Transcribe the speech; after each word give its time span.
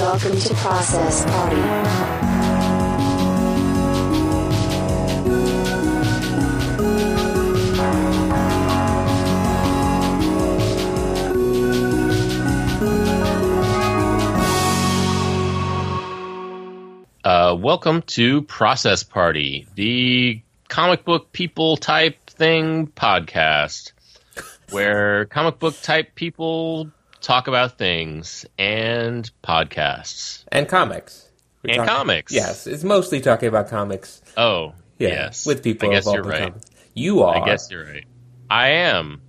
Welcome 0.00 0.40
to 0.40 0.54
Process 0.54 1.24
Party. 1.26 1.60
Uh, 17.22 17.54
welcome 17.56 18.00
to 18.00 18.40
Process 18.40 19.02
Party, 19.02 19.66
the 19.74 20.40
comic 20.68 21.04
book 21.04 21.30
people 21.32 21.76
type 21.76 22.16
thing 22.24 22.86
podcast, 22.86 23.92
where 24.70 25.26
comic 25.26 25.58
book 25.58 25.78
type 25.82 26.14
people 26.14 26.90
talk 27.20 27.48
about 27.48 27.78
things 27.78 28.46
and 28.58 29.30
podcasts 29.42 30.44
and 30.50 30.68
comics. 30.68 31.28
We're 31.62 31.70
and 31.72 31.76
talking- 31.78 31.94
comics. 31.94 32.32
Yes, 32.32 32.66
it's 32.66 32.84
mostly 32.84 33.20
talking 33.20 33.48
about 33.48 33.68
comics. 33.68 34.22
Oh, 34.36 34.74
Yeah, 34.98 35.08
yes. 35.08 35.44
with 35.46 35.62
people 35.62 35.90
I 35.90 35.94
guess 35.94 36.06
you're 36.06 36.22
right. 36.22 36.42
comics. 36.48 36.66
You 36.94 37.22
are. 37.22 37.36
I 37.42 37.44
guess 37.44 37.68
you're 37.70 37.84
right. 37.84 38.04
I 38.50 38.68
am 38.70 39.20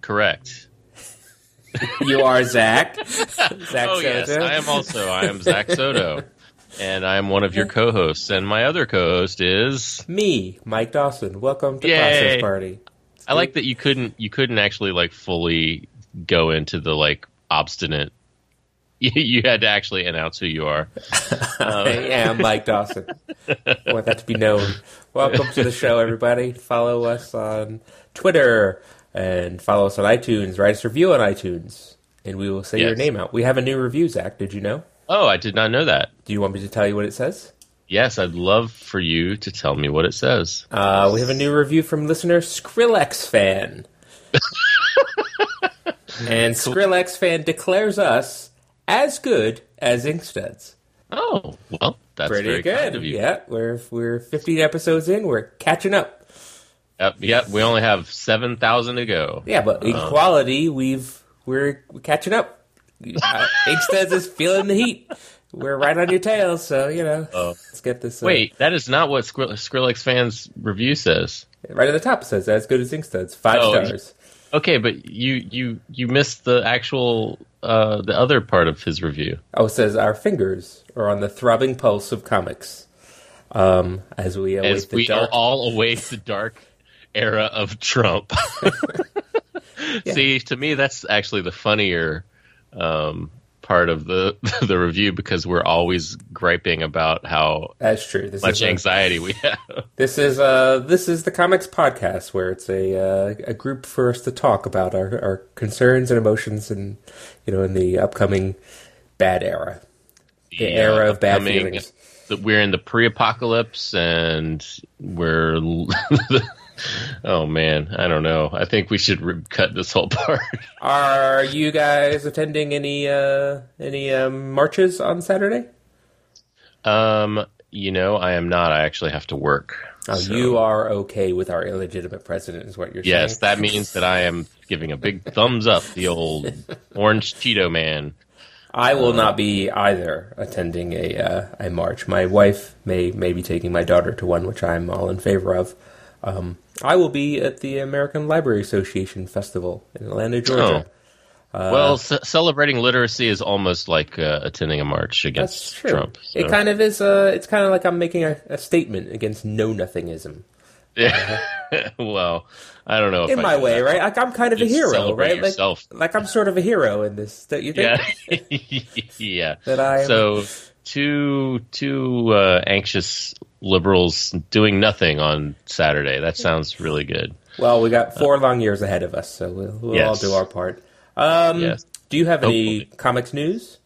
correct. 0.00 0.68
you 2.00 2.22
are 2.22 2.42
Zack. 2.44 2.96
Zack 3.06 3.88
oh 3.88 4.00
yes, 4.00 4.28
I 4.28 4.54
am 4.54 4.68
also. 4.68 5.08
I 5.08 5.26
am 5.26 5.40
Zack 5.40 5.70
Soto, 5.70 6.24
and 6.80 7.06
I 7.06 7.16
am 7.16 7.28
one 7.28 7.44
of 7.44 7.54
your 7.54 7.66
co-hosts. 7.66 8.28
And 8.30 8.46
my 8.46 8.64
other 8.64 8.86
co-host 8.86 9.40
is. 9.40 10.04
Me, 10.08 10.58
Mike 10.64 10.90
Dawson. 10.92 11.40
Welcome 11.40 11.78
to 11.80 11.88
Yay. 11.88 11.96
Process 11.98 12.40
Party. 12.40 12.80
I 13.28 13.34
like 13.34 13.52
that 13.52 13.64
you 13.64 13.76
couldn't 13.76 14.14
you 14.18 14.28
couldn't 14.30 14.58
actually 14.58 14.90
like 14.90 15.12
fully 15.12 15.88
go 16.26 16.50
into 16.50 16.80
the 16.80 16.94
like 16.94 17.26
obstinate. 17.50 18.12
You, 19.02 19.12
you 19.14 19.40
had 19.42 19.62
to 19.62 19.66
actually 19.66 20.04
announce 20.04 20.38
who 20.38 20.44
you 20.44 20.66
are. 20.66 20.86
I 21.58 21.88
am 21.88 22.36
Mike 22.36 22.66
Dawson. 22.66 23.06
I 23.48 23.78
want 23.86 24.04
that 24.04 24.18
to 24.18 24.26
be 24.26 24.34
known. 24.34 24.74
Welcome 25.14 25.46
to 25.54 25.64
the 25.64 25.72
show, 25.72 26.00
everybody. 26.00 26.52
Follow 26.52 27.04
us 27.04 27.32
on 27.32 27.80
Twitter 28.12 28.82
and 29.14 29.62
follow 29.62 29.86
us 29.86 29.98
on 29.98 30.04
iTunes. 30.04 30.58
Write 30.58 30.72
us 30.76 30.84
a 30.84 30.88
review 30.88 31.14
on 31.14 31.20
iTunes, 31.20 31.96
and 32.26 32.36
we 32.36 32.50
will 32.50 32.62
say 32.62 32.78
your 32.80 32.94
name 32.94 33.16
out. 33.16 33.32
We 33.32 33.42
have 33.44 33.56
a 33.56 33.62
new 33.62 33.80
review, 33.80 34.06
Zack. 34.06 34.36
Did 34.36 34.52
you 34.52 34.60
know? 34.60 34.84
Oh, 35.08 35.26
I 35.26 35.38
did 35.38 35.54
not 35.54 35.70
know 35.70 35.86
that. 35.86 36.10
Do 36.26 36.34
you 36.34 36.42
want 36.42 36.52
me 36.52 36.60
to 36.60 36.68
tell 36.68 36.86
you 36.86 36.94
what 36.94 37.06
it 37.06 37.14
says? 37.14 37.54
Yes, 37.88 38.18
I'd 38.18 38.34
love 38.34 38.70
for 38.70 39.00
you 39.00 39.36
to 39.38 39.50
tell 39.50 39.74
me 39.74 39.88
what 39.88 40.04
it 40.04 40.14
says. 40.14 40.66
Uh, 40.70 41.10
we 41.12 41.20
have 41.20 41.30
a 41.30 41.34
new 41.34 41.52
review 41.52 41.82
from 41.82 42.06
listener 42.06 42.40
Skrillex 42.40 43.26
fan. 43.26 43.86
And 46.28 46.54
Skrillex 46.54 47.16
fan 47.16 47.42
declares 47.42 47.98
us 47.98 48.50
as 48.88 49.18
good 49.18 49.60
as 49.78 50.04
Inkstuds. 50.04 50.74
Oh, 51.12 51.56
well, 51.70 51.98
that's 52.16 52.28
Pretty 52.28 52.48
very 52.48 52.62
kind 52.62 52.92
good. 52.92 52.96
of 52.96 53.04
you. 53.04 53.16
Yeah, 53.16 53.40
we're 53.48 53.80
we're 53.90 54.20
15 54.20 54.58
episodes 54.58 55.08
in. 55.08 55.26
We're 55.26 55.42
catching 55.42 55.94
up. 55.94 56.16
Yep, 57.00 57.16
yep, 57.20 57.48
we 57.48 57.62
only 57.62 57.80
have 57.80 58.10
seven 58.10 58.56
thousand 58.58 58.96
to 58.96 59.06
go. 59.06 59.42
Yeah, 59.46 59.62
but 59.62 59.82
in 59.84 59.92
quality, 59.94 60.68
we've 60.68 61.18
we're, 61.46 61.82
we're 61.90 62.00
catching 62.00 62.32
up. 62.34 62.66
Uh, 63.02 63.46
Inkstuds 63.66 64.12
is 64.12 64.26
feeling 64.28 64.66
the 64.66 64.74
heat. 64.74 65.10
We're 65.52 65.76
right 65.78 65.96
on 65.96 66.10
your 66.10 66.20
tail, 66.20 66.58
so 66.58 66.88
you 66.88 67.02
know. 67.02 67.26
Oh. 67.32 67.48
Let's 67.48 67.80
get 67.80 68.02
this. 68.02 68.22
Uh, 68.22 68.26
Wait, 68.26 68.56
that 68.58 68.74
is 68.74 68.88
not 68.88 69.08
what 69.08 69.24
Skrill- 69.24 69.50
Skrillex 69.52 70.02
fans 70.02 70.48
review 70.60 70.94
says. 70.94 71.46
right 71.70 71.88
at 71.88 71.92
the 71.92 71.98
top 72.00 72.22
it 72.22 72.26
says 72.26 72.48
as 72.48 72.66
good 72.66 72.80
as 72.80 72.92
Inkstuds, 72.92 73.34
five 73.34 73.58
Oh, 73.62 73.72
stars. 73.84 74.14
Okay, 74.52 74.78
but 74.78 75.06
you 75.08 75.34
you 75.34 75.80
you 75.90 76.08
missed 76.08 76.44
the 76.44 76.62
actual 76.64 77.38
uh 77.62 78.02
the 78.02 78.18
other 78.18 78.40
part 78.40 78.68
of 78.68 78.82
his 78.82 79.02
review. 79.02 79.38
Oh, 79.54 79.66
it 79.66 79.70
says 79.70 79.96
our 79.96 80.14
fingers 80.14 80.84
are 80.96 81.08
on 81.08 81.20
the 81.20 81.28
throbbing 81.28 81.76
pulse 81.76 82.12
of 82.12 82.24
comics. 82.24 82.86
Um, 83.52 84.02
as 84.16 84.38
we 84.38 84.56
await 84.56 84.70
As 84.70 84.86
the 84.86 84.96
we 84.96 85.06
dark. 85.06 85.30
all 85.32 85.72
await 85.72 85.98
the 85.98 86.16
dark 86.16 86.62
era 87.14 87.44
of 87.44 87.80
Trump. 87.80 88.32
See, 90.06 90.38
to 90.40 90.56
me, 90.56 90.74
that's 90.74 91.04
actually 91.08 91.42
the 91.42 91.52
funnier 91.52 92.24
um, 92.72 93.30
part 93.70 93.88
of 93.88 94.04
the 94.04 94.36
the 94.66 94.76
review 94.76 95.12
because 95.12 95.46
we're 95.46 95.62
always 95.62 96.16
griping 96.32 96.82
about 96.82 97.24
how 97.24 97.72
That's 97.78 98.04
true. 98.10 98.28
This 98.28 98.42
much 98.42 98.54
is 98.54 98.62
a- 98.62 98.68
anxiety 98.68 99.20
we 99.20 99.32
have. 99.34 99.58
this 99.96 100.18
is 100.18 100.40
uh 100.40 100.80
this 100.80 101.08
is 101.08 101.22
the 101.22 101.30
comics 101.30 101.68
podcast 101.68 102.34
where 102.34 102.50
it's 102.50 102.68
a 102.68 102.98
uh, 102.98 103.34
a 103.46 103.54
group 103.54 103.86
for 103.86 104.10
us 104.10 104.22
to 104.22 104.32
talk 104.32 104.66
about 104.66 104.92
our, 104.92 105.10
our 105.22 105.36
concerns 105.54 106.10
and 106.10 106.18
emotions 106.18 106.68
and 106.68 106.96
you 107.46 107.52
know 107.52 107.62
in 107.62 107.74
the 107.74 107.96
upcoming 107.96 108.56
bad 109.18 109.44
era, 109.44 109.80
the 110.50 110.56
The, 110.58 110.72
era 110.72 111.06
uh, 111.06 111.10
of 111.12 111.20
bad 111.20 111.44
feelings. 111.44 111.92
that 112.26 112.40
we're 112.40 112.60
in 112.60 112.72
the 112.72 112.78
pre-apocalypse 112.78 113.94
and 113.94 114.66
we're 114.98 115.60
oh 117.24 117.46
man 117.46 117.88
i 117.98 118.06
don't 118.08 118.22
know 118.22 118.50
i 118.52 118.64
think 118.64 118.90
we 118.90 118.98
should 118.98 119.20
re- 119.20 119.42
cut 119.48 119.74
this 119.74 119.92
whole 119.92 120.08
part 120.10 120.40
Are 120.80 121.44
you 121.44 121.70
guys 121.70 122.24
attending 122.26 122.72
any 122.74 123.08
uh 123.08 123.60
any 123.78 124.12
um, 124.12 124.52
marches 124.52 125.00
on 125.00 125.22
Saturday? 125.22 125.66
um 126.84 127.44
you 127.70 127.92
know 127.92 128.16
i 128.16 128.32
am 128.32 128.48
not 128.48 128.72
i 128.72 128.84
actually 128.84 129.10
have 129.10 129.26
to 129.26 129.36
work 129.36 129.76
Oh, 130.08 130.14
So, 130.14 130.34
you 130.34 130.56
are 130.56 130.88
okay 130.90 131.34
with 131.34 131.50
our 131.50 131.62
illegitimate 131.62 132.24
president, 132.24 132.64
is 132.66 132.78
what 132.78 132.94
you're 132.94 133.04
yes 133.04 133.12
saying. 133.12 133.22
Yes, 133.22 133.36
that 133.38 133.60
means 133.60 133.92
that 133.92 134.02
i 134.02 134.20
am 134.20 134.46
giving 134.66 134.92
a 134.92 134.96
big 134.96 135.22
thumbs 135.34 135.66
up 135.66 135.84
the 135.94 136.08
old 136.08 136.52
orange 136.94 137.34
cheeto 137.34 137.70
man 137.70 138.14
I 138.72 138.94
will 138.94 139.12
not 139.12 139.36
be 139.36 139.68
either 139.68 140.32
attending 140.36 140.92
a 140.92 141.16
uh, 141.18 141.46
a 141.58 141.70
march. 141.70 142.06
My 142.06 142.24
wife 142.24 142.76
may 142.84 143.10
may 143.10 143.32
be 143.32 143.42
taking 143.42 143.72
my 143.72 143.82
daughter 143.82 144.12
to 144.12 144.24
one, 144.24 144.46
which 144.46 144.62
I'm 144.62 144.88
all 144.88 145.10
in 145.10 145.18
favor 145.18 145.54
of. 145.56 145.74
Um, 146.22 146.56
I 146.82 146.96
will 146.96 147.08
be 147.08 147.40
at 147.40 147.60
the 147.60 147.78
American 147.78 148.28
Library 148.28 148.60
Association 148.62 149.26
Festival 149.26 149.86
in 149.98 150.06
Atlanta, 150.06 150.40
Georgia. 150.40 150.86
Uh, 151.52 151.70
well 151.72 151.98
c- 151.98 152.16
celebrating 152.22 152.76
literacy 152.78 153.26
is 153.26 153.42
almost 153.42 153.88
like 153.88 154.18
uh, 154.20 154.38
attending 154.44 154.80
a 154.80 154.84
march 154.84 155.24
That's 155.24 155.26
against 155.26 155.74
true. 155.78 155.90
trump 155.90 156.16
It 156.34 156.48
kind 156.48 156.68
of 156.68 156.80
is. 156.80 157.00
Uh, 157.00 157.32
it's 157.34 157.48
kind 157.48 157.64
of 157.64 157.72
like 157.72 157.84
I'm 157.84 157.98
making 157.98 158.22
a, 158.24 158.40
a 158.46 158.56
statement 158.56 159.10
against 159.12 159.44
know 159.44 159.74
nothingism 159.74 160.44
Yeah. 160.96 161.40
well 161.98 162.46
i 162.86 163.00
don't 163.00 163.10
know 163.10 163.24
if 163.24 163.30
in 163.30 163.40
I 163.40 163.42
my 163.42 163.56
way, 163.56 163.80
that. 163.80 163.84
right? 163.84 163.98
Like 163.98 164.16
I'm 164.18 164.32
kind 164.32 164.52
of 164.52 164.60
a 164.60 164.64
hero, 164.64 165.14
right? 165.16 165.34
Like, 165.42 165.50
yourself. 165.50 165.86
like 165.90 166.14
I'm 166.14 166.26
sort 166.26 166.46
of 166.46 166.56
a 166.56 166.60
hero 166.60 167.02
in 167.02 167.16
this. 167.16 167.46
Don't 167.46 167.62
you 167.64 167.72
think? 167.72 168.00
Yeah, 168.28 168.80
yeah. 169.18 169.54
That 169.64 169.80
I 169.80 170.00
am- 170.02 170.06
So 170.06 170.44
two 170.84 171.60
two 171.72 172.28
uh, 172.32 172.62
anxious 172.66 173.34
liberals 173.60 174.30
doing 174.50 174.80
nothing 174.80 175.18
on 175.20 175.54
Saturday. 175.66 176.20
That 176.20 176.36
sounds 176.36 176.80
really 176.80 177.04
good. 177.04 177.34
Well, 177.58 177.80
we 177.82 177.90
got 177.90 178.16
four 178.16 178.38
long 178.38 178.60
years 178.60 178.80
ahead 178.82 179.02
of 179.02 179.14
us, 179.14 179.28
so 179.32 179.50
we'll, 179.50 179.78
we'll 179.80 180.02
all 180.02 180.14
do 180.14 180.32
our 180.32 180.46
part. 180.46 180.82
Um, 181.16 181.60
Yes. 181.60 181.84
Do 182.08 182.16
you 182.16 182.26
have 182.26 182.42
any 182.42 182.78
Hopefully. 182.80 182.96
comics 182.96 183.32
news? 183.32 183.78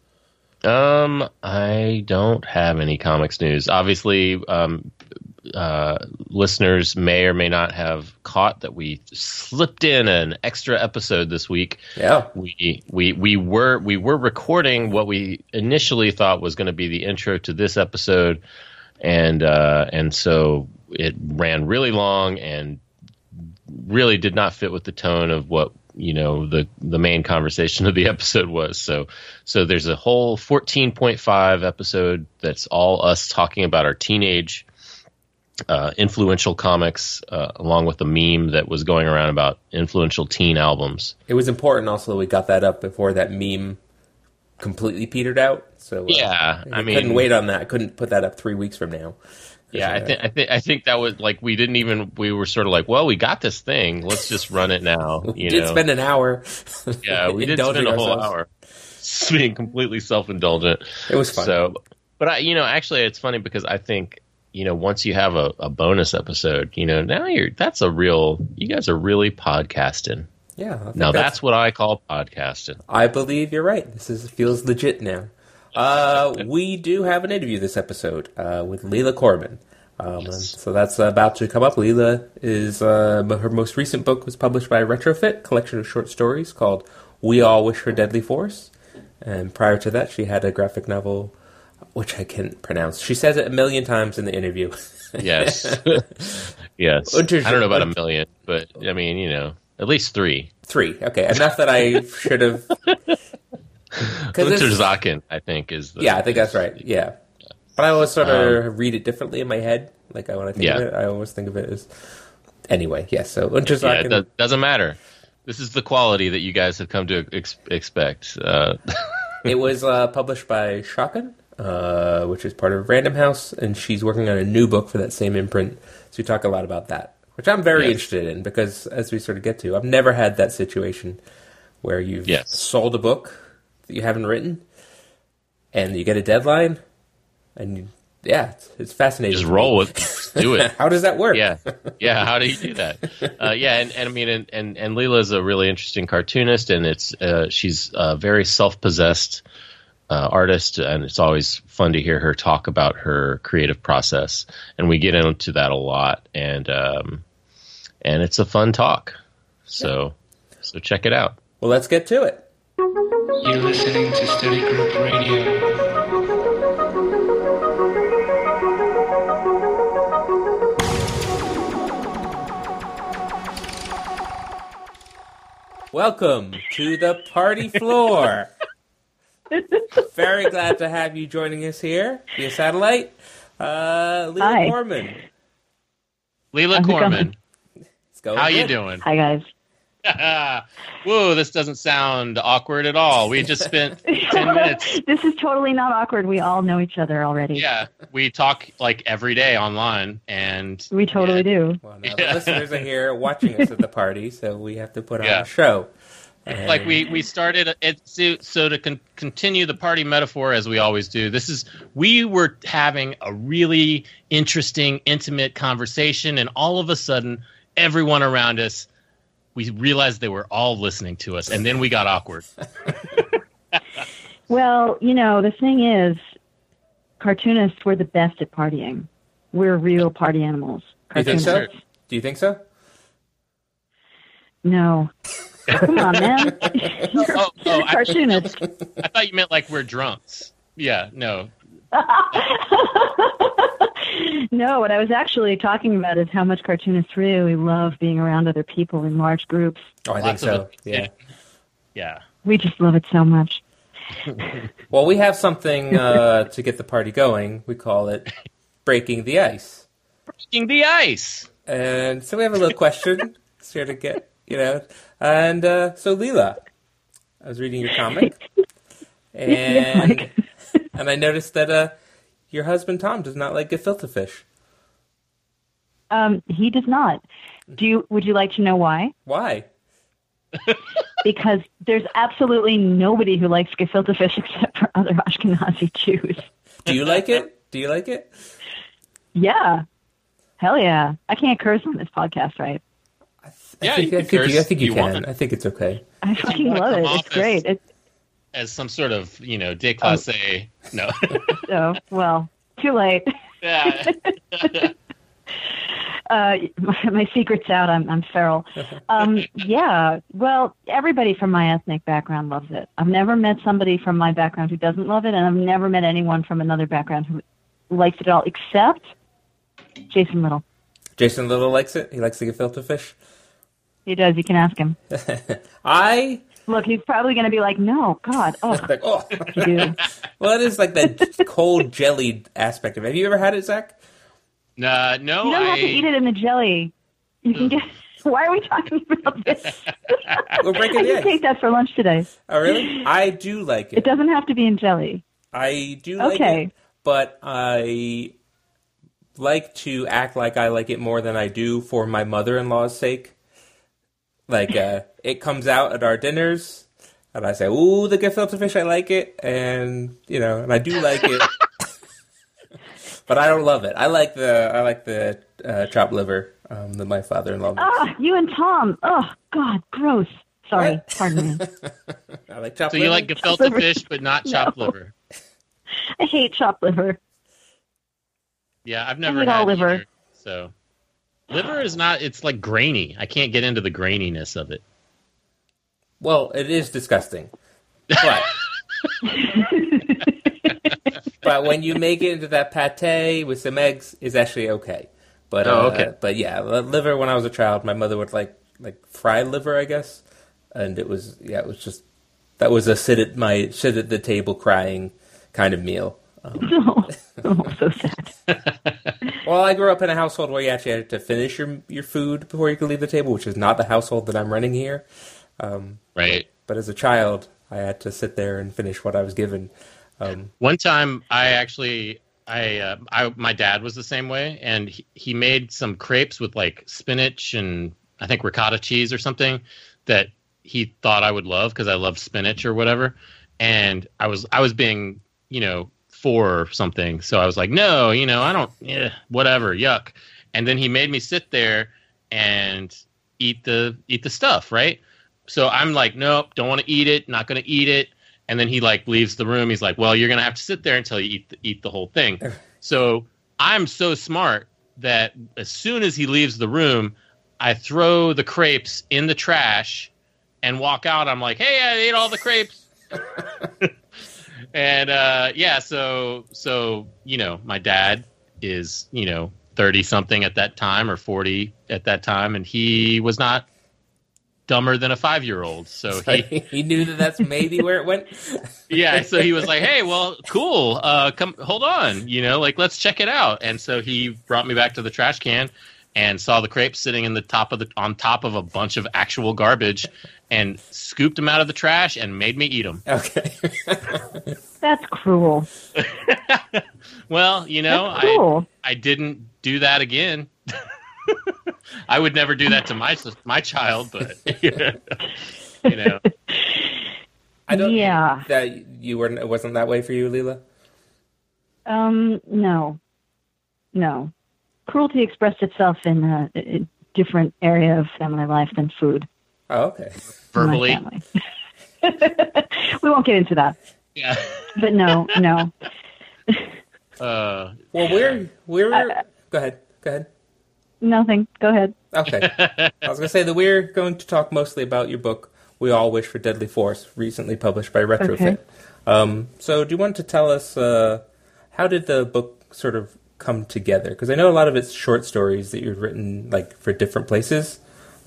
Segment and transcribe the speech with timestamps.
[0.63, 3.69] Um, I don't have any comics news.
[3.69, 4.89] Obviously, um,
[5.53, 5.97] uh,
[6.29, 11.47] listeners may or may not have caught that we slipped in an extra episode this
[11.47, 11.77] week.
[11.95, 12.27] Yeah.
[12.33, 16.87] we we we were we were recording what we initially thought was going to be
[16.87, 18.41] the intro to this episode,
[19.05, 22.79] and uh, and so it ran really long and
[23.87, 27.85] really did not fit with the tone of what you know the the main conversation
[27.85, 28.81] of the episode was.
[28.81, 29.07] So
[29.45, 34.65] so there's a whole 14.5 episode that's all us talking about our teenage.
[35.69, 40.57] Uh, influential comics, uh, along with the meme that was going around about influential teen
[40.57, 41.15] albums.
[41.29, 43.77] It was important also that we got that up before that meme
[44.59, 45.65] completely petered out.
[45.77, 47.61] So uh, Yeah, I mean, couldn't wait on that.
[47.61, 49.15] I couldn't put that up three weeks from now.
[49.71, 52.45] Yeah, I think I think I think that was like we didn't even we were
[52.45, 55.19] sort of like, well, we got this thing, let's just run it now.
[55.25, 56.43] We You did know, spend an hour.
[57.03, 58.25] yeah, we did spend a whole ourselves.
[58.25, 58.47] hour
[59.37, 60.81] being completely self indulgent.
[61.09, 61.45] It was fun.
[61.45, 61.73] So,
[62.17, 64.19] but I, you know, actually, it's funny because I think
[64.53, 67.91] you know once you have a, a bonus episode, you know, now you're that's a
[67.91, 68.37] real.
[68.55, 70.27] You guys are really podcasting.
[70.55, 70.91] Yeah.
[70.95, 72.79] Now that's what I call podcasting.
[72.87, 73.91] I believe you're right.
[73.91, 75.27] This is feels legit now.
[75.75, 79.59] Uh, we do have an interview this episode uh, with Leela Corman.
[79.99, 81.77] Um, and so that's about to come up.
[81.77, 86.53] Leila is uh, her most recent book was published by Retrofit, collection of short stories
[86.53, 86.89] called
[87.21, 88.71] "We All Wish for Deadly Force."
[89.21, 91.33] And prior to that, she had a graphic novel,
[91.93, 92.99] which I can't pronounce.
[92.99, 94.71] She says it a million times in the interview.
[95.17, 95.63] Yes.
[96.77, 97.15] yes.
[97.15, 100.51] I don't know about a million, but I mean, you know, at least three.
[100.63, 102.65] Three, okay, enough that I should have.
[103.91, 106.01] Unterzakhn, I think, is the.
[106.01, 106.73] Yeah, I think that's right.
[106.83, 107.13] Yeah,
[107.75, 109.91] but I always sort of read it differently in my head.
[110.13, 111.87] Like I when I think of Um, it, I always think of it as.
[112.67, 113.29] Anyway, yes.
[113.29, 114.97] so Yeah, it do- doesn't matter.
[115.45, 118.37] This is the quality that you guys have come to ex- expect.
[118.41, 118.77] Uh,
[119.45, 124.03] it was uh, published by Schocken, uh, which is part of Random House, and she's
[124.03, 125.77] working on a new book for that same imprint.
[126.09, 127.91] So we talk a lot about that, which I'm very Yes.
[127.93, 131.19] interested in because, as we sort of get to, I've never had that situation
[131.81, 132.57] where you've Yes.
[132.57, 133.39] sold a book
[133.87, 134.61] that you haven't written,
[135.73, 136.79] and you get a deadline,
[137.55, 137.87] and you,
[138.23, 139.37] yeah, it's, it's fascinating.
[139.37, 140.21] just roll with it.
[140.41, 140.71] Do it.
[140.73, 141.37] How does that work?
[141.37, 141.57] yeah,
[141.99, 142.25] yeah.
[142.25, 142.97] How do you do that?
[143.41, 146.69] Uh, yeah, and, and I mean, and and, and Leela is a really interesting cartoonist,
[146.71, 149.43] and it's uh, she's a very self-possessed
[150.09, 154.45] uh, artist, and it's always fun to hear her talk about her creative process,
[154.77, 157.23] and we get into that a lot, and um,
[158.01, 159.13] and it's a fun talk.
[159.65, 160.13] So
[160.61, 161.37] so check it out.
[161.59, 162.41] Well, let's get to it.
[162.77, 165.75] You're listening to Study Group Radio.
[175.91, 178.49] Welcome to the party floor.
[180.15, 183.13] Very glad to have you joining us here via satellite.
[183.59, 184.69] Uh, Leela Hi.
[184.69, 185.15] Corman.
[186.53, 187.85] Leela How's Corman, going?
[188.11, 188.99] It's going how you doing?
[189.01, 189.43] Hi guys.
[191.03, 193.27] Whoa, this doesn't sound awkward at all.
[193.29, 195.01] We just spent ten minutes.
[195.07, 196.27] this is totally not awkward.
[196.27, 197.55] We all know each other already.
[197.55, 201.79] Yeah, we talk like every day online, and We totally do.
[201.81, 205.01] Well, now the listeners are here watching us at the party, so we have to
[205.01, 205.41] put on Yeah.
[205.41, 205.87] a show.
[206.45, 210.69] And like we we started it so, so to con- continue the party metaphor as
[210.69, 211.65] we always do this is
[211.95, 217.43] we were having a really interesting intimate conversation and all of a sudden
[217.77, 218.87] everyone around us
[219.55, 222.45] we realized they were all listening to us and then we got awkward
[224.47, 226.17] Well, you know, the thing is,
[227.19, 229.07] cartoonists were the best at partying.
[229.53, 230.83] We're real party animals.
[231.13, 231.67] Do you think so?
[232.07, 232.59] Do you think so?
[234.63, 235.09] No.
[235.67, 236.57] Come on, man.
[237.13, 238.57] You're, oh, you're oh, a I- cartoonist.
[238.61, 241.49] i thought you meant like we're drunks yeah no
[244.51, 248.47] no, what I was actually talking about is how much cartoonists really love being around
[248.47, 249.81] other people in large groups.
[250.07, 250.61] Oh, I think Lots of so.
[250.61, 250.75] it.
[250.83, 251.07] Yeah.
[251.93, 253.63] yeah We just love it so much.
[254.91, 257.63] Well, we have something uh, to get the party going.
[257.65, 258.31] We call it
[258.85, 259.87] breaking the ice.
[260.25, 263.35] breaking the ice And so we have a little question
[263.73, 264.81] here to get, you know.
[265.19, 266.57] And uh, so, Leela,
[267.43, 268.33] I was reading your comic,
[269.33, 270.29] and
[270.93, 271.89] and I noticed that uh,
[272.49, 274.45] your husband Tom does not like gefilte fish.
[276.11, 277.23] Um, he does not.
[277.73, 278.07] Do you?
[278.09, 279.13] Would you like to know why?
[279.23, 279.65] Why?
[281.23, 286.37] Because there's absolutely nobody who likes gefilte fish except for other Ashkenazi Jews.
[286.83, 287.59] Do you like it?
[287.71, 288.31] Do you like it?
[289.33, 289.85] Yeah,
[290.57, 291.15] hell yeah!
[291.27, 292.79] I can't curse on this podcast, right?
[293.81, 295.13] Yeah, I think, you I can think, you, I think you you can.
[295.13, 295.27] want.
[295.27, 296.03] I think it's okay.
[296.23, 297.05] I fucking love it.
[297.05, 297.65] off It's as- great.
[297.65, 297.83] It's
[298.53, 301.09] as some sort of you know déclassé no
[301.67, 302.49] so well.
[302.81, 303.23] Too late.
[303.61, 304.11] yeah
[306.31, 307.87] Uh, my, my secret's out.
[307.87, 308.65] I'm, I'm feral.
[309.09, 310.19] Um, yeah.
[310.33, 312.89] Well, everybody from my ethnic background loves it.
[312.97, 316.03] I've never met somebody from my background who doesn't love it, and I've never met
[316.03, 317.43] anyone from another background who
[317.91, 319.05] likes it at all, except
[320.09, 320.63] Jason Little.
[321.15, 322.11] Jason Little likes it.
[322.11, 323.13] He likes the gefilte fish.
[324.05, 324.35] He does.
[324.37, 324.95] You can ask him.
[325.85, 328.99] I Look, he's probably going to be like, "No, God, oh, like.
[329.03, 329.23] Oh,
[329.67, 329.95] you
[330.39, 333.07] well, it is like that cold jelly aspect of it.
[333.07, 333.99] Have you ever had it, Zack?
[334.77, 336.91] Nah, no You don't I, have to eat it in the jelly.
[337.43, 337.81] You can get.
[338.23, 339.83] Why are we talking about this?
[340.63, 341.33] We're breaking I the just ice.
[341.35, 342.25] ate that for lunch today.
[342.49, 343.03] Oh, really?
[343.05, 344.03] I do like It it.
[344.03, 345.23] doesn't have to be in jelly.
[345.53, 346.63] I do like Okay.
[346.63, 346.71] it,
[347.03, 348.33] but I
[349.37, 353.33] like to act like I like it more than I do for my mother-in-law's sake.
[354.47, 356.85] Like, uh, it comes out at our dinners,
[357.33, 360.77] and I say, "Ooh, the gefilte fish, I like it," and you know, and I
[360.77, 361.41] do like it,
[363.27, 363.93] but I don't love it.
[363.97, 367.81] I like the I like the uh, chopped liver um, that my father-in-law makes.
[367.87, 368.97] Ah, you and Tom.
[369.03, 370.27] Oh, God, gross.
[370.69, 371.07] Sorry, What?
[371.17, 371.65] pardon me.
[372.49, 373.03] I like chopped so liver.
[373.05, 373.79] you like gefilte liver.
[373.79, 374.85] fish but not chopped No.
[374.85, 375.13] liver
[376.19, 377.19] I hate chopped liver.
[378.83, 379.89] Yeah, I've never hate had all liver.
[379.93, 380.71] either, so
[381.49, 382.21] liver is not.
[382.21, 383.15] It's like grainy.
[383.19, 384.83] I can't get into the graininess of it.
[386.19, 387.49] Well, it is disgusting,
[388.07, 388.43] but
[391.41, 395.09] but when you make it into that pate with some eggs, is actually okay.
[395.49, 396.13] But Oh, uh, okay.
[396.19, 397.17] But yeah, liver.
[397.17, 400.23] When I was a child, my mother would like like fry liver, I guess,
[400.73, 402.03] and it was yeah, it was just
[402.57, 405.11] that was a sit at my sit at the table crying
[405.53, 406.19] kind of meal.
[406.43, 407.07] Um, oh,
[407.43, 408.79] oh, so sad.
[409.45, 412.03] well, I grew up in a household where you actually had to finish your your
[412.03, 414.73] food before you could leave the table, which is not the household that I'm running
[414.73, 415.05] here.
[415.59, 416.47] Um, Right.
[416.67, 419.69] but as a child, I had to sit there and finish what I was given.
[420.19, 424.89] Um, One time, I actually, I, uh, I, my dad was the same way, and
[424.89, 429.61] he, he made some crepes with like spinach and I think ricotta cheese or something
[430.05, 430.27] that
[430.63, 433.15] he thought I would love because I love spinach or whatever.
[433.59, 435.91] And I was, I was being, you know,
[436.25, 440.07] four or something, so I was like, no, you know, I don't, yeah, whatever, yuck.
[440.55, 441.89] And then he made me sit there
[442.31, 442.97] and
[443.37, 444.99] eat the eat the stuff, right?
[445.45, 448.07] So I'm like, nope, don't want to eat it, not going to eat it.
[448.49, 449.69] And then he like leaves the room.
[449.69, 451.83] He's like, well, you're going to have to sit there until you eat the, eat
[451.83, 452.41] the whole thing.
[452.79, 453.27] so
[453.59, 454.67] I'm so smart
[454.97, 457.15] that as soon as he leaves the room,
[457.59, 460.11] I throw the crepes in the trash
[460.63, 461.27] and walk out.
[461.27, 462.87] I'm like, hey, I ate all the crepes.
[464.73, 468.25] and uh, yeah, so so you know, my dad
[468.61, 473.19] is you know thirty something at that time or forty at that time, and he
[473.19, 473.67] was not
[474.67, 475.87] dumber than a five year old.
[475.87, 478.27] So he he knew that that's maybe where it went.
[478.89, 480.99] yeah, so he was like, "Hey, well, cool.
[481.01, 482.27] Uh, come, hold on.
[482.27, 485.09] You know, like let's check it out." And so he brought me back to the
[485.09, 485.69] trash can
[486.15, 488.97] and saw the crepes sitting in the top of the on top of a bunch
[488.97, 490.07] of actual garbage,
[490.49, 493.03] and scooped them out of the trash and made me eat them.
[493.07, 493.55] Okay.
[494.79, 495.67] That's cruel.
[497.29, 500.47] Well, you know, I I didn't do that again.
[502.09, 506.19] I would never do that to my my child, but you know,
[507.67, 507.93] I don't.
[507.93, 508.43] Yeah.
[508.47, 509.39] That you weren't.
[509.39, 510.59] It wasn't that way for you, Leela.
[511.85, 512.99] Um, no,
[513.93, 514.31] no.
[514.87, 519.27] Cruelty expressed itself in a, a different area of family life than food.
[519.69, 520.11] Oh, okay.
[520.51, 520.97] verbally,
[522.03, 523.77] we won't get into that,
[524.13, 524.35] yeah.
[524.79, 525.71] but no, no.
[527.19, 528.93] Uh, Well, we're we're.
[528.93, 529.79] Uh, go ahead.
[530.01, 530.27] Go ahead.
[530.99, 531.47] Nothing.
[531.59, 531.93] Go ahead.
[532.13, 532.41] Okay.
[532.59, 535.91] I was going to say that we're going to talk mostly about your book, We
[535.91, 538.41] All Wish for Deadly Force, recently published by Retrofit.
[538.41, 538.57] Okay.
[539.07, 541.21] Um, so, do you want to tell us uh,
[541.71, 544.09] how did the book sort of come together?
[544.09, 547.27] Because I know a lot of it's short stories that you've written like for different
[547.29, 547.79] places.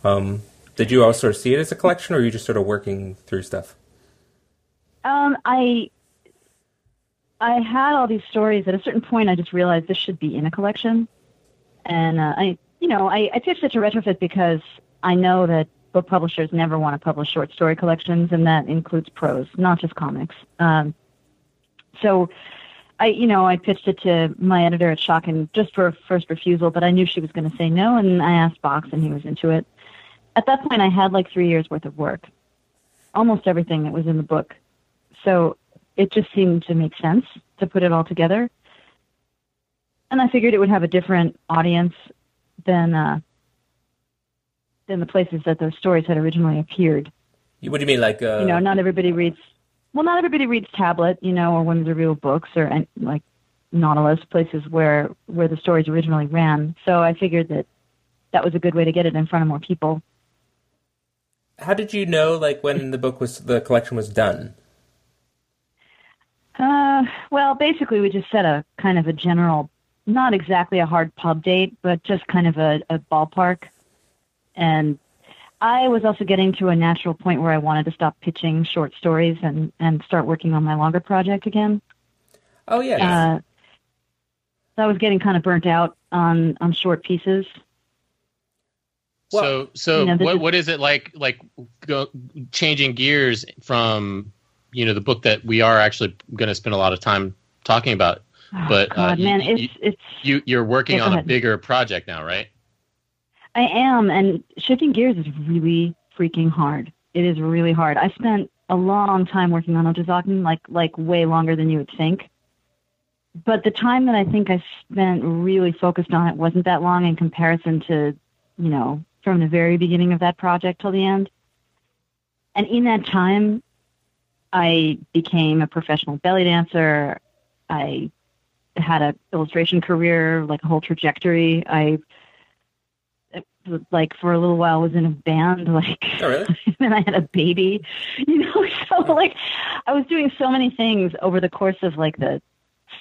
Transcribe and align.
Um, 0.03 0.43
did 0.79 0.93
you 0.93 1.03
of 1.03 1.37
see 1.37 1.55
it 1.55 1.59
as 1.59 1.73
a 1.73 1.75
collection, 1.75 2.15
or 2.15 2.19
are 2.19 2.23
you 2.23 2.31
just 2.31 2.47
sort 2.47 2.57
of 2.57 2.65
working 2.65 3.17
through 3.27 3.43
stuff? 3.43 3.75
Um, 5.03 5.37
I 5.45 5.91
I 7.41 7.59
had 7.61 7.95
all 7.95 8.07
these 8.07 8.23
stories. 8.31 8.69
At 8.69 8.77
a 8.77 8.83
certain 8.83 9.01
point, 9.01 9.29
I 9.29 9.35
just 9.35 9.53
realized 9.53 9.89
this 9.89 9.99
should 9.99 10.21
be 10.21 10.37
in 10.37 10.47
a 10.47 10.53
collection, 10.53 11.09
and 11.85 12.21
uh, 12.21 12.35
I, 12.37 12.59
you 12.79 12.87
know, 12.87 13.09
I, 13.09 13.29
I 13.35 13.41
pitched 13.41 13.65
it 13.65 13.73
to 13.73 13.79
Retrofit 13.79 14.21
because 14.21 14.61
I 15.03 15.17
know 15.17 15.49
that 15.49 15.67
book 15.93 16.07
publishers 16.07 16.53
never 16.53 16.79
want 16.79 16.95
to 16.95 17.05
publish 17.05 17.29
short 17.29 17.51
story 17.51 17.75
collections, 17.75 18.31
and 18.31 18.47
that 18.47 18.69
includes 18.69 19.09
prose, 19.09 19.49
not 19.57 19.81
just 19.81 19.97
comics. 19.97 20.37
Um, 20.61 20.95
so, 22.01 22.31
I, 23.01 23.07
you 23.07 23.27
know, 23.27 23.47
I 23.47 23.57
pitched 23.57 23.89
it 23.89 24.01
to 24.03 24.33
my 24.39 24.65
editor 24.65 24.93
at 24.93 24.99
Schocken 24.99 25.49
just 25.55 25.75
for 25.75 25.89
a 25.89 25.93
first 26.07 26.31
refusal, 26.31 26.71
but 26.71 26.85
I 26.85 26.93
knew 26.93 27.05
she 27.05 27.21
was 27.21 27.33
going 27.33 27.51
to 27.51 27.57
say 27.57 27.69
no, 27.69 27.97
and 27.97 28.23
I 28.23 28.35
asked 28.35 28.63
Box, 28.63 28.91
and 28.93 29.03
he 29.03 29.11
was 29.11 29.25
into 29.25 29.51
it. 29.51 29.67
At 30.39 30.47
that 30.47 30.63
point, 30.69 30.81
I 30.81 30.89
had 30.89 31.11
like 31.13 31.29
three 31.33 31.49
years 31.49 31.69
worth 31.69 31.85
of 31.85 31.99
work, 31.99 32.23
almost 33.13 33.49
everything 33.49 33.83
that 33.83 33.93
was 33.93 34.07
in 34.07 34.17
the 34.17 34.23
book. 34.23 34.55
So 35.25 35.57
it 35.97 36.13
just 36.13 36.29
seemed 36.33 36.63
to 36.67 36.75
make 36.75 36.93
sense 37.03 37.25
to 37.59 37.67
put 37.67 37.83
it 37.83 37.91
all 37.91 38.05
together. 38.05 38.49
And 40.13 40.23
I 40.23 40.29
figured 40.29 40.55
it 40.55 40.59
would 40.59 40.69
have 40.69 40.85
a 40.85 40.89
different 40.89 41.37
audience 41.51 41.93
than 42.65 42.95
uh, 42.95 43.19
than 44.87 45.01
the 45.01 45.07
places 45.07 45.41
that 45.45 45.59
those 45.59 45.77
stories 45.77 46.07
had 46.07 46.17
originally 46.17 46.61
appeared. 46.61 47.11
You- 47.61 47.73
What 47.73 47.79
do 47.79 47.83
you 47.83 47.89
mean, 47.89 48.01
like? 48.01 48.23
Uh, 48.23 48.39
You 48.43 48.47
know, 48.47 48.61
not 48.61 48.79
everybody 48.79 49.11
reads. 49.11 49.39
Well, 49.93 50.05
not 50.05 50.19
everybody 50.19 50.47
reads 50.47 50.69
Tablet, 50.73 51.19
you 51.21 51.33
know, 51.33 51.55
or 51.55 51.65
Women's 51.65 51.89
Review 51.89 52.11
of 52.13 52.21
Books, 52.21 52.51
or 52.55 52.63
and, 52.63 52.87
like 53.01 53.23
Nautilus, 53.73 54.21
places 54.31 54.63
where 54.69 55.11
where 55.27 55.49
the 55.49 55.57
stories 55.57 55.89
originally 55.89 56.27
ran. 56.27 56.77
So 56.85 57.03
I 57.03 57.15
figured 57.15 57.49
that 57.49 57.67
that 58.33 58.45
was 58.45 58.55
a 58.55 58.61
good 58.61 58.77
way 58.77 58.85
to 58.85 58.93
get 58.93 59.05
it 59.05 59.17
in 59.17 59.27
front 59.27 59.43
of 59.43 59.49
more 59.49 59.59
people. 59.59 60.01
How 61.59 61.75
did 61.75 61.93
you 61.93 62.07
know, 62.07 62.37
like, 62.37 62.63
when 62.63 62.91
the 62.91 62.99
book 62.99 63.21
was 63.21 63.39
the 63.39 63.61
collection 63.61 63.97
was 63.97 64.09
done? 64.09 64.55
Uh, 66.59 67.05
well, 67.31 67.55
basically, 67.55 68.01
we 68.01 68.11
just 68.11 68.31
set 68.31 68.45
a 68.45 68.65
kind 68.79 68.99
of 68.99 69.07
a 69.07 69.13
general, 69.13 69.71
not 70.07 70.35
exactly 70.35 70.79
a 70.81 70.87
hard 70.87 71.15
pub 71.15 71.43
date, 71.43 71.77
but 71.83 72.03
just 72.03 72.27
kind 72.27 72.47
of 72.47 72.57
a, 72.59 72.81
a 72.91 72.99
ballpark. 72.99 73.65
And 74.57 74.99
I 75.61 75.89
was 75.89 76.05
also 76.05 76.25
getting 76.25 76.53
to 76.55 76.69
a 76.69 76.77
natural 76.77 77.15
point 77.15 77.43
where 77.43 77.53
I 77.53 77.59
wanted 77.59 77.85
to 77.87 77.93
stop 77.93 78.21
pitching 78.21 78.65
short 78.65 78.95
stories 78.95 79.39
and, 79.43 79.73
and 79.79 80.03
start 80.03 80.27
working 80.27 80.55
on 80.55 80.65
my 80.65 80.75
longer 80.75 81.01
project 81.01 81.47
again. 81.47 81.81
Oh 82.67 82.81
yeah. 82.81 83.37
Uh, 83.37 83.41
so 84.77 84.83
I 84.83 84.87
was 84.87 84.99
getting 84.99 85.19
kind 85.19 85.37
of 85.37 85.43
burnt 85.43 85.67
out 85.67 85.97
on, 86.13 86.57
on 86.61 86.73
short 86.73 87.03
pieces. 87.03 87.47
Well, 89.33 89.43
so 89.43 89.71
so 89.75 90.01
you 90.01 90.07
know, 90.07 90.17
what 90.17 90.35
is- 90.37 90.41
what 90.41 90.55
is 90.55 90.69
it 90.69 90.81
like 90.81 91.11
like 91.15 91.39
go, 91.87 92.09
changing 92.53 92.95
gears 92.95 93.45
from 93.63 94.33
you 94.73 94.85
know 94.85 94.95
the 94.95 95.01
book 95.01 95.23
that 95.23 95.45
we 95.45 95.61
are 95.61 95.79
actually 95.79 96.15
going 96.35 96.49
to 96.49 96.55
spend 96.55 96.75
a 96.75 96.79
lot 96.79 96.93
of 96.93 97.01
time 97.01 97.35
talking 97.65 97.93
about 97.93 98.23
Oh, 98.55 98.65
But, 98.67 98.93
uh, 98.93 98.95
God, 99.09 99.19
you- 99.19 99.25
man, 99.27 99.41
you- 99.43 99.55
it's 99.57 99.73
it's 99.83 100.03
you 100.23 100.43
you're 100.47 100.65
working 100.65 100.97
Yeah, 100.97 101.05
on 101.05 101.19
a 101.19 101.23
bigger 101.23 101.59
project 101.59 102.09
now 102.09 102.25
right 102.25 102.49
I 103.55 103.63
am, 103.63 104.11
and 104.11 104.43
shifting 104.57 104.93
gears 104.93 105.17
is 105.17 105.27
really 105.47 105.95
freaking 106.17 106.49
hard. 106.51 106.93
It 107.15 107.25
is 107.25 107.41
really 107.41 107.73
hard. 107.73 107.97
I 107.97 108.09
spent 108.11 108.51
a 108.69 108.77
long 108.77 109.27
time 109.27 109.51
working 109.51 109.77
on 109.77 109.85
Unterzakhn, 109.93 110.43
like 110.43 110.61
like 110.69 110.97
way 110.97 111.27
longer 111.27 111.57
than 111.57 111.69
you 111.69 111.79
would 111.79 111.91
think. 111.97 112.29
But 113.45 113.65
the 113.65 113.71
time 113.71 114.07
that 114.07 114.15
I 114.15 114.25
think 114.25 114.49
I 114.51 114.63
spent 114.91 115.23
really 115.25 115.73
focused 115.73 116.13
on 116.13 116.27
it 116.29 116.37
wasn't 116.37 116.65
that 116.65 116.83
long 116.83 117.05
in 117.07 117.17
comparison 117.17 117.81
to, 117.81 118.17
you 118.59 118.69
know, 118.69 119.05
from 119.29 119.41
the 119.41 119.47
very 119.47 119.77
beginning 119.77 120.15
of 120.15 120.21
that 120.21 120.39
project 120.39 120.81
till 120.81 120.91
the 120.91 121.05
end. 121.05 121.29
And 122.55 122.67
in 122.67 122.85
that 122.85 123.05
time, 123.05 123.63
I 124.55 124.97
became 125.13 125.61
a 125.61 125.67
professional 125.67 126.17
belly 126.17 126.45
dancer. 126.45 127.21
I 127.69 128.11
had 128.75 129.03
an 129.03 129.19
illustration 129.35 129.83
career, 129.83 130.47
like 130.47 130.63
a 130.63 130.67
whole 130.67 130.81
trajectory. 130.81 131.63
I 131.67 131.99
like 133.91 134.17
for 134.19 134.33
a 134.33 134.39
little 134.39 134.57
while 134.57 134.81
was 134.81 134.95
in 134.95 135.05
a 135.05 135.11
band, 135.11 135.75
like 135.75 136.03
Oh, 136.23 136.29
really? 136.31 136.59
then 136.79 136.95
I 136.95 137.01
had 137.01 137.15
a 137.15 137.21
baby, 137.21 137.85
you 138.17 138.39
know. 138.39 138.67
So 138.89 139.13
like, 139.13 139.35
I 139.87 139.93
was 139.93 140.07
doing 140.07 140.33
so 140.39 140.51
many 140.51 140.71
things 140.71 141.13
over 141.21 141.39
the 141.39 141.51
course 141.51 141.77
of 141.83 141.99
like 141.99 142.17
the 142.17 142.41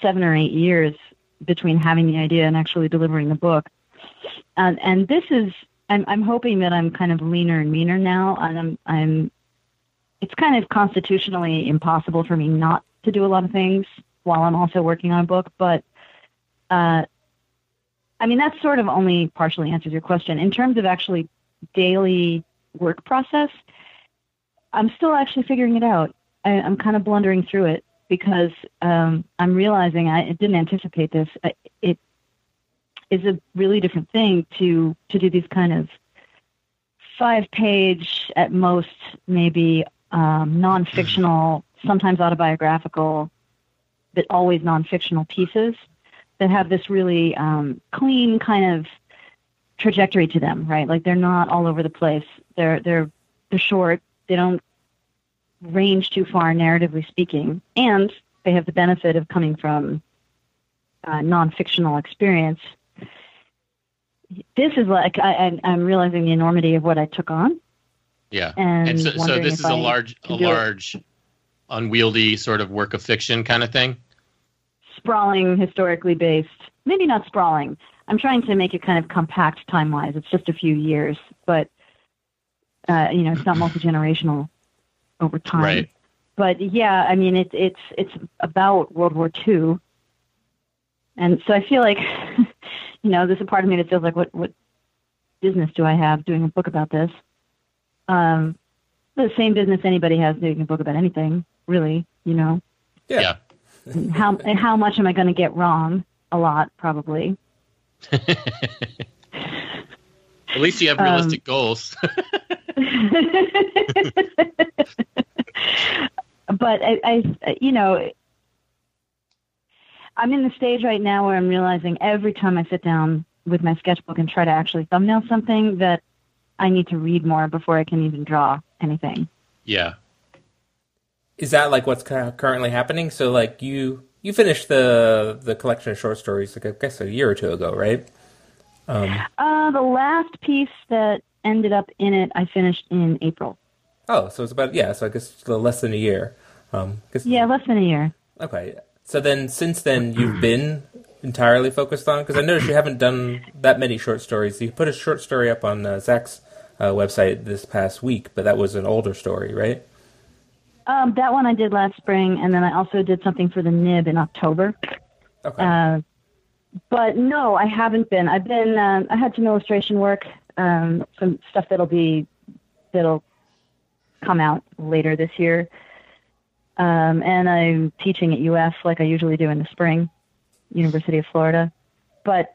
seven 0.01 0.25
or 0.25 0.35
eight 0.35 0.51
years 0.51 0.93
between 1.45 1.77
having 1.77 2.07
the 2.07 2.17
idea 2.17 2.45
and 2.45 2.57
actually 2.57 2.89
delivering 2.89 3.29
the 3.29 3.35
book. 3.35 3.69
And 4.57 4.77
and 4.81 5.07
this 5.07 5.23
is, 5.29 5.53
I'm 5.89 6.03
I'm 6.07 6.21
hoping 6.21 6.59
that 6.59 6.73
I'm 6.73 6.91
kind 6.91 7.11
of 7.11 7.21
leaner 7.21 7.59
and 7.59 7.71
meaner 7.71 7.97
now, 7.97 8.37
and 8.39 8.59
I'm 8.59 8.79
I'm. 8.85 9.31
It's 10.19 10.33
kind 10.33 10.61
of 10.61 10.69
constitutionally 10.69 11.69
impossible 11.69 12.23
for 12.23 12.35
me 12.35 12.47
not 12.47 12.83
to 13.03 13.11
do 13.11 13.23
a 13.23 13.27
lot 13.27 13.43
of 13.43 13.51
things 13.51 13.85
while 14.23 14.41
I'm 14.41 14.55
also 14.55 14.81
working 14.81 15.11
on 15.11 15.23
a 15.23 15.27
book, 15.27 15.51
but. 15.57 15.83
Uh, 16.69 17.03
I 18.19 18.25
mean, 18.25 18.39
that 18.39 18.55
sort 18.61 18.79
of 18.79 18.87
only 18.87 19.27
partially 19.35 19.71
answers 19.71 19.91
your 19.91 20.01
question. 20.01 20.39
In 20.39 20.49
terms 20.49 20.77
of 20.77 20.85
actually 20.85 21.29
daily 21.75 22.43
work 22.77 23.05
process, 23.05 23.49
I'm 24.73 24.91
still 24.95 25.13
actually 25.13 25.43
figuring 25.43 25.75
it 25.75 25.83
out. 25.83 26.15
I, 26.43 26.51
I'm 26.51 26.77
kind 26.77 26.95
of 26.95 27.03
blundering 27.03 27.43
through 27.43 27.65
it 27.65 27.83
because 28.09 28.51
um, 28.81 29.23
I'm 29.39 29.53
realizing 29.53 30.07
I 30.07 30.31
didn't 30.31 30.55
anticipate 30.55 31.11
this. 31.11 31.27
Is 33.09 33.23
a 33.25 33.39
really 33.55 33.79
different 33.79 34.09
thing 34.11 34.45
to 34.57 34.95
to 35.09 35.19
do 35.19 35.29
these 35.29 35.47
kind 35.49 35.71
of 35.71 35.89
five 37.17 37.49
page, 37.51 38.31
at 38.35 38.51
most 38.51 38.89
maybe 39.27 39.85
um, 40.11 40.59
non-fictional, 40.59 41.63
sometimes 41.85 42.19
autobiographical, 42.19 43.31
but 44.13 44.25
always 44.29 44.61
non-fictional 44.61 45.25
pieces 45.25 45.75
that 46.37 46.49
have 46.49 46.69
this 46.69 46.89
really 46.89 47.35
um, 47.35 47.81
clean 47.91 48.39
kind 48.39 48.79
of 48.79 48.85
trajectory 49.77 50.27
to 50.27 50.39
them, 50.39 50.67
right? 50.67 50.87
Like 50.87 51.03
they're 51.03 51.15
not 51.15 51.49
all 51.49 51.67
over 51.67 51.83
the 51.83 51.89
place. 51.89 52.25
They're 52.55 52.79
they're 52.79 53.09
they're 53.49 53.59
short. 53.59 54.01
They 54.27 54.35
don't 54.35 54.61
range 55.61 56.09
too 56.09 56.25
far 56.25 56.53
narratively 56.53 57.07
speaking, 57.07 57.61
and 57.75 58.11
they 58.43 58.51
have 58.51 58.65
the 58.65 58.71
benefit 58.71 59.15
of 59.15 59.27
coming 59.27 59.55
from 59.55 60.01
uh, 61.03 61.21
non-fictional 61.21 61.97
experience. 61.97 62.59
This 64.55 64.73
is 64.75 64.87
like 64.87 65.17
I, 65.19 65.57
I'm 65.63 65.83
realizing 65.83 66.25
the 66.25 66.31
enormity 66.31 66.75
of 66.75 66.83
what 66.83 66.97
I 66.97 67.05
took 67.05 67.31
on, 67.31 67.59
Yeah. 68.31 68.53
and, 68.57 68.89
And 68.89 68.99
so, 68.99 69.11
so 69.11 69.39
this 69.39 69.53
is 69.59 69.65
a 69.65 69.69
I 69.69 69.73
large, 69.73 70.15
a 70.25 70.27
do 70.29 70.33
it. 70.35 70.41
large, 70.41 70.97
unwieldy 71.69 72.35
sort 72.37 72.59
of 72.61 72.69
work 72.69 72.93
of 72.93 73.01
fiction 73.01 73.43
kind 73.43 73.63
of 73.63 73.71
thing. 73.71 73.95
sprawling, 74.97 75.57
historically 75.57 76.15
based. 76.15 76.49
Maybe 76.85 77.05
not 77.05 77.25
sprawling. 77.25 77.77
I'm 78.09 78.17
trying 78.17 78.41
to 78.43 78.55
make 78.55 78.73
it 78.73 78.81
kind 78.81 78.97
of 79.03 79.09
compact 79.09 79.67
time 79.69 79.91
wise. 79.91 80.13
It's 80.15 80.29
just 80.29 80.47
a 80.49 80.53
few 80.53 80.75
years, 80.75 81.17
but 81.45 81.69
uh, 82.89 83.09
you 83.11 83.23
know, 83.23 83.31
it's 83.33 83.45
not 83.45 83.57
multi 83.63 83.79
generational 83.79 84.49
over 85.19 85.39
time. 85.39 85.63
Right. 85.63 85.89
But 86.35 86.61
yeah, 86.61 87.03
I 87.09 87.15
mean, 87.15 87.35
it's 87.35 87.49
it's 87.53 87.79
it's 87.97 88.11
about 88.39 88.93
World 88.93 89.13
War 89.13 89.31
II, 89.47 89.77
and 91.17 91.41
so 91.47 91.53
I 91.53 91.67
feel 91.67 91.81
like, 91.81 91.97
you 93.07 93.13
know, 93.13 93.25
there's 93.25 93.39
a 93.39 93.45
part 93.45 93.63
of 93.63 93.69
me 93.69 93.77
that 93.77 93.87
feels 93.89 94.03
like, 94.03 94.17
what 94.17 94.33
what 94.35 94.51
business 95.39 95.69
do 95.75 95.85
I 95.85 95.93
have 95.93 96.25
doing 96.25 96.43
a 96.43 96.49
book 96.49 96.67
about 96.67 96.89
this? 96.89 97.09
Um, 98.09 98.57
the 99.15 99.31
same 99.37 99.53
business 99.53 99.79
anybody 99.85 100.17
has 100.17 100.35
doing 100.35 100.59
a 100.61 100.65
book 100.65 100.81
about 100.81 100.97
anything, 100.97 101.45
really. 101.67 102.05
You 102.25 102.33
know 102.33 102.61
Yeah. 103.07 103.21
Yeah. 103.21 103.35
how 104.11 104.35
and 104.43 104.59
how 104.59 104.75
much 104.75 104.99
am 104.99 105.07
I 105.07 105.13
going 105.13 105.27
to 105.27 105.33
get 105.33 105.55
wrong? 105.55 106.03
A 106.33 106.37
lot, 106.37 106.69
probably. 106.77 107.37
At 108.11 108.19
least 110.57 110.81
you 110.81 110.89
have 110.89 110.99
Um, 110.99 111.05
realistic 111.05 111.45
goals. 111.45 111.95
but 116.47 116.81
I, 116.83 116.99
I, 117.03 117.23
you 117.61 117.71
know, 117.71 118.11
I'm 120.17 120.33
in 120.33 120.43
the 120.43 120.51
stage 120.55 120.83
right 120.83 121.01
now 121.01 121.25
where 121.25 121.37
I'm 121.37 121.47
realizing 121.47 121.97
every 122.01 122.33
time 122.33 122.57
I 122.57 122.63
sit 122.65 122.81
down 122.83 123.23
with 123.45 123.61
my 123.63 123.75
sketchbook 123.75 124.17
and 124.17 124.27
try 124.27 124.43
to 124.45 124.51
actually 124.51 124.85
thumbnail 124.85 125.21
something 125.29 125.77
that 125.77 126.01
I 126.59 126.69
need 126.69 126.87
to 126.87 126.97
read 126.97 127.23
more 127.25 127.47
before 127.47 127.77
I 127.77 127.83
can 127.83 128.03
even 128.05 128.23
draw 128.23 128.59
anything. 128.81 129.27
yeah. 129.63 129.93
Is 131.37 131.51
that 131.51 131.69
like 131.69 131.85
what's 131.85 132.01
currently 132.01 132.71
happening? 132.71 133.11
So 133.11 133.31
like 133.31 133.61
you 133.61 134.03
you 134.23 134.33
finished 134.33 134.69
the 134.69 135.37
the 135.39 135.53
collection 135.53 135.91
of 135.91 135.99
short 135.99 136.17
stories 136.17 136.55
like 136.55 136.65
I 136.65 136.71
guess 136.71 136.99
a 136.99 137.07
year 137.11 137.29
or 137.29 137.35
two 137.35 137.51
ago, 137.53 137.71
right? 137.75 138.07
Um, 138.87 139.13
Uh, 139.37 139.69
the 139.69 139.81
last 139.83 140.41
piece 140.41 140.67
that 140.89 141.21
ended 141.45 141.73
up 141.73 141.91
in 141.99 142.15
it, 142.15 142.31
I 142.33 142.45
finished 142.45 142.85
in 142.89 143.19
April. 143.21 143.59
oh, 144.09 144.29
so 144.29 144.41
it's 144.41 144.51
about 144.51 144.73
yeah. 144.73 144.93
So 144.93 145.05
I 145.05 145.09
guess 145.09 145.31
it's 145.31 145.43
a 145.43 145.47
little 145.51 145.61
less 145.63 145.81
than 145.81 145.93
a 145.93 145.97
year. 145.97 146.35
Um, 146.73 147.03
'cause- 147.13 147.25
Yeah, 147.27 147.45
less 147.45 147.61
than 147.67 147.77
a 147.77 147.81
year. 147.81 148.13
Okay. 148.41 148.73
So 149.07 149.21
then, 149.21 149.47
since 149.47 149.81
then, 149.81 150.13
you've 150.13 150.41
been 150.41 150.83
entirely 151.23 151.71
focused 151.71 152.09
on 152.09 152.23
because 152.23 152.35
I 152.35 152.41
noticed 152.41 152.67
you 152.67 152.73
haven't 152.73 152.97
done 152.97 153.45
that 153.61 153.79
many 153.79 153.97
short 153.97 154.21
stories. 154.21 154.61
You 154.61 154.69
put 154.69 154.89
a 154.89 154.93
short 154.93 155.21
story 155.21 155.49
up 155.49 155.63
on 155.63 155.85
uh, 155.85 155.99
Zack's 156.01 156.41
uh, 156.77 156.87
website 156.87 157.45
this 157.45 157.63
past 157.63 158.03
week, 158.03 158.27
but 158.35 158.43
that 158.43 158.57
was 158.57 158.75
an 158.75 158.85
older 158.85 159.13
story, 159.13 159.53
right? 159.53 159.81
Um, 160.87 161.13
that 161.15 161.31
one 161.31 161.45
I 161.45 161.53
did 161.53 161.71
last 161.71 161.95
spring, 161.95 162.37
and 162.43 162.53
then 162.53 162.65
I 162.65 162.75
also 162.75 163.01
did 163.01 163.23
something 163.23 163.47
for 163.47 163.61
the 163.61 163.71
Nib 163.71 164.09
in 164.09 164.17
October. 164.17 164.75
Okay. 165.45 165.63
Uh, 165.63 166.01
but 166.89 167.15
no, 167.15 167.55
I 167.55 167.65
haven't 167.65 168.09
been. 168.09 168.27
I've 168.27 168.43
been. 168.43 168.77
Um, 168.77 169.07
I 169.09 169.15
had 169.15 169.33
some 169.35 169.47
illustration 169.47 169.99
work, 169.99 170.25
um, 170.57 171.05
some 171.17 171.39
stuff 171.49 171.65
that'll 171.69 171.85
be 171.85 172.27
that'll 172.91 173.23
come 174.25 174.41
out 174.41 174.63
later 174.77 175.15
this 175.15 175.31
year. 175.37 175.69
Um, 176.77 177.23
and 177.23 177.49
I'm 177.49 177.91
teaching 178.03 178.33
at 178.33 178.39
UF 178.39 178.75
like 178.85 179.01
I 179.01 179.03
usually 179.03 179.37
do 179.37 179.49
in 179.49 179.59
the 179.59 179.67
spring, 179.71 180.09
University 180.71 181.17
of 181.17 181.25
Florida. 181.31 181.71
But 182.23 182.53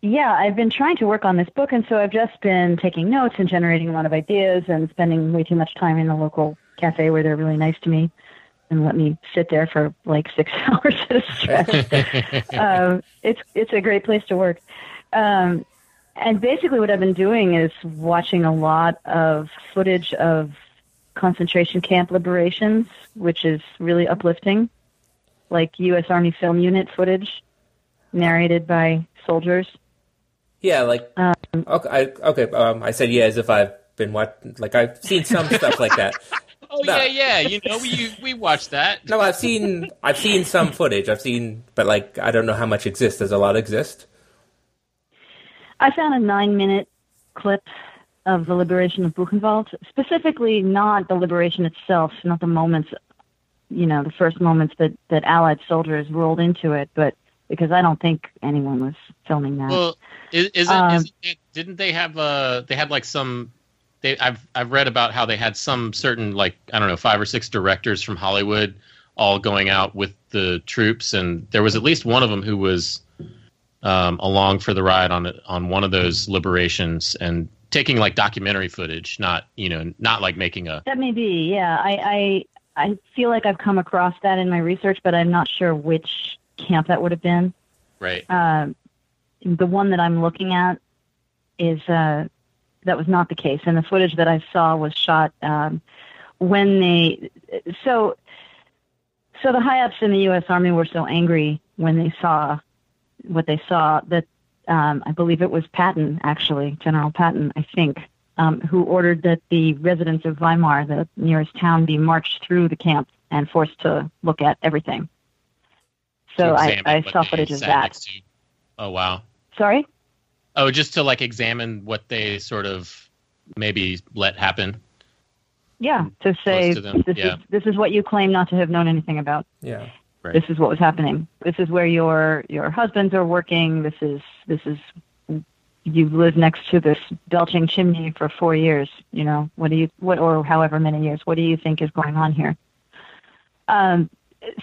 yeah, 0.00 0.32
I've 0.32 0.54
been 0.54 0.70
trying 0.70 0.96
to 0.98 1.06
work 1.06 1.24
on 1.24 1.36
this 1.36 1.48
book, 1.50 1.72
and 1.72 1.84
so 1.88 1.96
I've 1.96 2.12
just 2.12 2.40
been 2.40 2.76
taking 2.76 3.10
notes 3.10 3.34
and 3.38 3.48
generating 3.48 3.88
a 3.88 3.92
lot 3.92 4.06
of 4.06 4.12
ideas 4.12 4.64
and 4.68 4.88
spending 4.90 5.32
way 5.32 5.42
too 5.42 5.56
much 5.56 5.74
time 5.74 5.98
in 5.98 6.06
the 6.06 6.14
local 6.14 6.56
cafe 6.78 7.10
where 7.10 7.22
they're 7.22 7.36
really 7.36 7.56
nice 7.56 7.76
to 7.82 7.88
me 7.88 8.10
and 8.70 8.84
let 8.84 8.96
me 8.96 9.16
sit 9.34 9.48
there 9.50 9.66
for 9.66 9.94
like 10.04 10.26
six 10.36 10.50
hours 10.66 10.94
at 11.10 11.16
a 11.16 11.32
stretch 11.36 12.54
um, 12.54 13.02
it's 13.22 13.40
it's 13.54 13.72
a 13.72 13.80
great 13.80 14.04
place 14.04 14.22
to 14.28 14.36
work. 14.36 14.60
Um, 15.12 15.64
and 16.16 16.40
basically, 16.40 16.78
what 16.78 16.90
I've 16.90 17.00
been 17.00 17.12
doing 17.12 17.54
is 17.54 17.72
watching 17.82 18.44
a 18.44 18.54
lot 18.54 18.98
of 19.04 19.48
footage 19.72 20.12
of 20.14 20.52
concentration 21.14 21.80
camp 21.80 22.10
liberations, 22.10 22.86
which 23.14 23.44
is 23.44 23.60
really 23.78 24.06
uplifting, 24.08 24.68
like 25.50 25.78
U.S. 25.78 26.04
Army 26.08 26.34
Film 26.38 26.58
Unit 26.60 26.88
footage 26.94 27.42
narrated 28.12 28.66
by 28.66 29.06
soldiers. 29.26 29.66
yeah, 30.60 30.82
like 30.82 31.10
okay, 31.18 31.88
I, 31.90 32.28
okay. 32.28 32.50
Um, 32.50 32.82
I 32.82 32.90
said 32.92 33.10
yeah 33.10 33.24
as 33.24 33.36
if 33.36 33.50
I've 33.50 33.72
been 33.96 34.12
what 34.12 34.40
like 34.58 34.74
I've 34.74 34.98
seen 35.02 35.24
some 35.24 35.46
stuff 35.48 35.78
like 35.80 35.96
that. 35.96 36.14
Oh 36.76 36.80
No. 36.82 36.96
yeah, 36.96 37.04
yeah. 37.04 37.38
You 37.40 37.60
know, 37.66 37.78
we 37.78 38.12
we 38.20 38.34
watched 38.34 38.70
that. 38.70 39.08
No, 39.08 39.20
I've 39.20 39.36
seen 39.36 39.90
I've 40.02 40.16
seen 40.18 40.44
some 40.44 40.72
footage. 40.72 41.08
I've 41.08 41.20
seen, 41.20 41.62
but 41.76 41.86
like 41.86 42.18
I 42.18 42.32
don't 42.32 42.46
know 42.46 42.54
how 42.54 42.66
much 42.66 42.84
exists. 42.84 43.20
Does 43.20 43.30
a 43.30 43.38
lot 43.38 43.54
exist? 43.54 44.06
I 45.78 45.94
found 45.94 46.14
a 46.14 46.18
nine-minute 46.18 46.88
clip 47.34 47.62
of 48.26 48.46
the 48.46 48.54
liberation 48.54 49.04
of 49.04 49.14
Buchenwald, 49.14 49.68
specifically 49.88 50.62
not 50.62 51.08
the 51.08 51.14
liberation 51.14 51.66
itself, 51.66 52.12
not 52.24 52.40
the 52.40 52.46
moments, 52.46 52.90
you 53.70 53.86
know, 53.86 54.02
the 54.02 54.10
first 54.10 54.40
moments 54.40 54.74
that, 54.78 54.92
that 55.08 55.24
Allied 55.24 55.60
soldiers 55.68 56.10
rolled 56.10 56.40
into 56.40 56.72
it, 56.72 56.88
but 56.94 57.14
because 57.48 57.70
I 57.70 57.82
don't 57.82 58.00
think 58.00 58.28
anyone 58.42 58.80
was 58.84 58.94
filming 59.26 59.58
that. 59.58 59.70
Well, 59.70 59.96
is, 60.32 60.48
isn't, 60.54 60.74
Um, 60.74 61.04
it, 61.22 61.38
didn't 61.52 61.76
they 61.76 61.92
have 61.92 62.16
uh 62.16 62.62
they 62.66 62.74
had 62.74 62.90
like 62.90 63.04
some 63.04 63.52
they 64.00 64.16
I've 64.18 64.46
I've 64.54 64.72
read 64.72 64.88
about 64.88 65.12
how 65.12 65.26
they 65.26 65.36
had 65.36 65.56
some 65.56 65.92
certain 65.92 66.32
like 66.32 66.56
I 66.72 66.78
don't 66.78 66.88
know 66.88 66.96
five 66.96 67.20
or 67.20 67.26
six 67.26 67.48
directors 67.48 68.02
from 68.02 68.16
Hollywood 68.16 68.74
all 69.16 69.38
going 69.38 69.68
out 69.68 69.94
with 69.94 70.14
the 70.30 70.60
troops 70.66 71.12
and 71.12 71.46
there 71.50 71.62
was 71.62 71.76
at 71.76 71.82
least 71.82 72.04
one 72.04 72.22
of 72.22 72.30
them 72.30 72.42
who 72.42 72.56
was 72.56 73.00
um, 73.82 74.18
along 74.20 74.58
for 74.58 74.72
the 74.74 74.82
ride 74.82 75.10
on 75.10 75.26
it- 75.26 75.40
on 75.46 75.68
one 75.68 75.84
of 75.84 75.90
those 75.90 76.28
liberations 76.28 77.14
and 77.16 77.48
taking 77.74 77.96
like 77.98 78.14
documentary 78.14 78.68
footage, 78.68 79.18
not 79.20 79.48
you 79.56 79.68
know 79.68 79.92
not 79.98 80.22
like 80.22 80.36
making 80.38 80.68
a 80.68 80.82
That 80.86 80.96
may 80.96 81.10
be, 81.10 81.50
yeah. 81.52 81.76
I, 81.76 82.44
I 82.76 82.86
I 82.88 82.98
feel 83.14 83.28
like 83.28 83.44
I've 83.44 83.58
come 83.58 83.78
across 83.78 84.14
that 84.22 84.38
in 84.38 84.48
my 84.48 84.58
research, 84.58 85.00
but 85.02 85.14
I'm 85.14 85.30
not 85.30 85.48
sure 85.48 85.74
which 85.74 86.38
camp 86.56 86.86
that 86.86 87.02
would 87.02 87.10
have 87.10 87.20
been. 87.20 87.52
right. 88.00 88.24
Um, 88.30 88.74
the 89.44 89.66
one 89.66 89.90
that 89.90 90.00
I'm 90.00 90.22
looking 90.22 90.54
at 90.54 90.78
is 91.58 91.80
uh, 91.88 92.26
that 92.84 92.96
was 92.96 93.08
not 93.08 93.28
the 93.28 93.34
case, 93.34 93.60
and 93.66 93.76
the 93.76 93.82
footage 93.82 94.16
that 94.16 94.28
I 94.28 94.42
saw 94.52 94.76
was 94.76 94.94
shot 94.94 95.32
um, 95.42 95.82
when 96.38 96.80
they. 96.80 97.30
So, 97.82 98.16
so 99.42 99.52
the 99.52 99.60
high 99.60 99.80
ups 99.80 99.96
in 100.00 100.12
the 100.12 100.20
U.S. 100.30 100.44
Army 100.48 100.70
were 100.70 100.86
so 100.86 101.04
angry 101.06 101.60
when 101.76 101.98
they 101.98 102.14
saw 102.20 102.58
what 103.24 103.46
they 103.46 103.60
saw 103.68 104.00
that 104.08 104.24
um, 104.68 105.02
I 105.06 105.12
believe 105.12 105.42
it 105.42 105.50
was 105.50 105.66
Patton, 105.68 106.20
actually, 106.22 106.76
General 106.80 107.10
Patton, 107.10 107.52
I 107.56 107.66
think, 107.74 107.98
um, 108.36 108.60
who 108.60 108.82
ordered 108.82 109.22
that 109.22 109.40
the 109.50 109.74
residents 109.74 110.24
of 110.24 110.40
Weimar, 110.40 110.86
the 110.86 111.08
nearest 111.16 111.56
town, 111.58 111.84
be 111.84 111.98
marched 111.98 112.44
through 112.44 112.68
the 112.68 112.76
camp 112.76 113.08
and 113.30 113.48
forced 113.48 113.78
to 113.80 114.10
look 114.22 114.40
at 114.40 114.58
everything. 114.62 115.08
So 116.36 116.54
I, 116.54 116.80
I 116.84 117.02
saw 117.02 117.22
footage 117.22 117.52
of 117.52 117.60
that. 117.60 117.98
Oh 118.78 118.90
wow. 118.90 119.22
Sorry? 119.56 119.86
Oh, 120.56 120.70
just 120.70 120.94
to 120.94 121.02
like 121.02 121.22
examine 121.22 121.84
what 121.84 122.08
they 122.08 122.38
sort 122.38 122.66
of 122.66 123.08
maybe 123.56 124.00
let 124.14 124.36
happen. 124.36 124.80
Yeah, 125.78 126.06
to 126.20 126.36
say 126.44 126.74
to 126.74 126.80
this 126.80 127.16
yeah. 127.16 127.34
is 127.34 127.40
this 127.50 127.62
is 127.66 127.76
what 127.76 127.92
you 127.92 128.02
claim 128.02 128.32
not 128.32 128.48
to 128.50 128.56
have 128.56 128.70
known 128.70 128.88
anything 128.88 129.18
about. 129.18 129.46
Yeah. 129.60 129.88
Right. 130.24 130.32
This 130.32 130.44
is 130.48 130.58
what 130.58 130.70
was 130.70 130.78
happening. 130.78 131.28
This 131.44 131.56
is 131.58 131.68
where 131.68 131.84
your 131.84 132.44
your 132.48 132.70
husbands 132.70 133.12
are 133.12 133.26
working. 133.26 133.82
This 133.82 133.94
is 134.00 134.22
this 134.46 134.60
is 134.64 134.78
you 135.84 136.08
live 136.08 136.34
next 136.34 136.70
to 136.70 136.80
this 136.80 136.96
belching 137.28 137.66
chimney 137.66 138.10
for 138.16 138.30
four 138.30 138.56
years. 138.56 138.88
You 139.12 139.24
know 139.24 139.50
what 139.56 139.70
do 139.70 139.76
you 139.76 139.90
what 140.00 140.18
or 140.18 140.42
however 140.42 140.80
many 140.80 141.04
years? 141.04 141.20
What 141.24 141.34
do 141.34 141.42
you 141.42 141.58
think 141.58 141.82
is 141.82 141.90
going 141.90 142.16
on 142.16 142.32
here? 142.32 142.56
Um, 143.68 144.08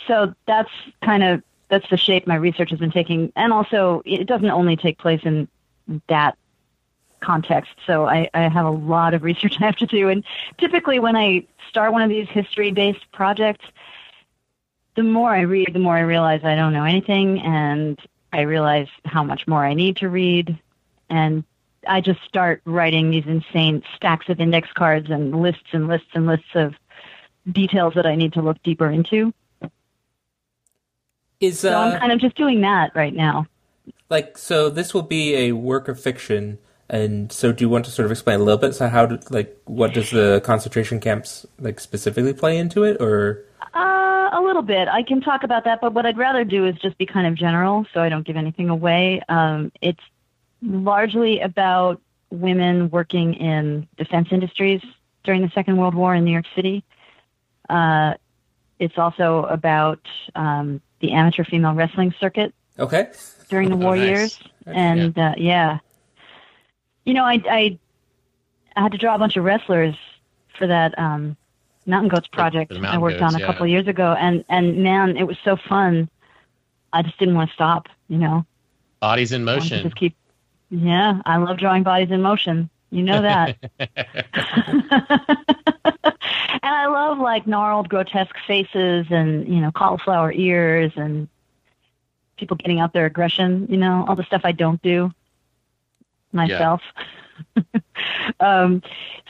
so 0.08 0.34
that's 0.48 0.72
kind 1.04 1.24
of 1.24 1.44
that's 1.70 1.88
the 1.92 1.98
shape 1.98 2.26
my 2.26 2.36
research 2.36 2.72
has 2.72 2.80
been 2.80 2.92
taking, 2.92 3.32
and 3.36 3.54
also 3.54 4.02
it 4.04 4.26
doesn't 4.26 4.50
only 4.50 4.76
take 4.76 4.98
place 4.98 5.22
in 5.24 5.48
that 6.10 6.40
context. 7.20 7.72
So 7.86 8.08
I, 8.08 8.32
I 8.34 8.50
have 8.50 8.66
a 8.66 8.72
lot 8.72 9.14
of 9.14 9.22
research 9.22 9.58
I 9.62 9.66
have 9.66 9.76
to 9.76 9.86
do, 9.86 10.10
and 10.10 10.24
typically 10.58 10.98
when 10.98 11.16
I 11.16 11.46
start 11.70 11.94
one 11.94 12.02
of 12.02 12.10
these 12.10 12.28
history-based 12.30 13.12
projects, 13.12 13.66
the 14.96 15.04
more 15.04 15.30
I 15.30 15.42
read, 15.42 15.70
the 15.74 15.80
more 15.80 15.96
I 15.96 16.02
realize 16.02 16.42
I 16.44 16.56
don't 16.56 16.74
know 16.74 16.84
anything, 16.84 17.40
and 17.40 18.00
I 18.34 18.42
realize 18.42 18.88
how 19.06 19.24
much 19.24 19.48
more 19.48 19.66
I 19.66 19.74
need 19.74 19.98
to 19.98 20.10
read, 20.10 20.60
and 21.10 21.44
I 21.88 22.02
just 22.02 22.20
start 22.28 22.62
writing 22.66 23.10
these 23.10 23.26
insane 23.26 23.84
stacks 23.96 24.30
of 24.30 24.40
index 24.40 24.70
cards 24.74 25.10
and 25.10 25.42
lists 25.42 25.70
and 25.72 25.88
lists 25.88 26.10
and 26.14 26.28
lists 26.28 26.56
of 26.56 26.74
details 27.52 27.94
that 27.96 28.06
I 28.06 28.16
need 28.16 28.34
to 28.34 28.42
look 28.42 28.62
deeper 28.64 28.90
into. 28.90 29.34
Is 31.40 31.60
So 31.60 31.74
uh, 31.74 31.86
I'm 31.86 32.00
kind 32.00 32.12
of 32.12 32.20
just 32.20 32.36
doing 32.36 32.62
that 32.62 32.92
right 32.96 33.14
now. 33.14 33.48
like 34.10 34.38
so? 34.38 34.70
This 34.70 34.94
will 34.94 35.02
be 35.02 35.36
a 35.36 35.54
work 35.54 35.88
of 35.88 36.00
fiction, 36.00 36.60
and 36.92 37.32
so 37.32 37.52
do 37.52 37.64
you 37.64 37.70
want 37.70 37.86
to 37.86 37.92
sort 37.92 38.06
of 38.06 38.12
explain 38.12 38.40
a 38.40 38.44
little 38.44 38.60
bit? 38.60 38.76
So 38.76 38.88
how 38.88 39.06
do 39.08 39.18
like 39.32 39.58
what 39.66 39.94
does 39.96 40.12
the 40.12 40.42
concentration 40.46 41.00
camps 41.00 41.46
like 41.58 41.80
specifically 41.80 42.34
play 42.34 42.58
into 42.58 42.84
it, 42.84 43.02
or 43.02 43.44
Uh, 43.74 44.30
a 44.34 44.42
little 44.42 44.62
bit. 44.62 44.88
I 44.88 45.02
can 45.04 45.22
talk 45.22 45.44
about 45.44 45.64
that, 45.64 45.80
but 45.82 45.94
what 45.94 46.06
I'd 46.06 46.18
rather 46.18 46.44
do 46.44 46.66
is 46.66 46.76
just 46.76 46.98
be 46.98 47.06
kind 47.06 47.26
of 47.26 47.34
general, 47.36 47.86
so 47.94 48.02
I 48.02 48.10
don't 48.10 48.26
give 48.26 48.36
anything 48.38 48.70
away. 48.70 49.22
Um, 49.30 49.72
it's 49.82 50.00
largely 50.62 51.40
about 51.40 52.00
women 52.30 52.90
working 52.92 53.34
in 53.34 53.88
defense 53.98 54.28
industries 54.32 54.82
during 55.24 55.42
the 55.42 55.50
Second 55.50 55.78
World 55.78 55.96
War 55.96 56.14
in 56.16 56.24
New 56.24 56.32
York 56.32 56.46
City. 56.56 56.84
Uh, 57.70 58.14
it's 58.80 58.98
also 58.98 59.44
about 59.46 60.00
um, 60.36 60.82
the 61.00 61.12
amateur 61.14 61.44
female 61.44 61.74
wrestling 61.74 62.14
circuit 62.20 62.54
okay? 62.80 63.10
during 63.50 63.70
the 63.70 63.76
Oh, 63.82 63.86
war 63.88 63.96
nice. 63.96 64.08
years, 64.08 64.40
and 64.66 65.18
uh, 65.18 65.34
yeah, 65.38 65.80
you 67.06 67.14
know, 67.14 67.24
I, 67.24 67.42
I 67.50 67.80
I 68.76 68.82
had 68.82 68.92
to 68.92 68.98
draw 68.98 69.16
a 69.16 69.20
bunch 69.20 69.38
of 69.38 69.44
wrestlers 69.44 69.96
for 70.58 70.68
that 70.68 70.98
um, 70.98 71.36
Mountain 71.86 72.10
Goats 72.10 72.28
project 72.28 72.72
the 72.72 72.80
I 72.80 72.98
worked 72.98 73.20
Goats, 73.20 73.34
on 73.34 73.40
a 73.40 73.44
yeah. 73.44 73.46
couple 73.48 73.64
of 73.64 73.70
years 73.70 73.88
ago, 73.88 74.16
and 74.18 74.46
and 74.50 74.84
man, 74.84 75.18
it 75.18 75.24
was 75.24 75.38
so 75.44 75.56
fun. 75.58 76.10
I 76.94 77.02
just 77.02 77.18
didn't 77.18 77.36
want 77.36 77.50
to 77.50 77.54
stop. 77.54 77.88
You 78.08 78.18
know, 78.18 78.46
Bodies 79.00 79.32
in 79.32 79.48
I 79.48 79.54
wanted 79.54 79.70
to 79.70 79.76
motion. 79.76 79.84
just 79.84 79.96
keep. 79.96 80.16
Yeah, 80.70 81.22
I 81.26 81.38
love 81.38 81.58
drawing 81.58 81.84
bodies 81.84 82.12
in 82.12 82.22
motion. 82.22 82.70
You 82.92 83.04
know 83.04 83.22
that. 83.22 83.58
and 83.80 83.90
I 86.64 86.88
love 86.88 87.18
like 87.18 87.48
gnarled, 87.48 87.90
grotesque 87.90 88.36
faces 88.48 89.08
and 89.10 89.48
you 89.48 89.60
know 89.60 89.72
cauliflower 89.72 90.32
ears 90.32 90.94
and 90.96 91.28
people 92.38 92.58
getting 92.58 92.80
out 92.80 92.94
their 92.94 93.06
aggression. 93.06 93.68
You 93.70 93.78
know 93.78 94.06
all 94.08 94.16
the 94.16 94.24
stuff 94.24 94.42
I 94.44 94.52
don't 94.52 94.82
do 94.82 95.12
myself. 96.34 96.82
um, 98.40 98.82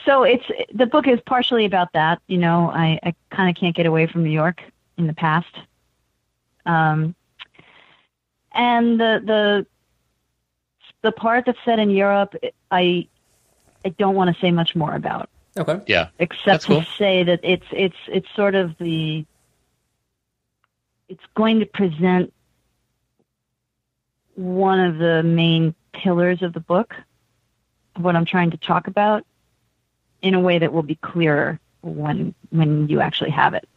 so 0.04 0.22
it's 0.22 0.44
the 0.74 0.86
book 0.86 1.06
is 1.08 1.20
partially 1.26 1.64
about 1.64 1.92
that. 1.92 2.20
You 2.26 2.38
know, 2.38 2.70
I, 2.70 2.98
I 3.02 3.14
kind 3.30 3.48
of 3.50 3.60
can't 3.60 3.74
get 3.74 3.86
away 3.86 4.06
from 4.06 4.24
New 4.24 4.30
York 4.30 4.62
in 4.96 5.06
the 5.06 5.14
past. 5.14 5.54
Um, 6.66 7.14
and 8.52 9.00
the 9.00 9.22
the 9.24 9.66
the 11.02 11.12
part 11.12 11.46
that's 11.46 11.58
set 11.64 11.78
in 11.78 11.90
Europe, 11.90 12.34
I 12.70 13.08
I 13.84 13.90
don't 13.90 14.14
want 14.14 14.34
to 14.34 14.40
say 14.40 14.50
much 14.50 14.76
more 14.76 14.94
about 14.94 15.28
Okay. 15.56 15.80
yeah. 15.86 16.08
except 16.18 16.44
That's 16.46 16.64
cool. 16.64 16.80
to 16.82 16.86
say 16.96 17.24
that 17.24 17.40
it's 17.42 17.66
it's 17.72 17.96
it's 18.08 18.28
sort 18.34 18.54
of 18.54 18.76
the 18.78 19.24
it's 21.08 21.24
going 21.34 21.60
to 21.60 21.66
present 21.66 22.32
one 24.34 24.80
of 24.80 24.96
the 24.96 25.22
main 25.22 25.74
pillars 25.92 26.42
of 26.42 26.52
the 26.52 26.60
book 26.60 26.94
what 27.96 28.16
I'm 28.16 28.24
trying 28.24 28.50
to 28.52 28.56
talk 28.56 28.86
about 28.86 29.24
in 30.22 30.34
a 30.34 30.40
way 30.40 30.58
that 30.58 30.72
will 30.72 30.82
be 30.82 30.94
clearer 30.96 31.58
when 31.82 32.34
when 32.50 32.88
you 32.88 33.00
actually 33.00 33.30
have 33.30 33.54
it. 33.54 33.68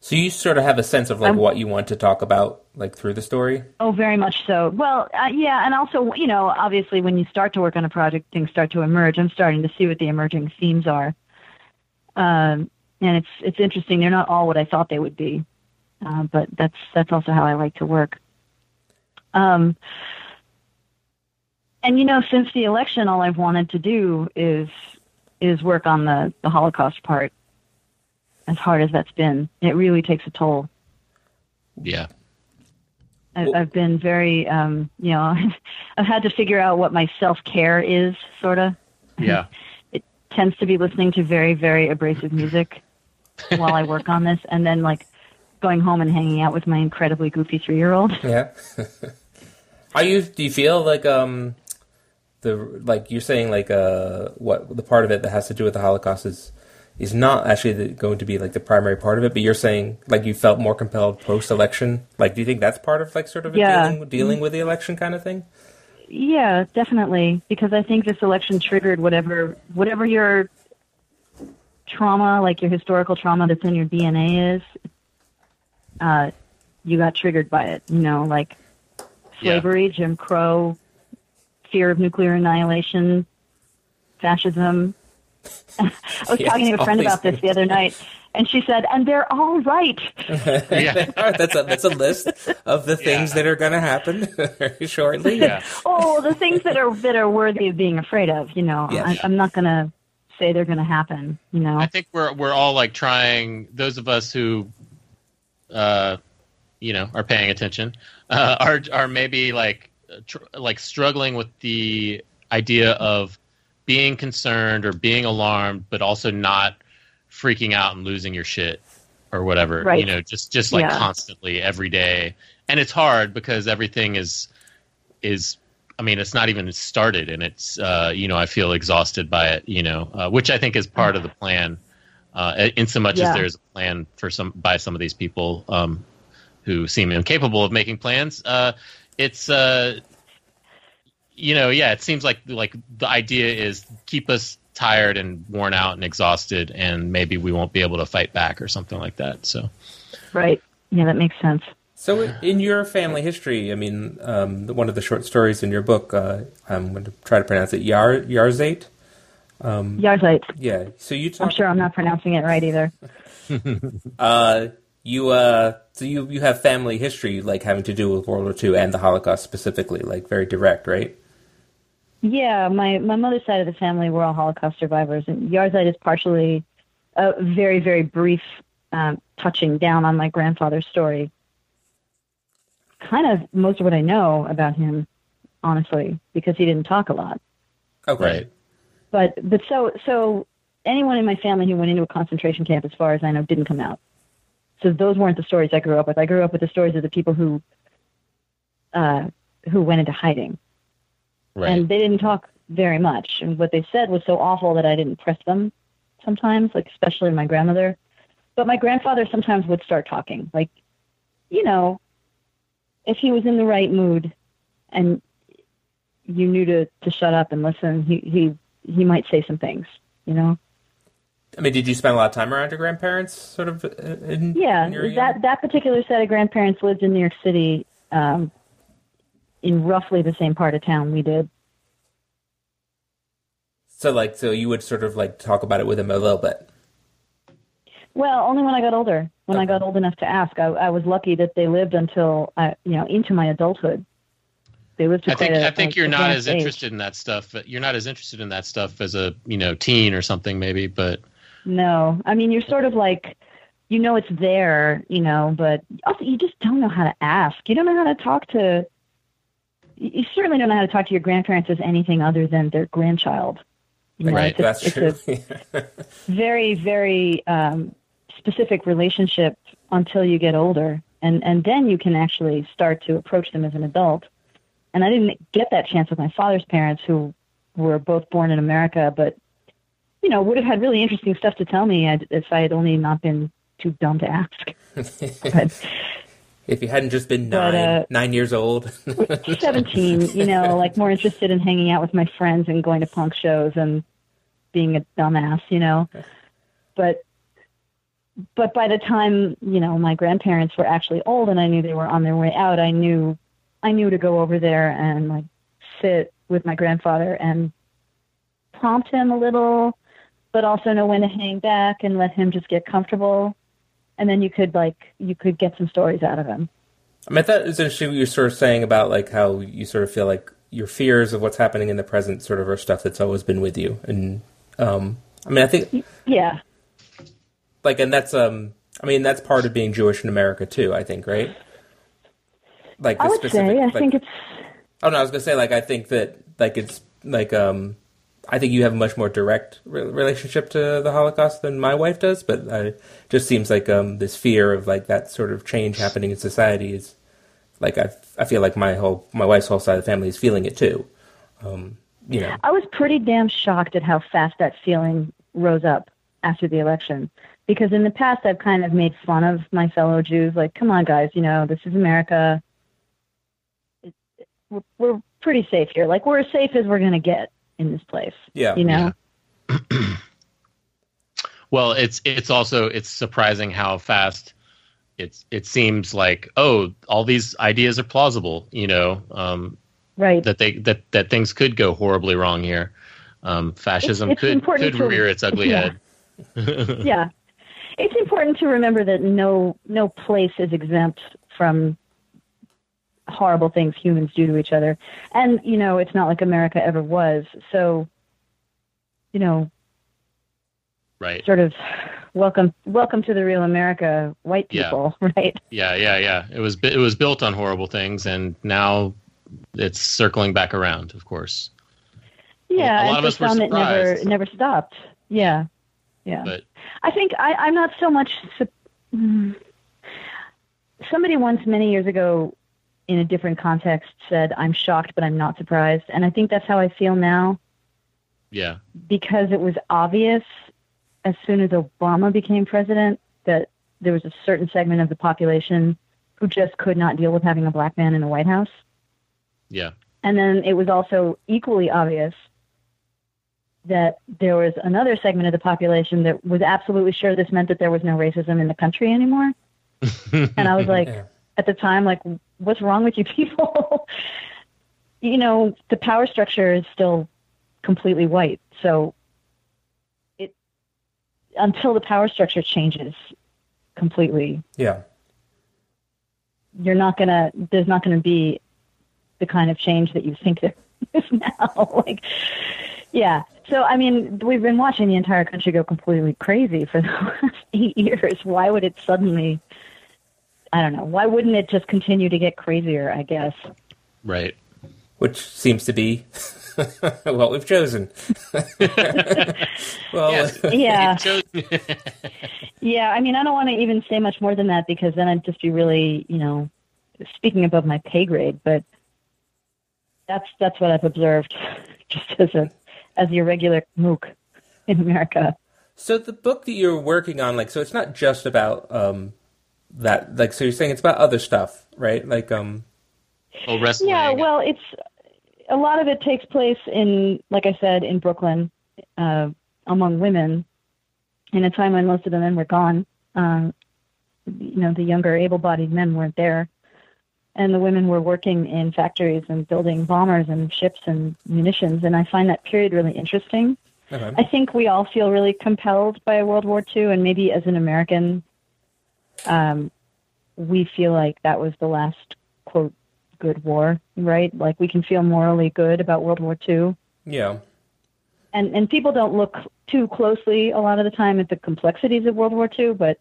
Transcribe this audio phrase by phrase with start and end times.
[0.00, 2.22] So you sort of have a sense of like Um, what you want to talk
[2.22, 3.64] about, like through the story.
[3.80, 4.70] Oh, very much so.
[4.70, 7.88] Well, uh, yeah, and also, you know, obviously, when you start to work on a
[7.88, 9.18] project, things start to emerge.
[9.18, 11.14] I'm starting to see what the emerging themes are,
[12.14, 13.98] um, and it's it's interesting.
[13.98, 15.44] They're not all what I thought they would be,
[16.04, 18.20] uh, but that's that's also how I like to work.
[19.34, 19.76] Um,
[21.82, 24.68] and you know, since the election, all I've wanted to do is
[25.40, 27.32] is work on the the Holocaust part.
[28.46, 30.68] As hard as that's been, it really takes a toll.
[31.82, 32.06] Yeah.
[33.36, 35.36] I- Well- I've been very, um, you know,
[35.96, 38.74] I've had to figure out what my self care is, sort of.
[39.18, 39.46] Yeah.
[39.92, 42.82] It tends to be listening to very, very abrasive music
[43.56, 45.06] while I work on this, and then like
[45.60, 48.12] going home and hanging out with my incredibly goofy three year old.
[48.22, 48.48] Yeah.
[49.94, 50.22] Are you?
[50.22, 51.54] Do you feel like um,
[52.42, 55.64] the like you're saying like uh what the part of it that has to do
[55.64, 56.52] with the Holocaust is
[56.98, 59.54] is not actually the, going to be like the primary part of it, but you're
[59.54, 62.06] saying like you felt more compelled post election.
[62.18, 63.88] Like, do you think that's part of like sort of a Yeah.
[63.92, 65.44] dealing dealing with the election kind of thing?
[66.08, 70.48] Yeah, definitely, because I think this election triggered whatever whatever your
[71.86, 74.62] trauma, like your historical trauma that's in your DNA is.
[76.00, 76.30] Uh,
[76.84, 78.56] you got triggered by it, you know, like
[79.40, 79.52] Yeah.
[79.54, 80.76] slavery, Jim Crow,
[81.70, 83.26] fear of nuclear annihilation,
[84.20, 84.94] fascism.
[85.78, 85.92] I
[86.28, 87.96] was Yes, talking to a friend about this the other night,
[88.34, 91.04] and she said, "And they're all right." Yeah.
[91.16, 92.28] That's a that's a list
[92.66, 93.34] of the things Yeah.
[93.36, 94.26] that are going to happen
[94.58, 95.36] very shortly.
[95.38, 95.62] Yeah.
[95.86, 98.50] oh, the things that are that are worthy of being afraid of.
[98.56, 99.18] You know, Yes.
[99.22, 99.90] I, I'm not going to
[100.38, 101.38] say they're going to happen.
[101.52, 103.68] You know, I think we're we're all like trying.
[103.72, 104.68] Those of us who,
[105.72, 106.16] uh,
[106.80, 107.94] you know, are paying attention,
[108.30, 109.87] uh, are are maybe like
[110.26, 113.38] tr- like struggling with the idea of
[113.86, 116.76] being concerned or being alarmed, but also not
[117.30, 118.80] freaking out and losing your shit.
[119.30, 119.82] or whatever.
[119.82, 120.00] Right.
[120.00, 120.96] You know, just just like Yeah.
[120.96, 122.34] constantly every day,
[122.66, 124.48] and it's hard because everything is
[125.20, 125.58] is.
[125.98, 129.48] I mean, it's not even started, and it's uh, you know I feel exhausted by
[129.48, 129.68] it.
[129.68, 131.76] You know, uh, which I think is part of the plan.
[132.34, 133.28] Uh, in so much Yeah.
[133.28, 136.02] as there's a plan for some by some of these people um,
[136.62, 138.42] who seem incapable of making plans.
[139.18, 140.00] It's uh,
[141.34, 145.74] you know, yeah, it seems like like the idea is keep us tired and worn
[145.74, 149.16] out and exhausted, and maybe we won't be able to fight back or something like
[149.16, 149.44] that.
[149.44, 149.70] So,
[150.32, 150.62] Right.
[150.90, 151.62] Yeah, that makes sense.
[151.94, 155.82] So, in your family history, I mean, um, one of the short stories in your
[155.82, 158.86] book, uh, I'm going to try to pronounce it, Yar Yarzate.
[159.60, 160.44] Yarzite.
[160.56, 160.90] Yeah.
[160.98, 162.92] So you I'm sure I'm not pronouncing it right either.
[164.18, 164.68] Uh,
[165.02, 168.54] you uh, so you you have family history like having to do with World War
[168.62, 171.16] II and the Holocaust specifically, like very direct, right?
[172.20, 175.96] Yeah, my my mother's side of the family were all Holocaust survivors, and Yahrzeit is
[176.00, 176.64] partially
[177.16, 178.42] a very very brief
[178.92, 181.30] um, touching down on my grandfather's story.
[183.00, 185.06] Kind of most of what I know about him,
[185.62, 187.40] honestly, because he didn't talk a lot.
[188.08, 188.24] Okay.
[188.24, 188.52] Right.
[189.10, 190.46] But but so so
[190.84, 193.42] anyone in my family who went into a concentration camp, as far as I know,
[193.42, 194.00] didn't come out.
[194.82, 196.18] So those weren't the stories I grew up with.
[196.18, 197.62] I grew up with the stories of the people who
[198.92, 199.26] uh,
[199.70, 200.58] who went into hiding.
[201.54, 203.40] right, and they didn't talk very much.
[203.42, 205.72] And what they said was so awful that I didn't press them
[206.24, 207.96] sometimes, like especially my grandmother.
[208.54, 210.70] But my grandfather sometimes would start talking, like,
[211.48, 212.00] you know,
[213.06, 214.32] if he was in the right mood
[214.90, 215.22] and
[216.26, 219.86] you knew to, to shut up and listen, he, he, he might say some things,
[220.26, 220.58] you know?
[221.58, 223.84] I mean, did you spend a lot of time around your grandparents, sort of?
[223.84, 227.84] uh, In, Yeah, in that, that particular set of grandparents lived in New York City
[228.12, 228.52] um,
[229.62, 231.50] in roughly the same part of town we did.
[233.88, 236.38] So, like, so you would sort of like talk about it with them a little
[236.38, 236.70] bit.
[238.14, 239.28] Well, only when I got older.
[239.46, 242.52] When I got old enough to ask, I, I was lucky that they lived until
[242.56, 244.04] I, you know, into my adulthood.
[244.96, 246.56] They lived to I think quite a- I think a you're not as age.
[246.56, 247.54] interested in that stuff.
[247.66, 250.86] You're not as interested in that stuff as a you know teen or something maybe,
[250.86, 251.20] but
[251.64, 253.36] No, I mean you're sort of like,
[253.88, 257.56] you know, it's there, you know, but also you just don't know how to ask.
[257.66, 258.86] You don't know how to talk to.
[259.96, 262.86] You certainly don't know how to talk to your grandparents as anything other than their
[262.86, 263.58] grandchild.
[264.18, 265.82] You know, Right, it's a- That's it's true.
[266.28, 267.94] very very um,
[268.36, 269.58] specific relationship
[269.90, 273.74] until you get older and and then you can actually start to approach them as
[273.74, 274.24] an adult
[274.94, 277.34] and i didn't get that chance with my father's parents who
[277.76, 279.36] were both born in america but
[280.22, 282.96] you know would have had really interesting stuff to tell me if i had only
[282.96, 284.52] not been too dumb to ask.
[285.42, 285.80] But
[286.66, 288.90] if you hadn't just been But, nine, uh, nine years old.
[289.60, 293.06] 17 you know like more interested in hanging out with my friends and going to
[293.06, 294.02] punk shows and
[294.72, 296.08] being a dumbass you know?
[296.96, 297.22] But
[298.54, 301.94] but by the time you know my grandparents were actually old and i knew they
[301.94, 303.36] were on their way out i knew
[303.82, 305.44] i knew to go over there and like
[306.00, 307.72] sit with my grandfather and
[308.72, 309.97] prompt him a little
[310.58, 313.54] but also know when to hang back and let him just get comfortable
[314.18, 316.68] and then you could like you could get some stories out of him
[317.28, 319.28] I mean, I thought it was interesting what you were sort of saying about like
[319.28, 322.58] how you sort of feel like your fears of what's happening in the present sort
[322.58, 324.00] of are stuff that's always been with you.
[324.04, 324.40] And
[324.78, 326.60] um, I mean, I think yeah
[327.84, 330.94] like, and that's um, I mean, that's part of being Jewish in America too.
[330.94, 331.54] I think, right?
[332.98, 333.76] Like the i would specific.
[333.76, 334.26] say i like, think it's
[335.02, 337.96] Oh no, I was gonna say like I think that like it's like um
[338.48, 341.94] I think you have a much more direct re- relationship to the Holocaust than my
[341.94, 345.52] wife does, but uh, it just seems like um this fear of like that sort
[345.52, 347.14] of change happening in society is
[347.80, 350.36] like I I feel like my whole my wife's whole side of the family is
[350.36, 351.06] feeling it too.
[351.62, 356.10] Um, you know, I was pretty damn shocked at how fast that feeling rose up
[356.42, 357.30] after the election.
[357.66, 360.90] Because in the past, I've kind of made fun of my fellow Jews, like, come
[360.90, 362.62] on, guys, you know, this is America.
[364.02, 366.06] It, it, we're, we're pretty safe here.
[366.06, 369.12] Like, we're as safe as we're going to get in this place, yeah, you know?
[371.70, 374.54] Well, it's it's also it's surprising how fast
[375.18, 379.76] it's it seems like oh all these ideas are plausible you know um,
[380.16, 380.42] Right.
[380.44, 382.92] that they that that things could go horribly wrong here.
[383.42, 385.92] Um, fascism it's could could to- rear its ugly yeah.
[386.56, 387.00] head.
[387.04, 387.28] yeah.
[387.98, 391.20] It's important to remember that no no place is exempt
[391.56, 391.96] from
[393.28, 394.96] horrible things humans do to each other.
[395.32, 397.44] And, you know, it's not like America ever was.
[397.72, 398.08] So,
[399.32, 399.70] you know,
[401.20, 401.44] Right.
[401.44, 401.72] sort of
[402.34, 404.84] welcome welcome to the real America, white Yeah.
[404.84, 405.56] people, right?
[405.70, 406.46] Yeah, yeah, yeah.
[406.52, 409.14] It was it was built on horrible things, and now
[409.74, 411.14] it's circling back around.
[411.14, 411.70] Of course,
[412.68, 414.28] Yeah, A lot and of us were some it never surprised.
[414.28, 414.94] never stopped.
[415.28, 415.64] Yeah.
[416.24, 416.42] Yeah.
[416.44, 416.62] but
[417.02, 418.68] I think I, I'm not so much su-
[419.14, 419.56] mm.
[421.10, 422.54] somebody once many years ago
[423.08, 426.66] in a different context said i'm shocked but i'm not surprised and i think that's
[426.66, 427.58] how i feel now
[428.50, 428.76] Yeah.
[429.08, 430.42] because it was obvious
[431.24, 435.96] as soon as obama became president that there was a certain segment of the population
[436.36, 438.70] who just could not deal with having a black man in the white house
[439.70, 439.90] Yeah.
[440.22, 442.34] and then it was also equally obvious
[443.84, 447.78] that there was another segment of the population that was absolutely sure this meant that
[447.78, 449.50] there was no racism in the country anymore
[450.32, 451.22] and I was like, Yeah.
[451.58, 452.20] At the time, like,
[452.58, 454.06] what's wrong with you people?
[455.20, 457.28] you know, the power structure is still
[457.82, 458.60] completely white.
[458.80, 459.14] So
[460.38, 460.54] it
[461.56, 463.14] until the power structure changes
[463.96, 465.02] completely, Yeah.
[466.80, 468.60] you're not gonna there's not gonna be
[469.40, 470.74] the kind of change that you think there
[471.14, 472.02] is now.
[472.06, 472.22] like
[473.12, 473.42] yeah.
[473.68, 477.08] So I mean, we've been watching the entire country go completely crazy for the
[477.42, 478.38] last eight years.
[478.44, 479.60] Why would it suddenly
[480.72, 481.04] I don't know.
[481.04, 483.54] Why wouldn't it just continue to get crazier, I guess?
[484.24, 484.54] Right.
[485.18, 486.24] Which seems to be
[487.24, 488.10] what we've chosen.
[490.12, 491.16] well, Yeah.
[491.16, 491.40] So-
[492.80, 495.26] Yeah, I mean, I don't want to even say much more than that because then
[495.28, 496.70] I'd just be really, you know,
[497.34, 498.60] speaking above my pay grade.
[498.62, 498.84] But
[500.28, 501.54] that's that's what I've observed,
[502.08, 502.70] just as a
[503.16, 504.30] as the irregular MOOC
[504.86, 505.56] in America.
[505.96, 509.32] So the book that you're working on, like, so it's not just about um
[509.96, 512.26] that, like, so you're saying it's about other stuff, right?
[512.26, 512.84] Like, um,
[513.66, 514.10] oh, wrestling.
[514.10, 514.80] Yeah, well, it's
[515.68, 518.70] a lot of it takes place in, like I said, in Brooklyn,
[519.16, 519.50] uh,
[519.86, 520.64] among women,
[521.52, 523.06] in a time when most of the men were gone.
[523.34, 523.74] Um,
[524.58, 526.68] you know, the younger, able-bodied men weren't there,
[527.54, 532.04] and the women were working in factories and building bombers and ships and munitions.
[532.04, 533.76] And I find that period really interesting.
[534.10, 534.32] okay.
[534.36, 537.76] I think we all feel really compelled by World War II, and maybe as an
[537.76, 538.42] American,
[539.46, 539.90] um,
[540.56, 542.92] we feel like that was the last quote
[543.38, 544.56] good war, right?
[544.56, 547.58] Like we can feel morally good about World War II, yeah,
[548.52, 552.26] and and people don't look too closely a lot of the time at the complexities
[552.26, 553.18] of World War II, but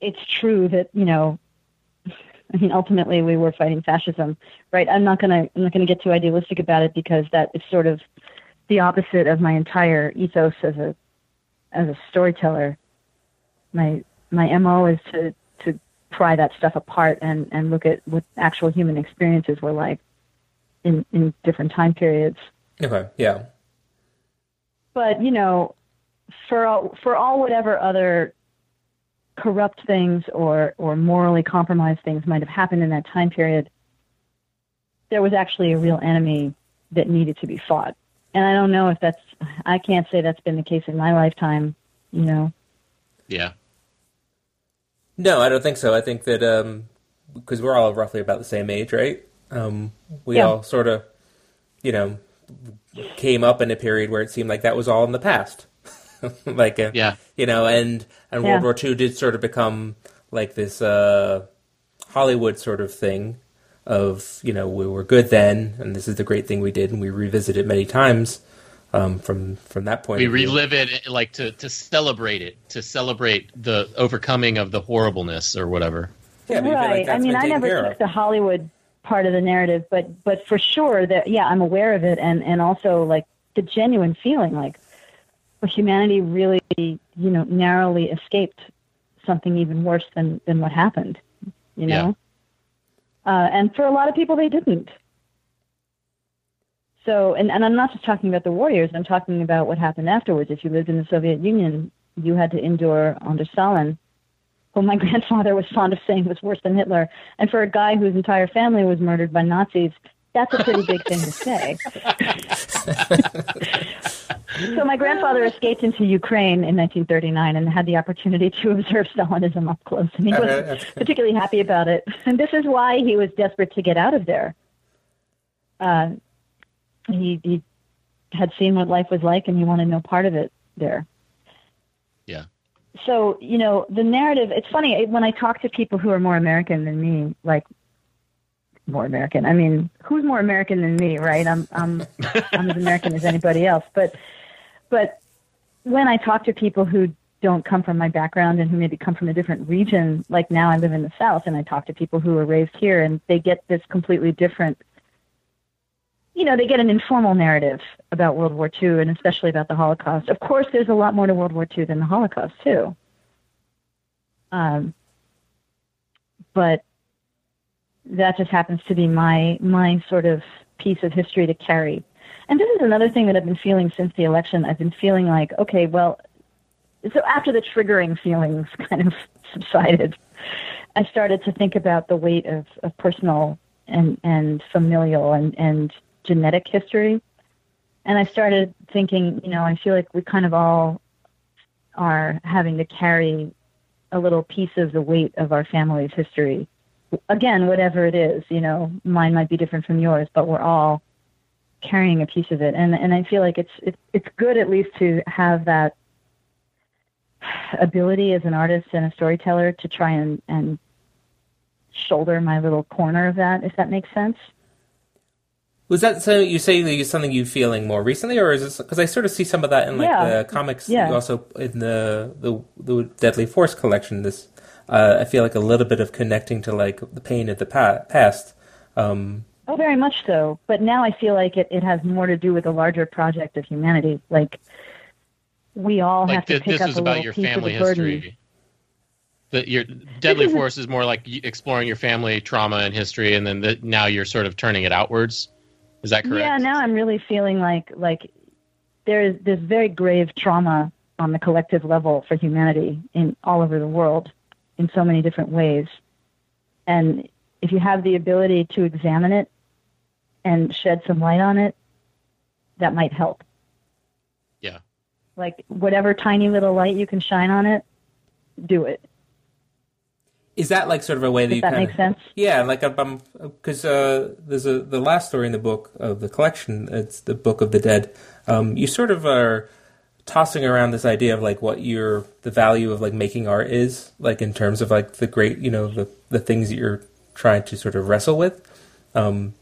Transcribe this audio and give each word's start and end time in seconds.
it's 0.00 0.24
true 0.40 0.68
that 0.68 0.90
you 0.92 1.04
know. 1.04 1.38
I 2.52 2.56
mean, 2.56 2.72
ultimately, 2.72 3.22
we 3.22 3.36
were 3.36 3.52
fighting 3.52 3.80
fascism, 3.80 4.36
right? 4.72 4.88
I'm 4.88 5.04
not 5.04 5.20
gonna, 5.20 5.48
I'm 5.54 5.62
not 5.62 5.72
gonna 5.72 5.86
get 5.86 6.02
too 6.02 6.10
idealistic 6.10 6.58
about 6.58 6.82
it 6.82 6.92
because 6.94 7.24
that 7.30 7.48
is 7.54 7.62
sort 7.70 7.86
of 7.86 8.00
the 8.66 8.80
opposite 8.80 9.28
of 9.28 9.40
my 9.40 9.52
entire 9.52 10.12
ethos 10.16 10.54
as 10.64 10.76
a 10.76 10.96
as 11.70 11.88
a 11.88 11.98
storyteller. 12.08 12.76
My 13.72 14.02
my 14.30 14.56
mo 14.58 14.86
is 14.86 14.98
to 15.12 15.34
to 15.64 15.78
pry 16.10 16.36
that 16.36 16.52
stuff 16.58 16.76
apart 16.76 17.18
and 17.22 17.48
and 17.52 17.70
look 17.70 17.86
at 17.86 18.00
what 18.06 18.24
actual 18.36 18.70
human 18.70 18.96
experiences 18.96 19.60
were 19.62 19.72
like 19.72 19.98
in 20.84 21.04
in 21.12 21.34
different 21.44 21.72
time 21.72 21.94
periods. 21.94 22.38
okay, 22.82 23.08
yeah, 23.16 23.44
But 24.94 25.22
you 25.22 25.30
know, 25.30 25.74
for 26.48 26.66
all, 26.66 26.96
for 27.02 27.16
all 27.16 27.40
whatever 27.40 27.78
other 27.78 28.34
corrupt 29.36 29.86
things 29.86 30.24
or 30.32 30.74
or 30.78 30.96
morally 30.96 31.42
compromised 31.42 32.00
things 32.02 32.26
might 32.26 32.42
have 32.42 32.48
happened 32.48 32.82
in 32.82 32.90
that 32.90 33.06
time 33.06 33.30
period, 33.30 33.70
there 35.10 35.22
was 35.22 35.32
actually 35.32 35.72
a 35.72 35.78
real 35.78 35.98
enemy 36.02 36.54
that 36.92 37.08
needed 37.08 37.36
to 37.38 37.46
be 37.46 37.56
fought. 37.56 37.96
And 38.34 38.44
I 38.44 38.52
don't 38.54 38.72
know 38.72 38.88
if 38.88 38.98
that's 39.00 39.20
I 39.66 39.78
can't 39.78 40.06
say 40.10 40.20
that's 40.20 40.40
been 40.40 40.56
the 40.56 40.62
case 40.62 40.84
in 40.86 40.96
my 40.96 41.12
lifetime, 41.12 41.74
you 42.12 42.22
know. 42.22 42.52
yeah. 43.28 43.52
No, 45.20 45.40
I 45.40 45.48
don't 45.48 45.62
think 45.62 45.76
so. 45.76 45.94
I 45.94 46.00
think 46.00 46.24
that 46.24 46.42
um, 46.42 46.88
because 47.34 47.60
we're 47.60 47.76
all 47.76 47.92
roughly 47.94 48.20
about 48.20 48.38
the 48.38 48.44
same 48.44 48.70
age, 48.70 48.92
right? 48.92 49.22
Um, 49.50 49.92
we 50.24 50.36
Yeah. 50.36 50.46
all 50.46 50.62
sort 50.62 50.88
of, 50.88 51.04
you 51.82 51.92
know, 51.92 52.18
came 53.16 53.44
up 53.44 53.60
in 53.60 53.70
a 53.70 53.76
period 53.76 54.10
where 54.10 54.22
it 54.22 54.30
seemed 54.30 54.48
like 54.48 54.62
that 54.62 54.76
was 54.76 54.88
all 54.88 55.04
in 55.04 55.12
the 55.12 55.18
past. 55.18 55.66
like, 56.46 56.78
uh, 56.78 56.90
Yeah. 56.94 57.16
you 57.36 57.46
know, 57.46 57.66
and 57.66 58.06
and 58.32 58.42
Yeah. 58.44 58.50
World 58.50 58.62
War 58.62 58.74
II 58.82 58.94
did 58.94 59.16
sort 59.16 59.34
of 59.34 59.40
become 59.40 59.96
like 60.30 60.54
this 60.54 60.80
uh, 60.80 61.46
Hollywood 62.08 62.58
sort 62.58 62.80
of 62.80 62.92
thing 62.92 63.36
of 63.86 64.40
you 64.42 64.52
know 64.52 64.68
we 64.68 64.86
were 64.86 65.04
good 65.04 65.30
then, 65.30 65.74
and 65.78 65.94
this 65.96 66.06
is 66.08 66.16
the 66.16 66.24
great 66.24 66.46
thing 66.46 66.60
we 66.60 66.72
did, 66.72 66.90
and 66.92 67.00
we 67.00 67.10
revisit 67.10 67.56
it 67.56 67.66
many 67.66 67.84
times 67.84 68.40
um, 68.92 69.18
from 69.18 69.56
from 69.56 69.84
that 69.84 70.04
point. 70.04 70.18
We 70.18 70.26
of 70.26 70.32
view. 70.32 70.46
relive 70.46 70.72
it 70.72 71.08
like 71.08 71.32
to, 71.32 71.52
to 71.52 71.68
celebrate 71.68 72.42
it, 72.42 72.56
to 72.70 72.82
celebrate 72.82 73.50
the 73.60 73.88
overcoming 73.96 74.58
of 74.58 74.70
the 74.70 74.80
horribleness 74.80 75.56
or 75.56 75.68
whatever. 75.68 76.10
Yeah, 76.48 76.60
but 76.60 76.70
you 76.70 76.76
feel 76.76 76.90
like. 76.90 77.08
I 77.08 77.18
mean, 77.18 77.36
I 77.36 77.46
never 77.46 77.88
took 77.88 77.98
the 77.98 78.06
Hollywood 78.06 78.68
part 79.02 79.26
of 79.26 79.32
the 79.32 79.40
narrative, 79.40 79.84
but 79.90 80.24
but 80.24 80.46
for 80.46 80.58
sure 80.58 81.06
that 81.06 81.28
yeah, 81.28 81.46
I'm 81.46 81.60
aware 81.60 81.94
of 81.94 82.04
it, 82.04 82.18
and 82.18 82.42
and 82.42 82.60
also 82.60 83.04
like 83.04 83.26
the 83.54 83.62
genuine 83.62 84.14
feeling 84.14 84.54
like 84.54 84.78
well, 85.60 85.70
humanity 85.70 86.20
really 86.20 86.60
you 86.76 86.98
know 87.16 87.44
narrowly 87.44 88.10
escaped 88.10 88.60
something 89.26 89.56
even 89.58 89.84
worse 89.84 90.04
than 90.14 90.40
than 90.46 90.60
what 90.60 90.72
happened, 90.72 91.18
you 91.76 91.86
Yeah. 91.86 92.02
know. 92.02 92.16
Uh, 93.26 93.48
and 93.52 93.74
for 93.76 93.84
a 93.84 93.90
lot 93.90 94.08
of 94.08 94.14
people, 94.14 94.34
they 94.34 94.48
didn't. 94.48 94.88
So, 97.06 97.34
and, 97.34 97.50
and 97.50 97.64
I'm 97.64 97.74
not 97.74 97.92
just 97.92 98.04
talking 98.04 98.28
about 98.28 98.44
the 98.44 98.52
warriors. 98.52 98.90
I'm 98.94 99.04
talking 99.04 99.42
about 99.42 99.66
what 99.66 99.78
happened 99.78 100.08
afterwards. 100.08 100.50
If 100.50 100.64
you 100.64 100.70
lived 100.70 100.88
in 100.88 100.98
the 100.98 101.06
Soviet 101.08 101.40
Union, 101.40 101.90
you 102.22 102.34
had 102.34 102.50
to 102.50 102.58
endure 102.58 103.16
under 103.22 103.44
Stalin 103.44 103.98
who 104.74 104.82
my 104.82 104.96
grandfather 105.04 105.54
was 105.54 105.66
fond 105.74 105.92
of 105.92 105.98
saying 106.06 106.24
was 106.24 106.42
worse 106.42 106.60
than 106.62 106.76
Hitler. 106.76 107.08
And 107.38 107.50
for 107.50 107.62
a 107.62 107.70
guy 107.70 107.96
whose 107.96 108.14
entire 108.14 108.46
family 108.46 108.84
was 108.84 109.00
murdered 109.00 109.32
by 109.32 109.42
Nazis, 109.42 109.92
that's 110.32 110.54
a 110.54 110.62
pretty 110.62 110.86
big 110.86 111.04
thing 111.06 111.18
to 111.18 111.32
say. 111.32 111.76
so 114.76 114.84
my 114.84 114.96
grandfather 114.96 115.42
escaped 115.44 115.82
into 115.82 116.04
Ukraine 116.04 116.62
in 116.62 116.76
1939 116.76 117.56
and 117.56 117.68
had 117.68 117.84
the 117.84 117.96
opportunity 117.96 118.50
to 118.62 118.70
observe 118.70 119.08
Stalinism 119.08 119.68
up 119.68 119.82
close. 119.84 120.08
And 120.14 120.26
he 120.28 120.32
was 120.32 120.42
that's- 120.42 120.84
particularly 120.94 121.34
happy 121.34 121.58
about 121.58 121.88
it. 121.88 122.04
And 122.26 122.38
this 122.38 122.50
is 122.52 122.64
why 122.64 122.98
he 122.98 123.16
was 123.16 123.30
desperate 123.36 123.74
to 123.74 123.82
get 123.82 123.96
out 123.96 124.14
of 124.14 124.24
there. 124.26 124.54
Uh, 125.80 126.10
he, 127.14 127.40
he 127.42 127.62
had 128.32 128.52
seen 128.58 128.74
what 128.74 128.88
life 128.88 129.06
was 129.10 129.22
like 129.22 129.48
and 129.48 129.58
he 129.58 129.64
wanted 129.64 129.88
no 129.88 130.00
part 130.00 130.26
of 130.26 130.34
it 130.34 130.52
there. 130.76 131.06
Yeah. 132.26 132.44
so 133.06 133.38
you 133.40 133.58
know 133.58 133.86
the 133.88 134.04
narrative 134.04 134.50
it's 134.52 134.68
funny 134.68 135.04
when 135.06 135.24
i 135.24 135.30
talk 135.32 135.62
to 135.62 135.68
people 135.68 135.98
who 135.98 136.10
are 136.10 136.20
more 136.20 136.36
american 136.36 136.84
than 136.84 137.00
me 137.00 137.34
like 137.42 137.64
more 138.86 139.04
american 139.04 139.46
i 139.46 139.52
mean 139.52 139.90
who's 140.04 140.24
more 140.24 140.38
american 140.38 140.80
than 140.80 140.96
me 140.96 141.18
right? 141.18 141.46
I'm 141.46 141.66
i'm 141.72 142.06
i'm 142.52 142.70
as 142.70 142.76
american 142.76 143.14
as 143.14 143.24
anybody 143.24 143.66
else. 143.66 143.84
But 143.94 144.14
but 144.90 145.20
when 145.82 146.08
i 146.08 146.16
talk 146.18 146.44
to 146.44 146.52
people 146.52 146.84
who 146.84 147.12
don't 147.42 147.64
come 147.64 147.82
from 147.82 147.96
my 147.96 148.08
background 148.08 148.60
and 148.60 148.70
who 148.70 148.76
maybe 148.76 148.96
come 148.96 149.14
from 149.14 149.28
a 149.28 149.34
different 149.34 149.68
region 149.68 150.24
like 150.28 150.50
now 150.50 150.70
i 150.70 150.76
live 150.76 150.92
in 150.92 151.02
the 151.02 151.12
south 151.18 151.44
and 151.46 151.56
i 151.56 151.62
talk 151.62 151.86
to 151.86 151.94
people 151.94 152.20
who 152.20 152.36
are 152.38 152.44
raised 152.44 152.76
here 152.76 153.02
and 153.02 153.20
they 153.28 153.38
get 153.38 153.64
this 153.68 153.82
completely 153.88 154.30
different 154.32 154.76
you 156.40 156.46
know, 156.46 156.56
they 156.56 156.66
get 156.66 156.80
an 156.80 156.88
informal 156.88 157.34
narrative 157.34 157.80
about 158.12 158.34
World 158.34 158.54
War 158.54 158.70
II 158.80 159.02
and 159.02 159.10
especially 159.10 159.50
about 159.50 159.68
the 159.68 159.74
Holocaust. 159.74 160.30
Of 160.30 160.40
course, 160.40 160.66
there's 160.72 160.88
a 160.88 160.94
lot 160.94 161.12
more 161.12 161.26
to 161.26 161.34
World 161.34 161.52
War 161.52 161.68
II 161.76 161.84
than 161.84 161.98
the 161.98 162.06
Holocaust, 162.06 162.54
too. 162.64 162.96
Um, 164.50 164.94
but 166.54 166.82
that 168.06 168.38
just 168.38 168.50
happens 168.50 168.80
to 168.88 168.94
be 168.94 169.06
my 169.06 169.58
my 169.60 170.02
sort 170.08 170.24
of 170.24 170.42
piece 170.78 171.02
of 171.02 171.12
history 171.12 171.46
to 171.46 171.52
carry. 171.52 172.02
And 172.48 172.58
this 172.58 172.70
is 172.70 172.80
another 172.80 173.10
thing 173.10 173.26
that 173.26 173.36
I've 173.36 173.44
been 173.44 173.54
feeling 173.56 173.92
since 173.94 174.10
the 174.16 174.24
election. 174.24 174.64
I've 174.64 174.78
been 174.78 174.94
feeling 174.98 175.26
like, 175.26 175.52
okay, 175.58 175.86
well, 175.86 176.18
so 177.12 177.20
after 177.26 177.52
the 177.52 177.60
triggering 177.60 178.18
feelings 178.18 178.66
kind 178.88 179.06
of 179.06 179.12
subsided, 179.52 180.16
I 180.96 181.04
started 181.04 181.44
to 181.44 181.52
think 181.52 181.76
about 181.76 182.08
the 182.08 182.16
weight 182.16 182.46
of, 182.46 182.64
of 182.82 182.96
personal 182.96 183.58
and, 183.86 184.18
and 184.24 184.62
familial 184.72 185.34
and, 185.34 185.54
and 185.58 185.92
genetic 186.24 186.66
history. 186.68 187.20
And 188.04 188.18
I 188.18 188.24
started 188.24 188.74
thinking, 188.92 189.40
you 189.44 189.50
know, 189.50 189.62
I 189.62 189.76
feel 189.76 189.94
like 189.94 190.12
we 190.14 190.22
kind 190.22 190.46
of 190.46 190.54
all 190.54 191.00
are 191.94 192.40
having 192.44 192.78
to 192.78 192.84
carry 192.84 193.52
a 194.12 194.18
little 194.18 194.42
piece 194.42 194.70
of 194.76 194.92
the 194.92 195.02
weight 195.02 195.34
of 195.36 195.52
our 195.52 195.64
family's 195.64 196.12
history. 196.12 196.66
Again, 197.28 197.66
whatever 197.66 198.06
it 198.06 198.14
is, 198.14 198.44
you 198.48 198.60
know, 198.60 198.90
mine 199.04 199.34
might 199.34 199.48
be 199.48 199.56
different 199.56 199.84
from 199.84 199.98
yours, 199.98 200.28
but 200.32 200.46
we're 200.46 200.60
all 200.60 201.02
carrying 201.82 202.22
a 202.22 202.26
piece 202.26 202.50
of 202.50 202.62
it. 202.62 202.74
And 202.74 202.94
and 202.94 203.12
I 203.12 203.24
feel 203.24 203.42
like 203.42 203.58
it's 203.58 203.70
it, 203.82 203.96
it's 204.12 204.28
good 204.36 204.56
at 204.56 204.70
least 204.70 204.90
to 204.98 205.22
have 205.26 205.64
that 205.64 205.96
ability 207.80 208.32
as 208.32 208.44
an 208.44 208.54
artist 208.54 208.88
and 208.92 209.06
a 209.06 209.14
storyteller 209.14 209.72
to 209.72 209.88
try 209.88 210.10
and 210.10 210.40
and 210.48 210.78
shoulder 211.92 212.40
my 212.40 212.60
little 212.60 212.84
corner 212.84 213.26
of 213.28 213.36
that, 213.36 213.64
if 213.64 213.74
that 213.76 213.90
makes 213.90 214.08
sense. 214.14 214.36
Was 215.90 216.00
that 216.02 216.22
so? 216.22 216.38
You 216.38 216.60
say 216.60 216.82
that 216.82 217.04
something 217.06 217.32
you 217.32 217.44
feeling 217.44 217.88
more 217.88 218.02
recently, 218.02 218.38
or 218.38 218.52
is 218.52 218.62
it 218.62 218.82
because 218.82 219.00
I 219.00 219.06
sort 219.06 219.24
of 219.26 219.32
see 219.32 219.42
some 219.42 219.64
of 219.64 219.70
that 219.70 219.88
in 219.88 219.98
like 219.98 220.08
Yeah. 220.08 220.38
the 220.38 220.44
comics, 220.44 220.88
Yeah. 220.88 221.12
also 221.12 221.44
in 221.56 221.80
the, 221.80 222.32
the 222.40 222.62
the 222.78 223.02
Deadly 223.18 223.44
Force 223.44 223.74
collection. 223.74 224.22
This 224.22 224.46
uh, 224.88 225.16
I 225.20 225.24
feel 225.24 225.42
like 225.42 225.56
a 225.56 225.60
little 225.60 225.84
bit 225.86 225.98
of 225.98 226.12
connecting 226.12 226.62
to 226.62 226.72
like 226.72 227.00
the 227.12 227.20
pain 227.20 227.48
of 227.48 227.58
the 227.58 227.66
pa- 227.66 228.04
past. 228.08 228.54
Um, 228.96 229.44
Oh, 229.66 229.74
very 229.76 229.96
much 229.96 230.14
so. 230.26 230.58
But 230.68 230.80
now 230.80 231.02
I 231.04 231.10
feel 231.12 231.34
like 231.34 231.56
it, 231.56 231.66
it 231.72 231.82
has 231.84 232.02
more 232.04 232.26
to 232.26 232.36
do 232.36 232.52
with 232.54 232.66
a 232.66 232.70
larger 232.72 233.04
project 233.06 233.56
of 233.56 233.64
humanity. 233.64 234.20
Like 234.30 234.60
we 235.74 236.00
all 236.00 236.26
have 236.28 236.36
like 236.36 236.46
to 236.46 236.52
th- 236.54 236.62
pick 236.62 236.72
this 236.74 236.80
up 236.82 236.88
is 236.90 236.96
a 236.98 237.00
about 237.00 237.10
little 237.16 237.24
your 237.24 237.32
piece 237.34 237.44
family 237.46 237.74
of 237.74 237.78
the 237.80 237.84
burden. 237.84 238.10
history. 238.10 238.38
The, 239.50 239.68
your 239.68 239.84
deadly 240.20 240.46
force 240.48 240.78
is 240.78 240.86
more 240.86 241.04
like 241.04 241.22
exploring 241.26 241.88
your 241.88 241.96
family 241.96 242.40
trauma 242.40 242.76
and 242.78 242.94
history, 242.94 243.34
and 243.34 243.44
then 243.44 243.60
the, 243.60 243.76
now 243.82 244.06
you're 244.06 244.24
sort 244.24 244.46
of 244.46 244.56
turning 244.56 244.84
it 244.84 244.92
outwards. 244.92 245.48
Is 246.02 246.10
that 246.10 246.24
correct? 246.24 246.40
Yeah, 246.40 246.56
now 246.58 246.80
I'm 246.80 246.92
really 246.92 247.18
feeling 247.18 247.60
like 247.60 247.92
like 247.94 248.30
there 249.04 249.22
is 249.22 249.36
this 249.42 249.58
very 249.58 249.88
grave 249.88 250.34
trauma 250.34 250.92
on 251.18 251.32
the 251.32 251.38
collective 251.38 251.84
level 251.84 252.24
for 252.26 252.36
humanity 252.36 253.00
in 253.12 253.36
all 253.44 253.60
over 253.60 253.78
the 253.78 253.86
world 253.86 254.32
in 254.78 254.90
so 254.94 255.04
many 255.04 255.20
different 255.20 255.50
ways. 255.50 255.86
And 256.86 257.28
if 257.60 257.72
you 257.72 257.78
have 257.78 258.02
the 258.02 258.14
ability 258.14 258.64
to 258.74 258.84
examine 258.84 259.32
it 259.32 259.50
and 260.44 260.74
shed 260.74 261.02
some 261.06 261.20
light 261.20 261.40
on 261.40 261.58
it, 261.58 261.76
that 262.78 262.94
might 262.94 263.12
help. 263.12 263.44
Yeah. 264.60 264.78
Like 265.36 265.64
whatever 265.68 266.14
tiny 266.14 266.48
little 266.48 266.72
light 266.72 266.96
you 266.96 267.06
can 267.06 267.20
shine 267.20 267.50
on 267.50 267.66
it, 267.66 267.84
do 268.64 268.84
it. 268.84 269.04
Is 270.60 270.68
that 270.68 270.88
like 270.88 271.02
sort 271.02 271.16
of 271.16 271.24
a 271.24 271.30
way 271.30 271.46
that 271.46 271.48
Does 271.48 271.56
you 271.56 271.60
that 271.62 271.72
kind 271.72 271.86
make 271.86 271.96
sense? 271.96 272.18
Yeah, 272.36 272.62
like 272.62 272.82
I'm 272.82 273.20
because 273.40 273.82
uh, 273.82 274.34
there's 274.46 274.66
a 274.66 274.80
the 274.80 275.00
last 275.00 275.28
story 275.28 275.46
in 275.46 275.52
the 275.52 275.58
book 275.58 275.90
of 275.98 276.20
the 276.20 276.28
collection. 276.28 276.86
It's 276.92 277.20
the 277.20 277.34
Book 277.34 277.62
of 277.62 277.72
the 277.72 277.78
Dead. 277.78 278.14
Um, 278.46 278.76
you 278.76 278.86
sort 278.86 279.10
of 279.10 279.24
are 279.24 279.70
tossing 280.26 280.66
around 280.66 280.90
this 280.90 281.06
idea 281.06 281.32
of 281.32 281.40
like 281.40 281.62
what 281.62 281.80
your 281.80 282.26
the 282.42 282.50
value 282.50 282.92
of 282.92 283.00
like 283.00 283.14
making 283.14 283.48
art 283.48 283.70
is, 283.70 284.12
like 284.18 284.42
in 284.42 284.52
terms 284.52 284.82
of 284.82 284.90
like 284.90 285.14
the 285.14 285.26
great 285.26 285.56
you 285.58 285.70
know 285.70 285.88
the 285.88 286.06
the 286.28 286.38
things 286.38 286.68
that 286.68 286.76
you're 286.76 287.00
trying 287.34 287.62
to 287.62 287.76
sort 287.76 287.94
of 287.94 288.08
wrestle 288.08 288.36
with. 288.36 288.60
Um, 289.14 289.54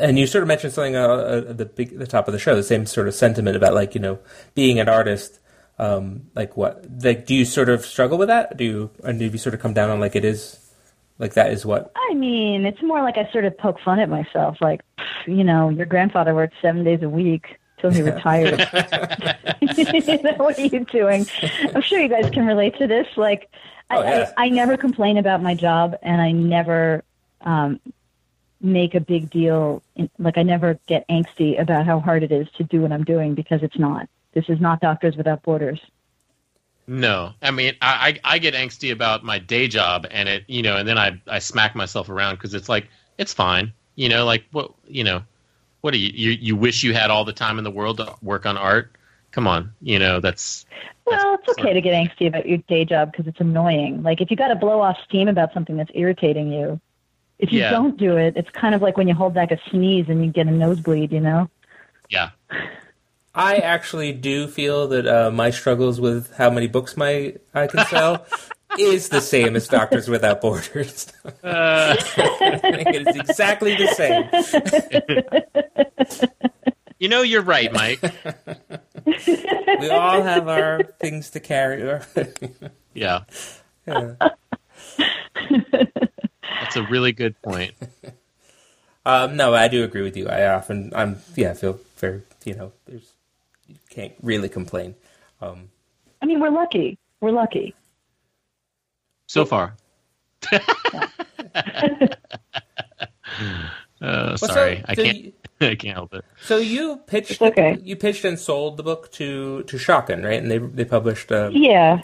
and 0.00 0.18
you 0.18 0.26
sort 0.26 0.42
of 0.42 0.48
mentioned 0.48 0.72
something 0.72 0.96
uh, 0.96 1.44
at 1.48 1.56
the 1.56 1.66
big, 1.66 1.96
the 1.96 2.06
top 2.08 2.26
of 2.26 2.32
the 2.32 2.40
show, 2.40 2.56
the 2.56 2.64
same 2.64 2.84
sort 2.86 3.06
of 3.06 3.14
sentiment 3.14 3.56
about 3.56 3.74
like 3.74 3.94
you 3.94 4.00
know 4.00 4.18
being 4.56 4.80
an 4.80 4.88
artist. 4.88 5.38
Um, 5.78 6.30
like 6.34 6.56
what? 6.56 6.84
Like, 7.02 7.26
do 7.26 7.34
you 7.34 7.44
sort 7.44 7.68
of 7.68 7.84
struggle 7.84 8.18
with 8.18 8.28
that? 8.28 8.56
Do 8.56 8.64
you, 8.64 8.90
and 9.02 9.18
do 9.18 9.26
you 9.26 9.38
sort 9.38 9.54
of 9.54 9.60
come 9.60 9.74
down 9.74 9.90
on 9.90 10.00
like 10.00 10.14
it 10.14 10.24
is, 10.24 10.58
like 11.18 11.34
that 11.34 11.52
is 11.52 11.66
what? 11.66 11.92
I 12.10 12.14
mean, 12.14 12.66
it's 12.66 12.82
more 12.82 13.02
like 13.02 13.16
I 13.16 13.30
sort 13.32 13.44
of 13.44 13.56
poke 13.56 13.80
fun 13.80 13.98
at 13.98 14.08
myself. 14.08 14.58
Like, 14.60 14.82
you 15.26 15.44
know, 15.44 15.68
your 15.70 15.86
grandfather 15.86 16.34
worked 16.34 16.54
seven 16.62 16.84
days 16.84 17.02
a 17.02 17.08
week 17.08 17.58
till 17.80 17.90
he 17.90 18.02
retired. 18.02 18.60
what 20.38 20.58
are 20.58 20.66
you 20.66 20.84
doing? 20.84 21.26
I'm 21.74 21.82
sure 21.82 22.00
you 22.00 22.08
guys 22.08 22.30
can 22.30 22.46
relate 22.46 22.76
to 22.78 22.86
this. 22.86 23.06
Like, 23.16 23.50
I, 23.90 23.96
Oh, 23.96 24.02
yeah. 24.02 24.32
I, 24.36 24.46
I 24.46 24.48
never 24.48 24.76
complain 24.76 25.18
about 25.18 25.42
my 25.42 25.54
job, 25.54 25.96
and 26.02 26.20
I 26.20 26.32
never 26.32 27.04
um, 27.42 27.80
make 28.60 28.94
a 28.94 29.00
big 29.00 29.30
deal. 29.30 29.82
In, 29.96 30.08
like, 30.18 30.38
I 30.38 30.42
never 30.42 30.78
get 30.86 31.06
angsty 31.08 31.60
about 31.60 31.86
how 31.86 32.00
hard 32.00 32.22
it 32.22 32.32
is 32.32 32.48
to 32.56 32.64
do 32.64 32.80
what 32.80 32.92
I'm 32.92 33.04
doing 33.04 33.34
because 33.34 33.62
it's 33.62 33.78
not. 33.78 34.08
This 34.32 34.48
is 34.48 34.60
not 34.60 34.80
Doctors 34.80 35.16
Without 35.16 35.42
Borders. 35.42 35.80
No, 36.86 37.32
I 37.40 37.50
mean, 37.52 37.74
I, 37.80 38.18
I 38.24 38.34
I 38.34 38.38
get 38.38 38.54
angsty 38.54 38.92
about 38.92 39.22
my 39.24 39.38
day 39.38 39.68
job, 39.68 40.06
and 40.10 40.28
it, 40.28 40.44
you 40.48 40.62
know, 40.62 40.76
and 40.76 40.88
then 40.88 40.98
I 40.98 41.20
I 41.28 41.38
smack 41.38 41.74
myself 41.76 42.08
around 42.08 42.36
because 42.36 42.54
it's 42.54 42.68
like 42.68 42.88
it's 43.18 43.32
fine, 43.32 43.72
you 43.94 44.08
know, 44.08 44.24
like 44.24 44.44
what, 44.50 44.72
you 44.88 45.04
know, 45.04 45.22
what 45.80 45.92
do 45.92 45.98
you, 45.98 46.10
you 46.12 46.30
you 46.32 46.56
wish 46.56 46.82
you 46.82 46.92
had 46.92 47.10
all 47.10 47.24
the 47.24 47.32
time 47.32 47.58
in 47.58 47.64
the 47.64 47.70
world 47.70 47.98
to 47.98 48.14
work 48.20 48.46
on 48.46 48.56
art? 48.58 48.96
Come 49.30 49.46
on, 49.46 49.72
you 49.80 49.98
know, 49.98 50.20
that's 50.20 50.66
Well, 51.06 51.34
it's 51.34 51.48
okay 51.58 51.72
to 51.72 51.80
get 51.80 51.94
angsty 51.94 52.26
about 52.28 52.48
your 52.48 52.58
day 52.58 52.84
job 52.84 53.12
because 53.12 53.26
it's 53.26 53.40
annoying. 53.40 54.02
Like 54.02 54.20
if 54.20 54.30
you 54.30 54.36
got 54.36 54.48
to 54.48 54.56
blow 54.56 54.80
off 54.80 54.98
steam 55.04 55.28
about 55.28 55.52
something 55.52 55.76
that's 55.76 55.90
irritating 55.94 56.52
you, 56.52 56.80
if 57.38 57.52
you 57.52 57.60
Yeah. 57.60 57.70
don't 57.70 57.96
do 57.96 58.16
it, 58.16 58.36
it's 58.36 58.50
kind 58.50 58.74
of 58.74 58.82
like 58.82 58.96
when 58.96 59.08
you 59.08 59.14
hold 59.14 59.34
back 59.34 59.50
a 59.52 59.58
sneeze 59.70 60.06
and 60.08 60.24
you 60.24 60.30
get 60.30 60.46
a 60.46 60.50
nosebleed. 60.50 61.12
You 61.12 61.20
know? 61.20 61.50
yeah, 62.08 62.30
I 63.34 63.56
actually 63.56 64.12
do 64.12 64.46
feel 64.46 64.88
that 64.88 65.06
uh, 65.06 65.30
my 65.30 65.50
struggles 65.50 66.00
with 66.00 66.32
how 66.36 66.50
many 66.50 66.66
books 66.66 66.96
my 66.96 67.34
I 67.54 67.66
can 67.66 67.86
sell 67.86 68.26
is 68.78 69.08
the 69.08 69.20
same 69.20 69.56
as 69.56 69.68
Doctors 69.68 70.08
Without 70.08 70.40
Borders. 70.40 71.10
uh, 71.42 71.96
it 72.18 73.06
is 73.06 73.16
exactly 73.16 73.74
the 73.76 73.88
same. 73.94 74.28
you 76.98 77.08
know, 77.08 77.22
you're 77.22 77.42
right, 77.42 77.72
Mike. 77.72 78.02
We 79.80 79.88
all 79.90 80.22
have 80.22 80.48
our 80.48 80.82
things 81.00 81.30
to 81.30 81.40
carry. 81.40 82.00
Yeah, 82.94 83.20
Yeah. 83.86 84.14
that's 86.60 86.76
a 86.76 86.82
really 86.90 87.12
good 87.12 87.40
point. 87.42 87.74
Um, 89.04 89.36
no, 89.36 89.54
I 89.54 89.68
do 89.68 89.82
agree 89.84 90.02
with 90.02 90.16
you. 90.16 90.28
I 90.28 90.46
often, 90.46 90.92
I'm, 90.94 91.18
yeah, 91.34 91.50
I 91.50 91.54
feel 91.54 91.80
very, 91.96 92.22
you 92.44 92.54
know, 92.54 92.72
there's, 92.86 93.02
you 93.02 93.08
can't 93.94 94.14
really 94.22 94.48
complain. 94.48 94.94
Um, 95.40 95.68
I 96.20 96.26
mean, 96.26 96.40
we're 96.40 96.50
lucky. 96.50 96.98
We're 97.20 97.30
lucky. 97.32 97.74
So 99.26 99.44
far. 99.44 99.76
uh, 104.00 104.36
so- 104.36 104.46
sorry, 104.46 104.82
I 104.86 104.94
so 104.94 105.02
can't. 105.04 105.18
you- 105.18 105.32
I 105.60 105.76
can't 105.76 105.94
help 105.94 106.12
it. 106.12 106.24
so 106.42 106.56
you 106.56 106.96
pitched, 107.06 107.30
It's 107.32 107.42
okay. 107.42 107.78
you 107.84 107.94
pitched 107.94 108.24
and 108.24 108.36
sold 108.38 108.76
the 108.76 108.82
book 108.82 109.12
to 109.12 109.62
to 109.64 109.76
Schocken, 109.76 110.24
right? 110.24 110.42
And 110.42 110.50
they 110.50 110.58
they 110.58 110.84
published, 110.84 111.30
uh, 111.30 111.50
Yeah. 111.52 112.02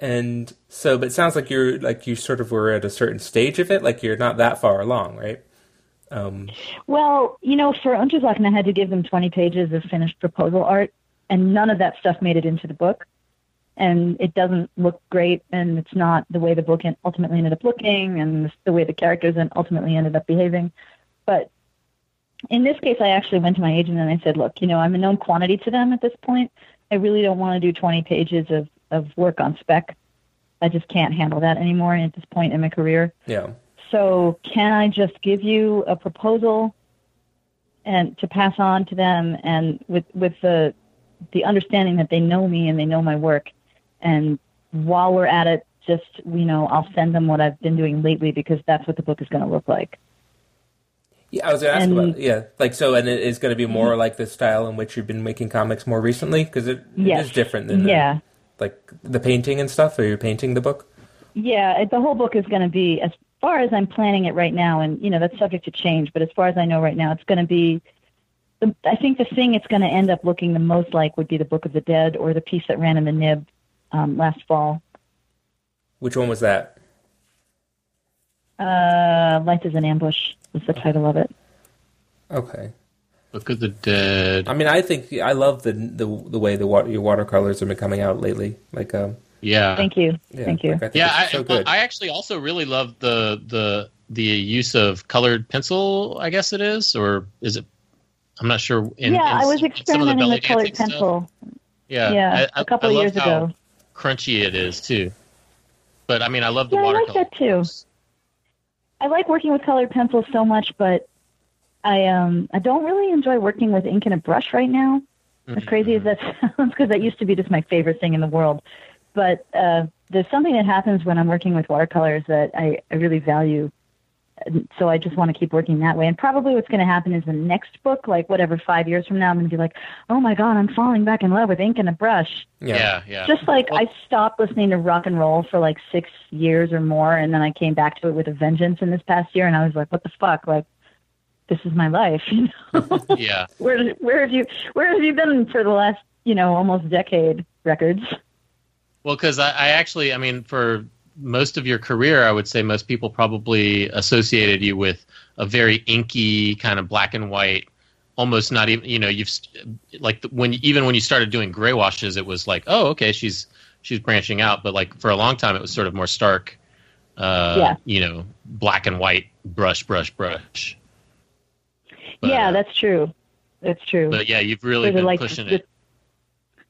and 0.00 0.52
so, 0.68 0.98
but 0.98 1.06
it 1.08 1.12
sounds 1.12 1.36
like 1.36 1.48
you're 1.48 1.78
like 1.78 2.08
you 2.08 2.16
sort 2.16 2.40
of 2.40 2.50
were 2.50 2.72
at 2.72 2.84
a 2.84 2.90
certain 2.90 3.20
stage 3.20 3.60
of 3.60 3.70
it, 3.70 3.84
like 3.84 4.02
you're 4.02 4.16
not 4.16 4.38
that 4.38 4.60
far 4.60 4.80
along, 4.80 5.16
right? 5.16 5.40
Um, 6.10 6.48
Well, 6.88 7.38
you 7.40 7.54
know, 7.54 7.72
for 7.82 7.92
Unterzakhn, 7.92 8.44
I 8.46 8.50
had 8.50 8.64
to 8.64 8.72
give 8.72 8.90
them 8.90 9.04
20 9.04 9.30
pages 9.30 9.72
of 9.72 9.84
finished 9.84 10.18
proposal 10.18 10.64
art, 10.64 10.92
and 11.30 11.52
none 11.54 11.70
of 11.70 11.78
that 11.78 11.98
stuff 11.98 12.20
made 12.20 12.36
it 12.36 12.44
into 12.44 12.66
the 12.66 12.74
book. 12.74 13.06
And 13.76 14.16
it 14.20 14.34
doesn't 14.34 14.70
look 14.76 15.00
great, 15.08 15.42
and 15.52 15.78
it's 15.78 15.94
not 15.94 16.26
the 16.30 16.40
way 16.40 16.52
the 16.52 16.62
book 16.62 16.82
ultimately 17.04 17.38
ended 17.38 17.52
up 17.52 17.62
looking, 17.62 18.18
and 18.20 18.50
the 18.64 18.72
way 18.72 18.82
the 18.82 18.92
characters 18.92 19.36
ultimately 19.54 19.96
ended 19.96 20.16
up 20.16 20.26
behaving. 20.26 20.72
But 21.26 21.50
in 22.50 22.64
this 22.64 22.78
case, 22.80 22.96
I 23.00 23.10
actually 23.10 23.40
went 23.40 23.56
to 23.56 23.62
my 23.62 23.72
agent 23.72 23.98
and 23.98 24.10
I 24.10 24.20
said, 24.22 24.36
look, 24.36 24.60
you 24.60 24.66
know, 24.66 24.78
I'm 24.78 24.94
a 24.94 24.98
known 24.98 25.16
quantity 25.16 25.56
to 25.58 25.70
them 25.70 25.92
at 25.92 26.00
this 26.00 26.14
point. 26.22 26.50
I 26.90 26.96
really 26.96 27.22
don't 27.22 27.38
want 27.38 27.60
to 27.60 27.72
do 27.72 27.78
20 27.78 28.02
pages 28.02 28.46
of, 28.50 28.68
of 28.90 29.08
work 29.16 29.40
on 29.40 29.56
spec. 29.60 29.96
I 30.62 30.68
just 30.68 30.88
can't 30.88 31.14
handle 31.14 31.40
that 31.40 31.56
anymore 31.56 31.94
at 31.94 32.14
this 32.14 32.24
point 32.30 32.52
in 32.52 32.60
my 32.60 32.68
career. 32.68 33.12
yeah. 33.26 33.50
So 33.90 34.38
can 34.42 34.72
I 34.72 34.88
just 34.88 35.18
give 35.22 35.42
you 35.42 35.82
a 35.86 35.96
proposal 35.96 36.74
and 37.86 38.18
to 38.18 38.28
pass 38.28 38.54
on 38.58 38.84
to 38.86 38.94
them 38.94 39.38
and 39.42 39.82
with 39.88 40.04
with 40.12 40.34
the 40.42 40.74
the 41.32 41.44
understanding 41.44 41.96
that 41.96 42.10
they 42.10 42.20
know 42.20 42.46
me 42.48 42.68
and 42.68 42.78
they 42.78 42.84
know 42.86 43.02
my 43.02 43.16
work 43.16 43.50
and 44.00 44.38
while 44.70 45.12
we're 45.14 45.26
at 45.26 45.46
it 45.46 45.66
just 45.86 46.04
you 46.26 46.44
know 46.44 46.66
I'll 46.66 46.88
send 46.94 47.14
them 47.14 47.26
what 47.26 47.40
I've 47.40 47.58
been 47.60 47.76
doing 47.76 48.02
lately 48.02 48.30
because 48.32 48.60
that's 48.66 48.86
what 48.86 48.96
the 48.96 49.02
book 49.02 49.20
is 49.22 49.28
going 49.28 49.42
to 49.44 49.50
look 49.50 49.66
like. 49.68 49.98
Yeah, 51.30 51.48
I 51.48 51.52
was 51.52 51.62
going 51.62 51.72
to 51.72 51.76
ask 51.76 51.88
And- 51.90 51.98
about 51.98 52.18
yeah, 52.20 52.42
like 52.58 52.74
so, 52.74 52.94
and 52.94 53.06
it 53.08 53.20
is 53.20 53.38
going 53.38 53.50
to 53.52 53.56
be 53.56 53.66
more 53.66 53.96
like 53.96 54.16
the 54.16 54.26
style 54.26 54.66
in 54.68 54.76
which 54.76 54.96
you've 54.96 55.06
been 55.06 55.22
making 55.22 55.50
comics 55.50 55.86
more 55.86 56.00
recently 56.00 56.44
because 56.44 56.66
it, 56.68 56.78
it 56.78 56.84
Yes. 56.96 57.26
is 57.26 57.32
different 57.32 57.68
than 57.68 57.82
the- 57.84 57.90
Yeah. 57.90 58.18
like 58.58 58.78
the 59.02 59.20
painting 59.20 59.60
and 59.60 59.70
stuff. 59.70 59.98
Are 59.98 60.04
you're 60.04 60.16
painting 60.18 60.54
the 60.54 60.60
book. 60.62 60.90
Yeah, 61.34 61.80
it, 61.82 61.90
the 61.90 62.00
whole 62.00 62.14
book 62.14 62.34
is 62.34 62.44
going 62.46 62.62
to 62.62 62.68
be, 62.68 63.00
as 63.00 63.10
far 63.40 63.58
as 63.60 63.72
I'm 63.72 63.86
planning 63.86 64.24
it 64.24 64.32
right 64.34 64.52
now, 64.54 64.80
and 64.80 65.00
you 65.02 65.10
know 65.10 65.18
that's 65.18 65.38
subject 65.38 65.64
to 65.66 65.70
change. 65.70 66.12
But 66.12 66.22
as 66.22 66.28
far 66.34 66.48
as 66.48 66.56
I 66.56 66.64
know 66.64 66.80
right 66.80 66.96
now, 66.96 67.12
it's 67.12 67.24
going 67.24 67.38
to 67.38 67.46
be. 67.46 67.80
The, 68.60 68.74
I 68.84 68.96
think 68.96 69.18
the 69.18 69.24
thing 69.24 69.54
it's 69.54 69.66
going 69.68 69.82
to 69.82 69.88
end 69.88 70.10
up 70.10 70.24
looking 70.24 70.52
the 70.52 70.58
most 70.58 70.92
like 70.92 71.16
would 71.16 71.28
be 71.28 71.38
the 71.38 71.44
Book 71.44 71.64
of 71.64 71.72
the 71.72 71.80
Dead 71.80 72.16
or 72.16 72.34
the 72.34 72.40
piece 72.40 72.64
that 72.68 72.78
ran 72.78 72.96
in 72.96 73.04
the 73.04 73.12
Nib 73.12 73.46
um, 73.92 74.16
last 74.16 74.42
fall. 74.48 74.82
Which 76.00 76.16
one 76.16 76.28
was 76.28 76.40
that? 76.40 76.78
Uh, 78.58 79.40
Life 79.44 79.64
is 79.64 79.74
an 79.74 79.84
Ambush 79.84 80.32
is 80.54 80.62
the 80.66 80.72
title 80.72 81.06
of 81.06 81.16
it. 81.16 81.30
Okay. 82.30 82.72
Book 83.32 83.48
of 83.50 83.60
the 83.60 83.68
Dead. 83.68 84.48
I 84.48 84.54
mean, 84.54 84.66
I 84.66 84.82
think 84.82 85.12
I 85.12 85.32
love 85.32 85.62
the 85.62 85.72
the 85.72 86.06
the 86.06 86.38
way 86.38 86.56
the 86.56 86.66
water, 86.66 86.90
your 86.90 87.02
watercolors 87.02 87.60
have 87.60 87.68
been 87.68 87.78
coming 87.78 88.00
out 88.00 88.20
lately. 88.20 88.56
Like, 88.72 88.94
um, 88.94 89.16
Yeah. 89.40 89.76
Thank 89.76 89.96
you, 89.96 90.18
yeah, 90.30 90.44
thank 90.44 90.64
you. 90.64 90.72
like, 90.72 90.82
I 90.82 90.90
yeah, 90.94 91.10
I, 91.12 91.26
so 91.26 91.44
good. 91.44 91.68
I 91.68 91.78
actually 91.78 92.08
also 92.08 92.38
really 92.38 92.64
love 92.64 92.98
the 92.98 93.40
the 93.46 93.90
the 94.10 94.22
use 94.22 94.74
of 94.74 95.06
colored 95.08 95.48
pencil. 95.48 96.18
I 96.20 96.30
guess 96.30 96.52
it 96.52 96.60
is, 96.60 96.96
or 96.96 97.26
is 97.40 97.56
it? 97.56 97.66
I'm 98.40 98.48
not 98.48 98.60
sure. 98.60 98.90
In, 98.96 99.14
yeah, 99.14 99.20
in 99.20 99.26
I 99.26 99.46
was 99.46 99.60
some 99.60 99.66
of 99.66 99.66
the 99.66 99.74
experimenting 99.80 100.30
with 100.30 100.42
colored 100.42 100.62
dancing 100.62 100.74
stuff. 100.74 100.88
pencil. 100.88 101.30
Yeah, 101.88 102.12
Yeah, 102.12 102.46
I, 102.54 102.58
I, 102.58 102.60
a 102.62 102.64
couple 102.64 102.90
years 102.92 103.14
how 103.16 103.22
ago. 103.24 103.52
Crunchy 103.94 104.42
it 104.42 104.54
is 104.54 104.80
too. 104.80 105.10
But 106.06 106.22
I 106.22 106.28
mean, 106.28 106.44
I 106.44 106.48
love 106.48 106.70
the 106.70 106.76
Yeah, 106.76 106.82
I 106.82 106.84
like 106.84 106.94
watercolor. 106.94 107.24
that 107.24 107.32
too. 107.36 107.64
I 109.00 109.06
like 109.08 109.28
working 109.28 109.52
with 109.52 109.62
colored 109.62 109.90
pencils 109.90 110.26
so 110.32 110.44
much, 110.44 110.72
but 110.78 111.08
I 111.84 112.06
um 112.06 112.48
I 112.52 112.58
don't 112.58 112.84
really 112.84 113.12
enjoy 113.12 113.38
working 113.38 113.72
with 113.72 113.86
ink 113.86 114.04
and 114.06 114.14
a 114.14 114.18
brush 114.18 114.52
right 114.52 114.68
now. 114.70 115.02
As 115.56 115.64
crazy 115.64 115.94
as 115.94 116.02
that 116.04 116.18
sounds, 116.56 116.70
because 116.70 116.90
that 116.90 117.00
used 117.00 117.18
to 117.20 117.24
be 117.24 117.34
just 117.34 117.50
my 117.50 117.62
favorite 117.62 118.00
thing 118.00 118.12
in 118.12 118.20
the 118.20 118.26
world. 118.26 118.62
But 119.14 119.46
uh, 119.54 119.86
there's 120.10 120.28
something 120.30 120.52
that 120.52 120.66
happens 120.66 121.04
when 121.06 121.16
I'm 121.18 121.26
working 121.26 121.54
with 121.54 121.68
watercolors 121.70 122.22
that 122.28 122.50
I, 122.54 122.80
I 122.90 122.96
really 122.96 123.18
value. 123.18 123.70
And 124.46 124.68
So 124.78 124.88
I 124.88 124.98
just 124.98 125.16
want 125.16 125.32
to 125.32 125.38
keep 125.38 125.52
working 125.52 125.78
that 125.80 125.96
way. 125.96 126.06
And 126.06 126.16
probably 126.16 126.54
what's 126.54 126.68
going 126.68 126.80
to 126.80 126.86
happen 126.86 127.12
is 127.12 127.24
the 127.24 127.32
next 127.32 127.82
book, 127.82 128.08
like 128.08 128.28
whatever, 128.28 128.58
five 128.58 128.88
years 128.88 129.06
from 129.06 129.18
now, 129.18 129.30
I'm 129.30 129.36
going 129.36 129.48
to 129.48 129.54
be 129.54 129.58
like, 129.58 129.74
oh 130.08 130.20
my 130.20 130.34
God, 130.34 130.56
I'm 130.56 130.68
falling 130.68 131.04
back 131.04 131.22
in 131.22 131.30
love 131.30 131.48
with 131.48 131.60
ink 131.60 131.78
and 131.78 131.88
a 131.88 131.92
brush. 131.92 132.46
Yeah, 132.60 133.02
yeah. 133.06 133.26
Just 133.26 133.46
like 133.48 133.70
Well- 133.70 133.80
I 133.80 133.86
stopped 134.06 134.40
listening 134.40 134.70
to 134.70 134.76
rock 134.76 135.06
and 135.06 135.18
roll 135.18 135.44
for 135.50 135.58
like 135.58 135.78
six 135.92 136.10
years 136.30 136.72
or 136.72 136.80
more, 136.80 137.16
and 137.16 137.32
then 137.32 137.42
I 137.42 137.50
came 137.52 137.74
back 137.74 138.00
to 138.00 138.08
it 138.08 138.12
with 138.14 138.28
a 138.28 138.32
vengeance 138.32 138.78
in 138.80 138.90
this 138.90 139.02
past 139.02 139.34
year, 139.34 139.46
and 139.46 139.56
I 139.56 139.64
was 139.66 139.74
like, 139.74 139.90
what 139.92 140.02
the 140.02 140.10
fuck? 140.20 140.46
Like, 140.46 140.66
this 141.48 141.58
is 141.64 141.72
my 141.72 141.88
life. 141.88 142.22
You 142.32 142.48
know? 142.74 143.00
yeah. 143.16 143.46
where 143.58 143.90
where 143.94 144.20
have 144.20 144.30
you 144.30 144.44
where 144.74 144.92
have 144.92 145.02
you 145.02 145.14
been 145.14 145.46
for 145.46 145.64
the 145.64 145.70
last 145.70 145.98
you 146.24 146.34
know 146.34 146.54
almost 146.54 146.88
decade? 146.90 147.46
Records. 147.64 148.02
Well, 149.02 149.16
because 149.16 149.38
I, 149.38 149.50
I 149.50 149.68
actually, 149.68 150.12
I 150.12 150.18
mean, 150.18 150.42
for 150.42 150.84
most 151.20 151.56
of 151.56 151.66
your 151.66 151.78
career, 151.78 152.24
I 152.24 152.32
would 152.32 152.46
say 152.48 152.62
most 152.62 152.88
people 152.88 153.10
probably 153.10 153.88
associated 153.90 154.62
you 154.62 154.76
with 154.76 155.04
a 155.36 155.46
very 155.46 155.76
inky 155.86 156.54
kind 156.54 156.78
of 156.78 156.88
black 156.88 157.14
and 157.14 157.30
white, 157.30 157.68
almost 158.16 158.52
not 158.52 158.68
even, 158.68 158.84
you 158.88 158.98
know, 158.98 159.08
you've 159.08 159.30
like 160.00 160.22
when 160.30 160.54
even 160.54 160.84
when 160.86 160.94
you 160.94 161.00
started 161.00 161.30
doing 161.30 161.50
gray 161.52 161.72
washes, 161.72 162.16
it 162.16 162.26
was 162.26 162.46
like, 162.46 162.64
oh, 162.66 162.88
okay, 162.88 163.12
she's 163.12 163.46
she's 163.82 163.98
branching 163.98 164.40
out, 164.40 164.62
but 164.62 164.74
like 164.74 164.98
for 165.00 165.10
a 165.10 165.16
long 165.16 165.36
time, 165.36 165.56
it 165.56 165.62
was 165.62 165.72
sort 165.72 165.86
of 165.86 165.94
more 165.94 166.06
stark, 166.06 166.58
uh, 167.16 167.54
Yeah. 167.58 167.76
you 167.84 168.00
know, 168.00 168.24
black 168.44 168.86
and 168.86 168.98
white 168.98 169.26
brush, 169.44 169.82
brush, 169.84 170.10
brush. 170.10 170.76
But, 172.20 172.30
yeah, 172.30 172.48
uh, 172.48 172.52
that's 172.52 172.74
true. 172.74 173.12
That's 173.60 173.84
true. 173.84 174.10
But 174.10 174.28
yeah, 174.28 174.40
you've 174.40 174.64
really 174.64 174.90
been 174.90 175.04
like, 175.04 175.20
pushing 175.20 175.46
the- 175.46 175.54
it. 175.54 175.68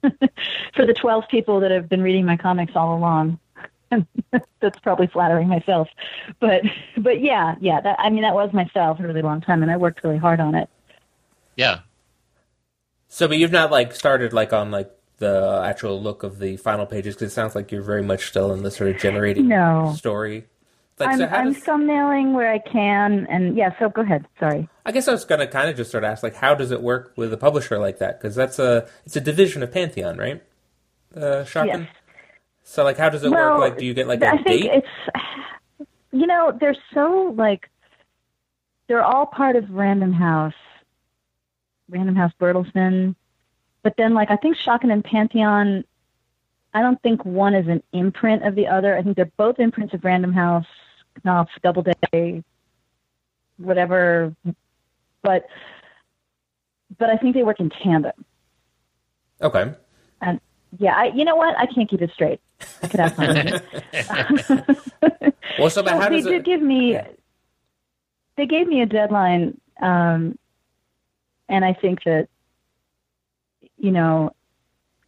for 0.75 0.87
the 0.87 0.95
12 0.95 1.25
people 1.29 1.61
that 1.61 1.71
have 1.71 1.89
been 1.89 2.03
reading 2.03 2.25
my 2.25 2.37
comics 2.37 2.77
all 2.77 2.97
along. 2.97 3.39
That's 4.61 4.79
probably 4.81 5.07
flattering 5.07 5.49
myself, 5.49 5.89
but 6.41 6.63
but 6.99 7.21
yeah, 7.21 7.55
yeah. 7.61 7.81
That, 7.81 7.99
I 7.99 8.11
mean, 8.11 8.23
that 8.23 8.35
was 8.35 8.51
my 8.53 8.67
style 8.67 8.95
for 8.95 9.05
a 9.05 9.07
really 9.07 9.23
long 9.23 9.41
time, 9.41 9.63
and 9.63 9.71
I 9.71 9.77
worked 9.77 10.05
really 10.05 10.19
hard 10.19 10.41
on 10.41 10.55
it. 10.55 10.69
Yeah. 11.57 11.81
So, 13.09 13.27
but 13.27 13.39
you've 13.39 13.53
not 13.53 13.71
like 13.71 13.95
started 13.95 14.33
like 14.33 14.53
on 14.53 14.71
like 14.71 14.91
the 15.19 15.63
actual 15.65 16.01
look 16.01 16.23
of 16.23 16.39
the 16.39 16.57
final 16.59 16.87
pages 16.87 17.15
because 17.15 17.33
it 17.33 17.35
sounds 17.35 17.55
like 17.55 17.73
you're 17.73 17.83
very 17.83 18.03
much 18.03 18.29
still 18.29 18.53
in 18.53 18.63
the 18.63 18.71
sort 18.71 18.91
of 18.91 18.99
generating 19.01 19.49
No. 19.49 19.95
story. 19.97 20.47
Like, 20.99 21.11
I'm, 21.11 21.19
so 21.19 21.27
how 21.29 21.37
I'm 21.37 21.53
does, 21.53 21.63
thumbnailing 21.63 22.33
where 22.33 22.53
I 22.53 22.59
can, 22.59 23.27
and 23.31 23.57
yeah. 23.57 23.79
So 23.79 23.89
go 23.89 24.03
ahead. 24.03 24.27
Sorry. 24.41 24.69
I 24.85 24.93
guess 24.93 25.07
I 25.07 25.13
was 25.13 25.25
gonna 25.25 25.47
kind 25.47 25.71
of 25.71 25.77
just 25.77 25.91
sort 25.91 26.03
of 26.05 26.11
ask 26.11 26.23
like, 26.23 26.35
how 26.35 26.55
does 26.55 26.71
it 26.73 26.83
work 26.83 27.13
with 27.17 27.33
a 27.33 27.37
publisher 27.37 27.79
like 27.79 27.99
that? 27.99 28.21
Because 28.21 28.35
that's 28.35 28.59
a 28.59 28.89
it's 29.07 29.15
a 29.15 29.21
division 29.21 29.63
of 29.63 29.73
Pantheon, 29.73 30.19
right? 30.19 30.43
Uh, 31.15 31.45
Schocken. 31.45 31.67
Yes. 31.67 31.89
So, 32.71 32.85
like, 32.85 32.99
how 32.99 33.09
does 33.09 33.25
it 33.25 33.31
Well, 33.31 33.53
work? 33.53 33.71
Like, 33.71 33.79
do 33.79 33.87
you 33.87 33.95
get 33.95 34.07
like 34.07 34.21
a 34.21 34.29
I 34.29 34.43
think 34.43 34.63
date? 34.63 34.85
it's, 34.85 35.89
you 36.13 36.27
know, 36.27 36.55
they're 36.61 36.77
so 36.93 37.35
like, 37.35 37.71
they're 38.89 39.03
all 39.03 39.25
part 39.25 39.57
of 39.57 39.71
Random 39.71 40.13
House, 40.13 40.53
Random 41.89 42.15
House 42.15 42.31
Bertelsmann, 42.39 43.15
but 43.83 43.95
then 43.97 44.13
like 44.13 44.31
I 44.31 44.37
think 44.37 44.59
Schocken 44.59 44.93
and 44.93 45.03
Pantheon, 45.03 45.83
I 46.75 46.83
don't 46.83 47.01
think 47.01 47.25
one 47.25 47.55
is 47.55 47.67
an 47.69 47.83
imprint 47.95 48.47
of 48.47 48.55
the 48.55 48.67
other. 48.67 48.99
I 48.99 49.03
think 49.03 49.17
they're 49.17 49.33
both 49.39 49.59
imprints 49.59 49.95
of 49.95 50.05
Random 50.05 50.35
House, 50.35 50.67
Knopf, 51.25 51.49
Doubleday, 51.63 52.45
whatever, 53.57 54.37
but 55.23 55.47
but 56.99 57.09
I 57.09 57.17
think 57.17 57.35
they 57.35 57.45
work 57.45 57.61
in 57.61 57.71
tandem. 57.71 58.13
Okay. 59.41 59.73
And 60.21 60.39
yeah, 60.79 60.95
I 60.95 61.07
you 61.15 61.25
know 61.25 61.37
what? 61.37 61.57
I 61.57 61.65
can't 61.65 61.89
keep 61.89 62.03
it 62.03 62.11
straight. 62.13 62.41
I 62.83 62.89
could 62.89 63.01
ask 63.01 63.19
my 63.19 63.53
Well, 65.59 65.71
so 65.71 65.83
but 65.83 65.93
Well, 65.93 66.01
how 66.01 66.09
they 66.09 66.17
does 66.17 66.25
did 66.25 66.35
it? 66.35 66.45
give 66.45 66.63
me 66.63 66.93
Yeah. 66.93 67.07
they 68.37 68.47
gave 68.47 68.67
me 68.69 68.83
a 68.83 68.87
deadline 68.87 69.61
um 69.81 70.39
and 71.49 71.65
i 71.65 71.73
think 71.73 72.03
that 72.05 72.29
you 73.77 73.91
know 73.91 74.33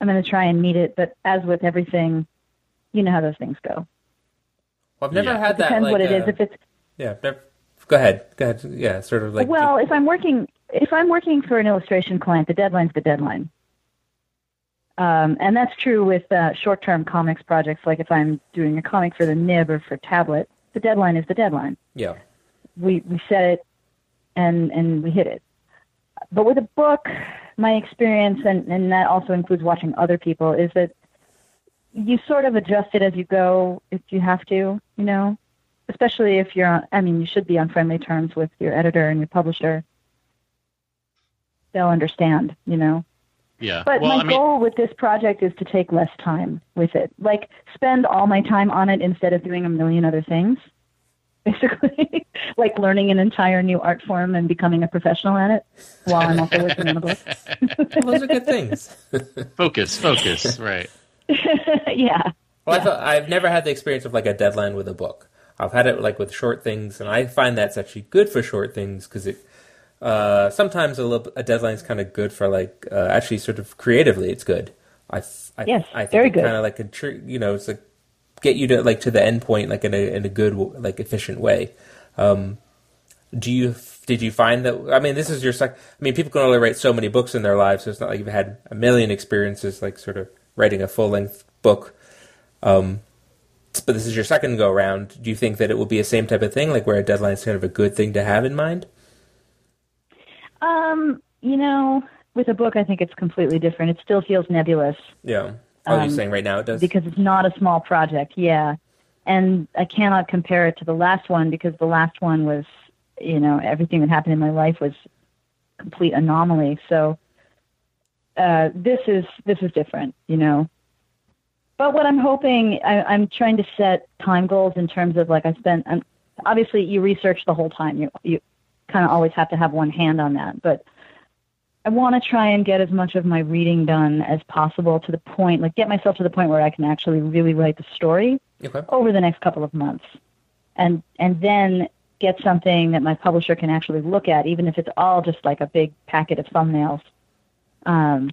i'm 0.01 0.07
going 0.09 0.23
to 0.23 0.29
try 0.29 0.45
and 0.45 0.61
meet 0.63 0.77
it 0.77 0.95
but 0.97 1.15
as 1.25 1.43
with 1.45 1.65
everything 1.65 2.27
you 2.93 3.03
know 3.03 3.11
how 3.11 3.21
those 3.21 3.37
things 3.39 3.57
go 3.67 3.87
Well, 5.01 5.09
I've 5.11 5.13
never 5.13 5.31
Yeah. 5.33 5.39
had 5.39 5.51
it 5.53 5.59
that. 5.59 5.69
depends 5.69 5.85
like, 5.85 5.93
what 5.93 6.01
it 6.01 6.13
is. 6.13 6.23
uh, 6.23 6.27
if 6.29 6.41
it's 6.41 6.55
Yeah. 6.99 7.15
Never, 7.23 7.39
go 7.89 7.97
ahead. 7.97 8.27
Go 8.37 8.51
ahead. 8.51 8.65
Yeah. 8.65 9.01
Sort 9.01 9.23
of 9.23 9.35
like. 9.35 9.49
well 9.49 9.77
if 9.79 9.91
i'm 9.91 10.07
working 10.07 10.49
if 10.73 10.93
i'm 10.93 11.09
working 11.09 11.43
for 11.43 11.59
an 11.59 11.67
illustration 11.67 12.19
client 12.19 12.47
the 12.49 12.55
deadline's 12.55 12.93
the 12.95 13.01
deadline 13.01 13.51
um, 15.01 15.37
and 15.41 15.57
that's 15.57 15.75
true 15.77 16.05
with 16.05 16.31
uh, 16.31 16.53
short-term 16.55 17.05
comics 17.05 17.43
projects 17.43 17.83
like 17.87 17.99
if 17.99 18.11
i'm 18.13 18.41
doing 18.53 18.79
a 18.79 18.83
comic 18.83 19.17
for 19.17 19.27
the 19.27 19.35
nib 19.35 19.69
or 19.71 19.81
for 19.81 19.97
tablet 19.97 20.49
the 20.75 20.81
deadline 20.81 21.17
is 21.17 21.27
the 21.27 21.35
deadline 21.35 21.77
yeah. 21.95 22.15
we 22.77 23.03
we 23.09 23.21
set 23.29 23.45
it 23.45 23.67
and 24.37 24.71
and 24.73 25.03
we 25.03 25.11
hit 25.11 25.27
it. 25.27 25.43
But 26.33 26.45
with 26.45 26.59
a 26.59 26.69
book, 26.77 27.09
my 27.57 27.75
experience 27.75 28.41
and 28.45 28.67
and 28.69 28.93
that 28.93 29.07
also 29.07 29.33
includes 29.33 29.63
watching 29.63 29.95
other 29.97 30.19
people 30.19 30.53
is 30.53 30.71
that 30.75 30.93
you 31.93 32.19
sort 32.27 32.45
of 32.45 32.55
adjust 32.55 32.91
it 32.95 33.03
as 33.03 33.15
you 33.15 33.25
go 33.25 33.83
if 33.91 34.01
you 34.11 34.21
have 34.21 34.45
to, 34.47 34.81
you 34.97 35.05
know, 35.05 35.37
especially 35.89 36.39
if 36.39 36.55
you're 36.55 36.69
on, 36.69 36.87
I 36.93 37.01
mean 37.01 37.21
you 37.21 37.27
should 37.27 37.47
be 37.47 37.59
on 37.59 37.69
friendly 37.69 37.99
terms 37.99 38.37
with 38.37 38.51
your 38.59 38.73
editor 38.73 39.09
and 39.09 39.21
your 39.21 39.27
publisher. 39.27 39.85
They'll 41.73 41.89
understand, 41.89 42.57
you 42.67 42.77
know. 42.77 43.05
Yeah. 43.61 43.83
But 43.85 44.01
well, 44.01 44.17
my 44.17 44.23
I 44.23 44.25
mean, 44.25 44.37
goal 44.37 44.59
with 44.59 44.75
this 44.75 44.91
project 44.97 45.43
is 45.43 45.53
to 45.59 45.65
take 45.65 45.93
less 45.93 46.11
time 46.19 46.61
with 46.75 46.95
it. 46.95 47.13
Like 47.19 47.49
spend 47.75 48.07
all 48.07 48.27
my 48.27 48.41
time 48.41 48.71
on 48.71 48.89
it 48.89 49.01
instead 49.01 49.33
of 49.33 49.45
doing 49.45 49.65
a 49.65 49.69
million 49.69 50.05
other 50.05 50.23
things. 50.23 50.59
Basically, 51.45 52.27
like 52.59 52.79
learning 52.79 53.11
an 53.11 53.19
entire 53.19 53.63
new 53.63 53.81
art 53.81 54.03
form 54.03 54.35
and 54.35 54.47
becoming 54.47 54.83
a 54.83 54.89
professional 54.89 55.39
at 55.39 55.51
it 55.51 55.65
while 56.05 56.29
I'm 56.29 56.39
also 56.39 56.63
working 56.63 56.89
on 56.89 56.97
a 56.99 57.01
book. 57.01 57.19
Well, 57.79 57.89
those 58.13 58.23
are 58.23 58.27
good 58.27 58.45
things. 58.45 58.95
focus, 59.57 59.97
focus, 59.97 60.59
right. 60.59 60.91
yeah. 61.29 62.33
Well, 62.67 62.79
I 62.79 62.85
thought, 62.85 63.01
I've 63.03 63.31
never 63.31 63.49
had 63.49 63.65
the 63.65 63.71
experience 63.71 64.05
of 64.05 64.13
like 64.13 64.27
a 64.27 64.35
deadline 64.35 64.75
with 64.75 64.87
a 64.87 64.93
book. 64.93 65.31
I've 65.59 65.73
had 65.73 65.87
it 65.87 66.03
like 66.03 66.19
with 66.19 66.31
short 66.31 66.63
things, 66.63 67.01
and 67.01 67.09
I 67.09 67.25
find 67.25 67.57
that's 67.57 67.79
actually 67.79 68.03
good 68.11 68.29
for 68.29 68.43
short 68.43 68.75
things 68.75 69.07
because 69.07 69.27
it 69.27 69.39
uh, 70.01 70.51
sometimes 70.51 70.99
a, 70.99 71.05
little, 71.05 71.33
a 71.37 71.43
deadline 71.43 71.75
is 71.75 71.83
kind 71.83 72.01
of 72.01 72.13
good 72.13 72.33
for 72.33 72.49
like 72.49 72.87
uh, 72.91 73.09
actually 73.11 73.39
sort 73.39 73.59
of 73.59 73.77
creatively 73.77 74.31
it's 74.31 74.45
good. 74.45 74.73
I, 75.11 75.23
I 75.59 75.65
Yes, 75.67 75.87
I 75.93 76.01
think 76.03 76.11
very 76.13 76.29
it 76.29 76.31
good. 76.31 76.45
Kind 76.45 76.57
of 76.57 76.63
like 76.63 76.79
a 76.79 76.85
tr- 76.85 77.09
you 77.27 77.39
know 77.39 77.55
it's 77.55 77.69
like 77.69 77.83
get 78.41 78.57
you 78.57 78.67
to 78.69 78.83
like 78.83 79.01
to 79.01 79.11
the 79.11 79.23
end 79.23 79.43
point 79.43 79.69
like 79.69 79.85
in 79.85 79.93
a 79.93 80.15
in 80.15 80.25
a 80.25 80.29
good 80.29 80.55
like 80.55 81.01
efficient 81.01 81.41
way. 81.41 81.73
Um, 82.17 82.59
do 83.39 83.53
you 83.53 83.75
did 84.07 84.23
you 84.23 84.33
find 84.33 84.65
that? 84.65 84.93
I 84.93 84.99
mean, 85.01 85.15
this 85.15 85.31
is 85.31 85.45
your 85.45 85.53
sec. 85.53 85.77
I 85.77 86.03
mean, 86.03 86.15
people 86.15 86.33
can 86.33 86.43
only 86.43 86.59
write 86.59 86.77
so 86.77 86.93
many 86.93 87.09
books 87.09 87.35
in 87.35 87.43
their 87.43 87.57
lives, 87.57 87.85
so 87.85 87.91
it's 87.91 88.01
not 88.01 88.09
like 88.09 88.19
you've 88.19 88.29
had 88.29 88.59
a 88.71 88.75
million 88.75 89.11
experiences 89.11 89.83
like 89.83 89.99
sort 89.99 90.17
of 90.17 90.29
writing 90.57 90.83
a 90.83 90.89
full 90.89 91.11
length 91.11 91.45
book. 91.63 91.95
Um, 92.63 93.01
but 93.87 93.93
this 93.95 94.07
is 94.07 94.17
your 94.17 94.25
second 94.25 94.57
go 94.57 94.71
around. 94.71 95.23
Do 95.23 95.31
you 95.31 95.37
think 95.37 95.59
that 95.59 95.71
it 95.71 95.79
will 95.79 95.87
be 95.87 95.99
the 95.99 96.05
same 96.05 96.27
type 96.27 96.43
of 96.43 96.53
thing, 96.53 96.71
like 96.71 96.87
where 96.87 96.97
a 96.97 97.05
deadline 97.05 97.35
is 97.35 97.45
kind 97.45 97.57
of 97.57 97.63
a 97.63 97.69
good 97.69 97.95
thing 97.95 98.13
to 98.15 98.25
have 98.25 98.45
in 98.45 98.55
mind? 98.55 98.87
Um, 100.61 101.23
you 101.41 101.57
know, 101.57 102.03
with 102.35 102.49
a 102.49 102.55
book, 102.55 102.77
I 102.77 102.85
think 102.85 103.01
it's 103.01 103.15
completely 103.15 103.59
different. 103.59 103.91
It 103.91 103.99
still 104.03 104.21
feels 104.23 104.47
nebulous 104.51 104.97
Yeah. 105.25 105.53
Oh, 105.87 105.95
you're 105.95 106.03
Um, 106.05 106.11
saying 106.11 106.31
right 106.31 106.45
now 106.45 106.59
it 106.59 106.67
does. 106.67 106.81
because 106.81 107.07
it's 107.07 107.17
not 107.19 107.47
a 107.47 107.53
small 107.59 107.81
project. 107.81 108.35
Yeah. 108.37 108.77
and 109.27 109.69
I 109.77 109.85
cannot 109.85 110.29
compare 110.29 110.67
it 110.67 110.77
to 110.79 110.85
the 110.85 110.95
last 110.95 111.29
one 111.29 111.51
because 111.51 111.75
the 111.79 111.85
last 111.87 112.21
one 112.21 112.47
was, 112.47 112.65
you 113.21 113.39
know, 113.39 113.59
everything 113.63 114.01
that 114.01 114.09
happened 114.09 114.33
in 114.33 114.39
my 114.39 114.51
life 114.51 114.81
was 114.81 114.93
complete 115.79 116.13
anomaly. 116.15 116.79
So 116.89 117.19
uh, 118.37 118.71
this 118.75 119.01
is 119.07 119.25
this 119.45 119.59
is 119.61 119.71
different, 119.73 120.15
you 120.27 120.37
know. 120.37 120.69
But 121.77 121.93
what 121.95 122.07
I'm 122.07 122.19
hoping, 122.19 122.81
I, 122.85 123.03
I'm 123.03 123.27
trying 123.29 123.57
to 123.59 123.65
set 123.77 124.07
time 124.23 124.47
goals 124.47 124.73
in 124.77 124.87
terms 124.89 125.17
of 125.17 125.29
like 125.29 125.45
I 125.47 125.53
spent. 125.55 125.87
Um, 125.87 126.03
obviously, 126.47 126.83
you 126.83 127.01
research 127.01 127.41
the 127.47 127.55
whole 127.55 127.71
time. 127.71 127.99
You 128.01 128.11
you 128.23 128.41
kind 128.91 129.05
of 129.05 129.11
always 129.11 129.33
have 129.33 129.49
to 129.51 129.57
have 129.57 129.73
one 129.73 129.91
hand 129.91 130.21
on 130.21 130.35
that, 130.35 130.61
but 130.63 130.85
I 131.85 131.89
want 131.89 132.23
to 132.23 132.29
try 132.29 132.49
and 132.49 132.65
get 132.65 132.81
as 132.81 132.91
much 132.91 133.15
of 133.15 133.25
my 133.25 133.39
reading 133.39 133.87
done 133.87 134.21
as 134.21 134.43
possible 134.45 135.01
to 135.01 135.13
the 135.13 135.19
point, 135.19 135.63
like 135.63 135.75
get 135.75 135.89
myself 135.89 136.17
to 136.17 136.23
the 136.23 136.31
point 136.31 136.51
where 136.51 136.61
I 136.61 136.71
can 136.71 136.85
actually 136.85 137.21
really 137.21 137.55
write 137.55 137.79
the 137.79 137.87
story 137.95 138.41
Okay. 138.63 138.83
over 138.91 139.13
the 139.13 139.21
next 139.21 139.41
couple 139.41 139.65
of 139.65 139.73
months, 139.73 140.05
and 140.77 141.03
and 141.19 141.41
then 141.41 141.89
get 142.19 142.39
something 142.43 142.91
that 142.91 143.03
my 143.03 143.15
publisher 143.15 143.57
can 143.57 143.71
actually 143.71 144.03
look 144.03 144.29
at, 144.29 144.47
even 144.47 144.69
if 144.69 144.77
it's 144.77 144.91
all 144.97 145.23
just 145.23 145.43
like 145.43 145.63
a 145.63 145.67
big 145.67 145.93
packet 146.07 146.39
of 146.39 146.45
thumbnails. 146.47 147.01
Um, 147.87 148.31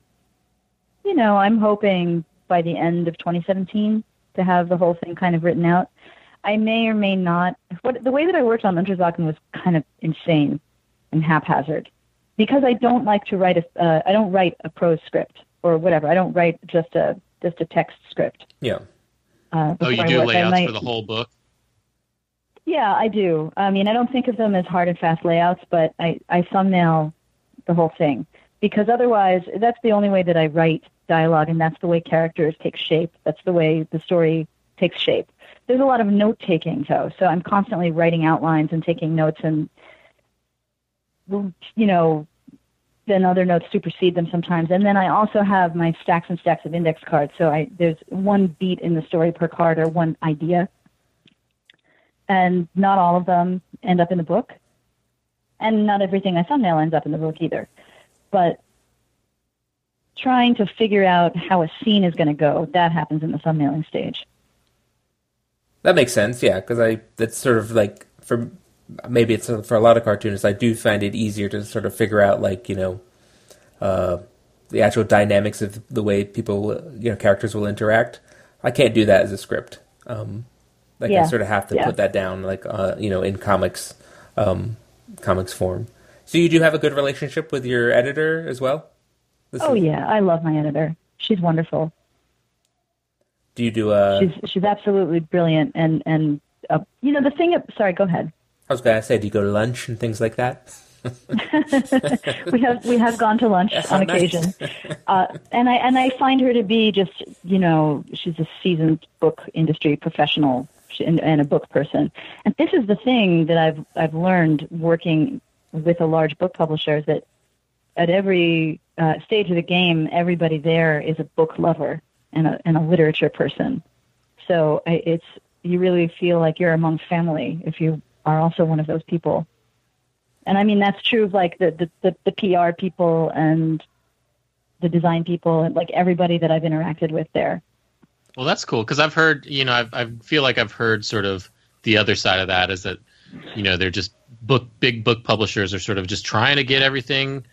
you 1.05 1.16
know, 1.16 1.38
I'm 1.38 1.58
hoping 1.58 2.26
by 2.49 2.62
the 2.62 2.78
end 2.78 3.08
of 3.08 3.18
2017 3.18 4.03
to 4.36 4.43
have 4.43 4.68
the 4.68 4.76
whole 4.76 4.93
thing 4.93 5.16
kind 5.16 5.36
of 5.36 5.43
written 5.45 5.66
out. 5.66 5.89
I 6.43 6.57
may 6.57 6.88
or 6.88 6.93
may 6.93 7.15
not. 7.15 7.55
What 7.81 8.03
the 8.03 8.11
way 8.11 8.25
that 8.25 8.35
I 8.35 8.43
worked 8.43 8.65
on 8.65 8.75
Unterzakhn 8.75 9.19
was 9.25 9.35
kind 9.53 9.75
of 9.75 9.83
insane 10.01 10.59
and 11.11 11.23
haphazard 11.23 11.89
because 12.38 12.63
I 12.63 12.73
don't 12.73 13.05
like 13.05 13.25
to 13.25 13.38
write 13.38 13.57
a. 13.57 13.81
Uh, 13.81 14.01
I 14.05 14.11
don't 14.11 14.31
write 14.31 14.55
a 14.63 14.69
prose 14.69 14.99
script 15.05 15.39
or 15.63 15.77
whatever. 15.77 16.07
I 16.07 16.13
don't 16.13 16.33
write 16.33 16.59
just 16.67 16.95
a 16.95 17.19
just 17.41 17.59
a 17.61 17.65
text 17.65 17.97
script. 18.09 18.45
Yeah. 18.61 18.79
Uh, 19.51 19.75
Oh, 19.81 19.89
you 19.89 20.05
do 20.05 20.19
work. 20.19 20.27
Layouts 20.27 20.51
might- 20.51 20.65
for 20.67 20.71
the 20.73 20.79
whole 20.79 21.01
book. 21.03 21.29
Yeah, 22.65 22.93
I 22.93 23.07
do. 23.07 23.51
I 23.55 23.71
mean, 23.71 23.88
I 23.88 23.93
don't 23.93 24.11
think 24.11 24.27
of 24.27 24.35
them 24.35 24.53
as 24.53 24.65
hard 24.65 24.89
and 24.89 24.99
fast 24.99 25.23
layouts, 25.23 25.63
but 25.69 25.93
I, 25.99 26.19
I 26.27 26.41
thumbnail 26.41 27.13
the 27.65 27.73
whole 27.73 27.93
thing 27.97 28.25
because 28.59 28.89
otherwise, 28.89 29.41
that's 29.57 29.77
the 29.83 29.93
only 29.93 30.09
way 30.09 30.21
that 30.23 30.35
I 30.35 30.47
write 30.47 30.83
dialogue, 31.07 31.47
and 31.47 31.61
that's 31.61 31.79
the 31.79 31.88
way 31.88 32.01
characters 32.01 32.55
take 32.61 32.75
shape. 32.75 33.15
That's 33.23 33.41
the 33.45 33.53
way 33.53 33.88
the 33.91 33.99
story 34.01 34.49
takes 34.77 34.99
shape. 34.99 35.31
There's 35.68 35.82
a 35.82 35.86
lot 35.86 36.01
of 36.01 36.07
note 36.07 36.39
taking, 36.39 36.86
though, 36.88 37.11
so 37.20 37.26
I'm 37.26 37.41
constantly 37.41 37.91
writing 37.91 38.26
outlines 38.26 38.70
and 38.72 38.84
taking 38.84 39.15
notes, 39.15 39.41
and 39.43 39.70
you 41.30 41.86
know, 41.86 42.26
then 43.05 43.26
other 43.26 43.43
notes 43.43 43.65
supersede 43.72 44.15
them 44.15 44.30
sometimes. 44.32 44.72
And 44.72 44.86
then 44.86 44.95
I 44.95 45.09
also 45.09 45.41
have 45.41 45.76
my 45.76 45.93
stacks 46.01 46.28
and 46.30 46.39
stacks 46.39 46.65
of 46.65 46.74
index 46.74 47.01
cards. 47.03 47.34
So 47.38 47.49
I 47.49 47.70
there's 47.78 47.97
one 48.07 48.47
beat 48.59 48.80
in 48.80 48.95
the 48.95 49.01
story 49.03 49.32
per 49.32 49.47
card 49.47 49.78
or 49.78 49.88
one 49.88 50.15
idea 50.24 50.70
and 52.30 52.68
not 52.76 52.97
all 52.97 53.15
of 53.15 53.26
them 53.26 53.61
end 53.84 54.01
up 54.01 54.11
in 54.11 54.18
the 54.18 54.24
book, 54.24 54.53
and 55.59 55.86
not 55.86 56.01
everything 56.01 56.38
I 56.38 56.43
thumbnail 56.43 56.80
ends 56.80 56.93
up 56.93 57.05
in 57.05 57.11
the 57.11 57.18
book 57.18 57.38
either. 57.39 57.68
But 58.32 58.59
trying 60.18 60.55
to 60.55 60.65
figure 60.65 61.05
out 61.05 61.36
how 61.36 61.61
a 61.61 61.72
scene 61.84 62.03
is 62.03 62.13
going 62.15 62.28
to 62.28 62.34
go, 62.34 62.68
that 62.74 62.91
happens 62.91 63.24
in 63.24 63.32
the 63.32 63.38
thumbnailing 63.38 63.88
stage. 63.88 64.26
That 65.88 65.95
makes 65.95 66.11
sense, 66.11 66.43
yeah, 66.43 66.59
because 66.59 66.81
I 66.81 66.99
that's 67.15 67.38
sort 67.38 67.59
of 67.59 67.71
like 67.71 68.05
for 68.19 68.51
maybe 69.07 69.33
it's 69.33 69.47
for 69.47 69.75
a 69.75 69.79
lot 69.79 69.95
of 69.95 70.03
cartoonists. 70.03 70.43
I 70.43 70.51
do 70.51 70.75
find 70.75 71.01
it 71.01 71.15
easier 71.15 71.47
to 71.47 71.63
sort 71.63 71.85
of 71.85 71.95
figure 71.95 72.19
out 72.19 72.41
like 72.41 72.67
you 72.67 72.75
know 72.75 72.99
uh, 73.79 74.17
the 74.67 74.81
actual 74.81 75.05
dynamics 75.05 75.61
of 75.61 75.88
the 75.88 76.03
way 76.03 76.25
people 76.25 76.73
you 76.99 77.09
know 77.09 77.15
characters 77.15 77.55
will 77.55 77.65
interact. 77.65 78.19
I 78.63 78.69
can't 78.69 78.93
do 78.93 79.05
that 79.05 79.21
as 79.21 79.31
a 79.31 79.38
script. 79.38 79.79
Um, 80.07 80.43
like 80.99 81.11
I 81.13 81.23
sort 81.23 81.41
of 81.41 81.47
have 81.47 81.67
to 81.67 81.75
yeah. 81.75 81.85
put 81.85 81.95
that 81.95 82.11
down 82.11 82.43
like 82.43 82.65
uh, 82.65 82.95
you 82.99 83.09
know 83.09 83.21
in 83.21 83.38
comics 83.38 83.93
um, 84.35 84.75
comics 85.21 85.53
form. 85.53 85.88
So 86.25 86.38
you 86.38 86.49
do 86.49 86.59
have 86.59 86.73
a 86.73 86.79
good 86.79 86.91
relationship 86.91 87.53
with 87.53 87.65
your 87.65 87.93
editor 87.93 88.45
as 88.45 88.59
well. 88.59 88.89
This 89.51 89.61
Oh 89.63 89.73
is- 89.73 89.85
yeah, 89.85 90.05
I 90.05 90.19
love 90.19 90.43
my 90.43 90.57
editor. 90.57 90.97
She's 91.17 91.39
wonderful. 91.39 91.93
Do 93.58 93.64
you 93.64 93.72
do 93.72 93.91
a? 93.91 94.20
She's 94.20 94.51
she's 94.51 94.64
absolutely 94.64 95.20
brilliant, 95.20 95.72
and 95.74 96.03
and 96.05 96.39
uh, 96.70 96.78
you 97.01 97.12
know 97.12 97.24
the 97.24 97.32
thing. 97.32 97.58
Sorry, 97.76 97.91
go 97.91 98.03
ahead. 98.03 98.32
I 98.70 98.74
was 98.74 98.82
gonna 98.82 99.01
say, 99.01 99.18
do 99.18 99.26
you 99.26 99.32
go 99.32 99.41
to 99.41 99.49
lunch 99.49 99.89
and 99.89 99.99
things 99.99 100.22
like 100.22 100.36
that? 100.36 100.80
we 102.51 102.62
have 102.62 102.86
we 102.86 102.99
have 102.99 103.18
gone 103.18 103.39
to 103.39 103.47
lunch 103.47 103.72
That's 103.72 103.91
on 103.91 104.05
nice. 104.05 104.16
occasion, 104.16 104.53
uh, 105.08 105.26
and 105.51 105.68
I 105.70 105.74
and 105.78 105.97
I 105.97 106.12
find 106.12 106.39
her 106.41 106.53
to 106.53 106.62
be 106.62 106.91
just 106.91 107.24
you 107.43 107.58
know 107.58 108.05
she's 108.14 108.38
a 108.38 108.47
seasoned 108.62 109.08
book 109.20 109.41
industry 109.55 109.95
professional 109.95 110.70
and, 110.99 111.20
and 111.20 111.41
a 111.41 111.43
book 111.43 111.68
person. 111.70 112.12
And 112.45 112.53
this 112.60 112.70
is 112.74 112.86
the 112.86 112.95
thing 112.95 113.47
that 113.47 113.58
I've 113.58 113.84
I've 113.95 114.14
learned 114.14 114.68
working 114.70 115.41
with 115.72 115.99
a 115.99 116.05
large 116.05 116.38
book 116.38 116.53
publisher 116.53 116.97
is 116.97 117.05
that 117.08 117.24
at 117.95 118.12
every 118.12 118.80
uh, 118.99 119.16
stage 119.26 119.49
of 119.49 119.55
the 119.55 119.64
game, 119.64 120.08
everybody 120.12 120.60
there 120.60 121.01
is 121.01 121.18
a 121.18 121.24
book 121.24 121.58
lover 121.58 122.03
and 122.38 122.47
a 122.47 122.61
and 122.65 122.77
a 122.77 122.81
literature 122.81 123.29
person. 123.29 123.81
So 124.47 124.83
it's 124.85 125.25
you 125.63 125.79
really 125.79 126.07
feel 126.19 126.39
like 126.39 126.59
you're 126.59 126.73
among 126.73 126.99
family 127.09 127.61
if 127.65 127.81
you 127.81 128.01
are 128.25 128.39
also 128.39 128.63
one 128.63 128.79
of 128.79 128.88
those 128.88 129.03
people. 129.03 129.47
And 130.45 130.57
I 130.57 130.63
mean 130.63 130.79
that's 130.79 131.01
true 131.01 131.23
of 131.23 131.33
like 131.33 131.57
the, 131.57 131.71
the, 131.71 131.89
the, 132.01 132.15
the 132.25 132.31
PR 132.31 132.73
people 132.79 133.29
and 133.29 133.83
the 134.79 134.88
design 134.88 135.23
people 135.23 135.63
and 135.63 135.75
like 135.75 135.89
everybody 135.91 136.38
that 136.38 136.51
I've 136.51 136.61
interacted 136.61 137.11
with 137.11 137.27
there. 137.33 137.61
Well, 138.38 138.45
that's 138.45 138.63
cool 138.63 138.83
because 138.83 138.99
I've 138.99 139.15
heard, 139.15 139.47
you 139.47 139.65
know, 139.65 139.73
I've, 139.73 139.93
I 139.93 140.05
feel 140.23 140.43
like 140.43 140.59
I've 140.59 140.71
heard 140.71 141.03
sort 141.03 141.25
of 141.25 141.49
the 141.81 141.97
other 141.97 142.15
side 142.15 142.39
of 142.39 142.47
that 142.49 142.69
is 142.69 142.83
that, 142.83 142.99
you 143.55 143.63
know, 143.63 143.77
they're 143.77 143.89
just 143.89 144.13
book 144.43 144.67
big 144.79 145.03
book 145.03 145.23
publishers 145.23 145.73
are 145.73 145.79
sort 145.79 145.97
of 145.97 146.05
just 146.05 146.23
trying 146.25 146.57
to 146.57 146.63
get 146.63 146.83
everything, 146.83 147.45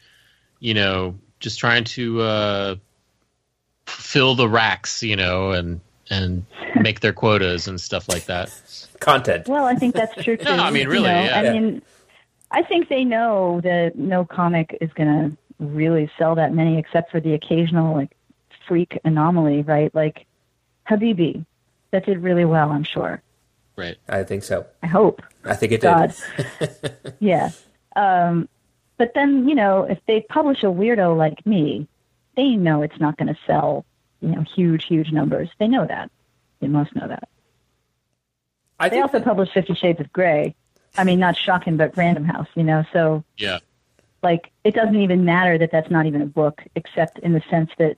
you 0.61 0.75
know, 0.75 1.19
just 1.41 1.59
trying 1.59 1.85
to 1.85 2.21
uh, 2.21 2.75
fill 3.87 4.35
the 4.35 4.49
racks, 4.49 5.03
you 5.03 5.17
know, 5.17 5.51
and 5.51 5.81
and 6.11 6.45
make 6.81 7.01
their 7.01 7.13
quotas 7.13 7.67
and 7.67 7.81
stuff 7.81 8.09
like 8.09 8.27
that. 8.27 8.53
Content. 9.01 9.49
Well, 9.49 9.65
I 9.65 9.75
think 9.75 9.95
that's 9.95 10.23
true 10.23 10.37
too. 10.37 10.45
No, 10.57 10.63
I 10.63 10.71
mean, 10.71 10.85
you 10.85 10.91
really, 10.91 11.09
know? 11.09 11.23
yeah. 11.23 11.41
I 11.41 11.53
mean, 11.53 11.83
I 12.51 12.63
think 12.63 12.89
they 12.89 13.05
know 13.05 13.61
that 13.63 13.97
no 13.97 14.25
comic 14.25 14.77
is 14.81 14.93
going 14.93 15.09
to 15.09 15.65
really 15.65 16.11
sell 16.19 16.35
that 16.35 16.53
many, 16.53 16.79
except 16.79 17.11
for 17.11 17.21
the 17.21 17.35
occasional 17.35 17.95
like 17.95 18.17
freak 18.67 18.99
anomaly, 19.05 19.63
right? 19.63 19.95
Like 19.95 20.27
Habibi, 20.89 21.45
that 21.91 22.07
did 22.07 22.23
really 22.23 22.45
well. 22.45 22.71
I'm 22.71 22.85
sure. 22.85 23.23
Right. 23.77 23.97
I 24.09 24.23
think 24.23 24.45
so. 24.45 24.67
I 24.83 24.87
hope. 24.87 25.23
I 25.45 25.55
think 25.55 25.73
it 25.73 25.81
did. 25.81 27.15
Yeah. 27.21 27.51
Um, 27.97 28.49
but 28.97 29.13
then, 29.15 29.49
you 29.49 29.55
know, 29.55 29.85
if 29.85 29.99
they 30.07 30.21
publish 30.21 30.63
a 30.63 30.67
weirdo 30.67 31.17
like 31.17 31.45
me, 31.47 31.89
they 32.37 32.57
know 32.57 32.83
it's 32.83 32.99
not 33.01 33.17
going 33.17 33.29
to 33.29 33.39
sell, 33.47 33.85
you 34.21 34.29
know, 34.29 34.43
huge, 34.43 34.85
huge 34.87 35.13
numbers. 35.13 35.49
They 35.59 35.69
know 35.69 35.87
that. 35.87 36.11
They 36.61 36.69
must 36.69 36.95
know 36.95 37.07
that. 37.09 37.29
I 38.79 38.89
They 38.89 38.97
think 38.97 39.05
also 39.07 39.21
published 39.21 39.53
Fifty 39.53 39.75
Shades 39.75 40.01
of 40.01 40.13
Grey. 40.13 40.55
I 40.97 41.05
mean, 41.05 41.19
not 41.19 41.37
shocking, 41.37 41.77
but 41.77 41.97
Random 41.97 42.25
House, 42.25 42.49
you 42.55 42.63
know, 42.65 42.85
so 42.93 43.25
Yeah. 43.37 43.59
like 44.23 44.51
it 44.65 44.75
doesn't 44.75 44.97
even 45.01 45.25
matter 45.25 45.59
that 45.59 45.71
that's 45.71 45.91
not 45.91 46.07
even 46.07 46.23
a 46.23 46.27
book, 46.27 46.63
except 46.75 47.19
in 47.21 47.33
the 47.33 47.43
sense 47.51 47.71
that 47.79 47.97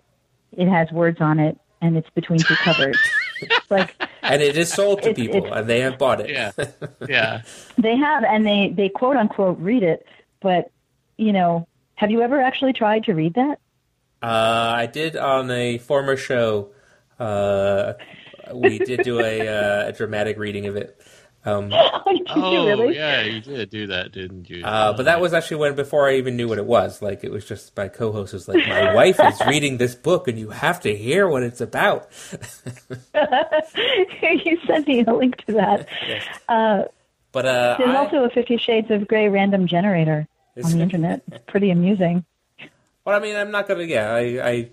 it 0.52 0.68
has 0.68 0.90
words 0.90 1.20
on 1.20 1.38
it 1.38 1.58
and 1.82 1.96
it's 1.96 2.08
between 2.10 2.38
two 2.40 2.54
covers. 2.56 2.98
like 3.70 3.94
and 4.22 4.42
it 4.42 4.56
is 4.56 4.72
sold 4.72 5.02
to 5.02 5.10
It's- 5.10 5.16
people, 5.26 5.44
it's- 5.46 5.58
and 5.60 5.68
they 5.68 5.80
have 5.80 5.98
bought 5.98 6.20
it. 6.20 6.30
Yeah. 6.30 6.52
Yeah. 7.08 7.42
they 7.78 7.96
have, 7.96 8.24
and 8.24 8.46
they 8.46 8.72
they 8.74 8.88
quote 8.88 9.16
unquote 9.16 9.58
read 9.58 9.82
it, 9.82 10.06
but 10.40 10.70
you 11.18 11.32
know, 11.32 11.66
have 11.94 12.10
you 12.10 12.20
ever 12.22 12.40
actually 12.40 12.72
tried 12.74 13.04
to 13.04 13.14
read 13.14 13.34
that? 13.34 13.58
Uh, 14.22 14.74
I 14.76 14.86
did 14.86 15.16
on 15.16 15.50
a 15.50 15.78
former 15.78 16.16
show. 16.16 16.70
Uh, 17.18 17.94
we 18.52 18.78
did 18.78 19.02
do 19.02 19.20
a, 19.20 19.40
uh, 19.48 19.88
a 19.88 19.92
dramatic 19.92 20.38
reading 20.38 20.66
of 20.66 20.76
it. 20.76 21.00
Um, 21.44 21.68
Did 21.70 21.78
Oh, 22.30 22.50
you 22.64 22.68
really? 22.68 22.96
yeah, 22.96 23.22
you 23.22 23.40
did 23.40 23.70
do 23.70 23.86
that, 23.86 24.10
didn't 24.10 24.50
you? 24.50 24.64
uh, 24.64 24.94
but 24.96 25.04
that 25.04 25.20
was 25.20 25.32
actually 25.32 25.58
when 25.58 25.76
before 25.76 26.08
I 26.08 26.14
even 26.16 26.36
knew 26.36 26.48
what 26.48 26.58
it 26.58 26.66
was. 26.66 27.00
Like 27.00 27.22
it 27.22 27.30
was 27.30 27.44
just 27.44 27.76
my 27.76 27.86
co-host 27.86 28.32
was 28.32 28.48
like, 28.48 28.66
"My 28.66 28.92
wife 28.94 29.20
is 29.20 29.40
reading 29.46 29.76
this 29.78 29.94
book, 29.94 30.26
and 30.26 30.36
you 30.40 30.50
have 30.50 30.80
to 30.80 30.96
hear 30.96 31.28
what 31.28 31.44
it's 31.44 31.60
about." 31.60 32.08
you 33.14 34.58
sent 34.66 34.88
me 34.88 35.04
a 35.06 35.12
link 35.14 35.36
to 35.46 35.52
that. 35.52 35.86
Uh, 36.48 36.84
But 37.32 37.46
uh, 37.46 37.76
there's 37.78 37.90
I, 37.90 37.96
also 37.96 38.24
a 38.24 38.30
Fifty 38.30 38.56
Shades 38.56 38.90
of 38.90 39.06
Grey 39.06 39.28
random 39.28 39.66
generator 39.68 40.26
on 40.64 40.72
the 40.72 40.80
internet. 40.80 41.22
It's 41.30 41.44
pretty 41.46 41.70
amusing. 41.70 42.24
Well, 43.06 43.16
I 43.16 43.20
mean, 43.20 43.36
I'm 43.36 43.52
not 43.52 43.68
gonna. 43.68 43.84
Yeah, 43.84 44.12
I, 44.12 44.20
I, 44.50 44.70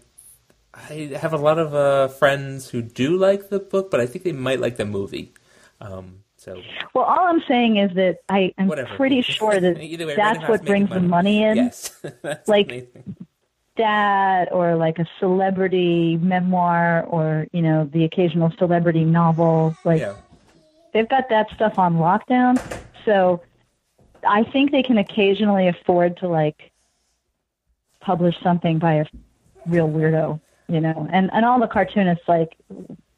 I 0.74 1.18
have 1.20 1.34
a 1.34 1.38
lot 1.38 1.60
of 1.60 1.76
uh, 1.76 2.08
friends 2.08 2.68
who 2.68 2.82
do 2.82 3.16
like 3.16 3.50
the 3.50 3.60
book, 3.60 3.92
but 3.92 4.00
I 4.00 4.08
think 4.08 4.26
they 4.26 4.32
might 4.32 4.60
like 4.60 4.78
the 4.78 4.86
movie. 4.86 5.34
Um, 5.80 6.24
so 6.36 6.62
Well, 6.94 7.06
all 7.06 7.28
I'm 7.28 7.42
saying 7.48 7.78
is 7.78 7.94
that 7.96 8.20
I 8.28 8.54
am 8.58 8.70
pretty 8.98 9.22
sure 9.22 9.60
that 9.60 9.78
way, 9.78 10.16
that's 10.16 10.50
what 10.50 10.66
brings 10.66 10.90
the 10.90 11.00
money 11.00 11.44
in. 11.44 11.56
Yes, 11.56 12.02
Like, 12.48 12.66
amazing. 12.66 13.16
that 13.78 14.52
or 14.52 14.76
like 14.76 14.98
a 14.98 15.06
celebrity 15.20 16.18
memoir 16.18 17.06
or 17.06 17.48
you 17.54 17.62
know 17.62 17.86
the 17.94 18.04
occasional 18.04 18.52
celebrity 18.58 19.06
novel 19.06 19.76
like 19.86 20.02
yeah. 20.02 20.16
they've 20.94 21.08
got 21.08 21.30
that 21.30 21.50
stuff 21.52 21.80
on 21.80 21.96
lockdown. 21.96 22.60
So 23.06 23.42
I 24.28 24.44
think 24.44 24.72
they 24.72 24.84
can 24.84 24.98
occasionally 24.98 25.68
afford 25.68 26.18
to 26.18 26.28
like 26.28 26.73
publish 28.04 28.36
something 28.42 28.80
by 28.80 28.96
a 28.96 29.06
real 29.66 29.88
weirdo, 29.88 30.40
you 30.68 30.80
know. 30.80 31.08
And 31.12 31.32
and 31.34 31.46
all 31.46 31.60
the 31.60 31.68
cartoonists 31.68 32.28
like 32.28 32.58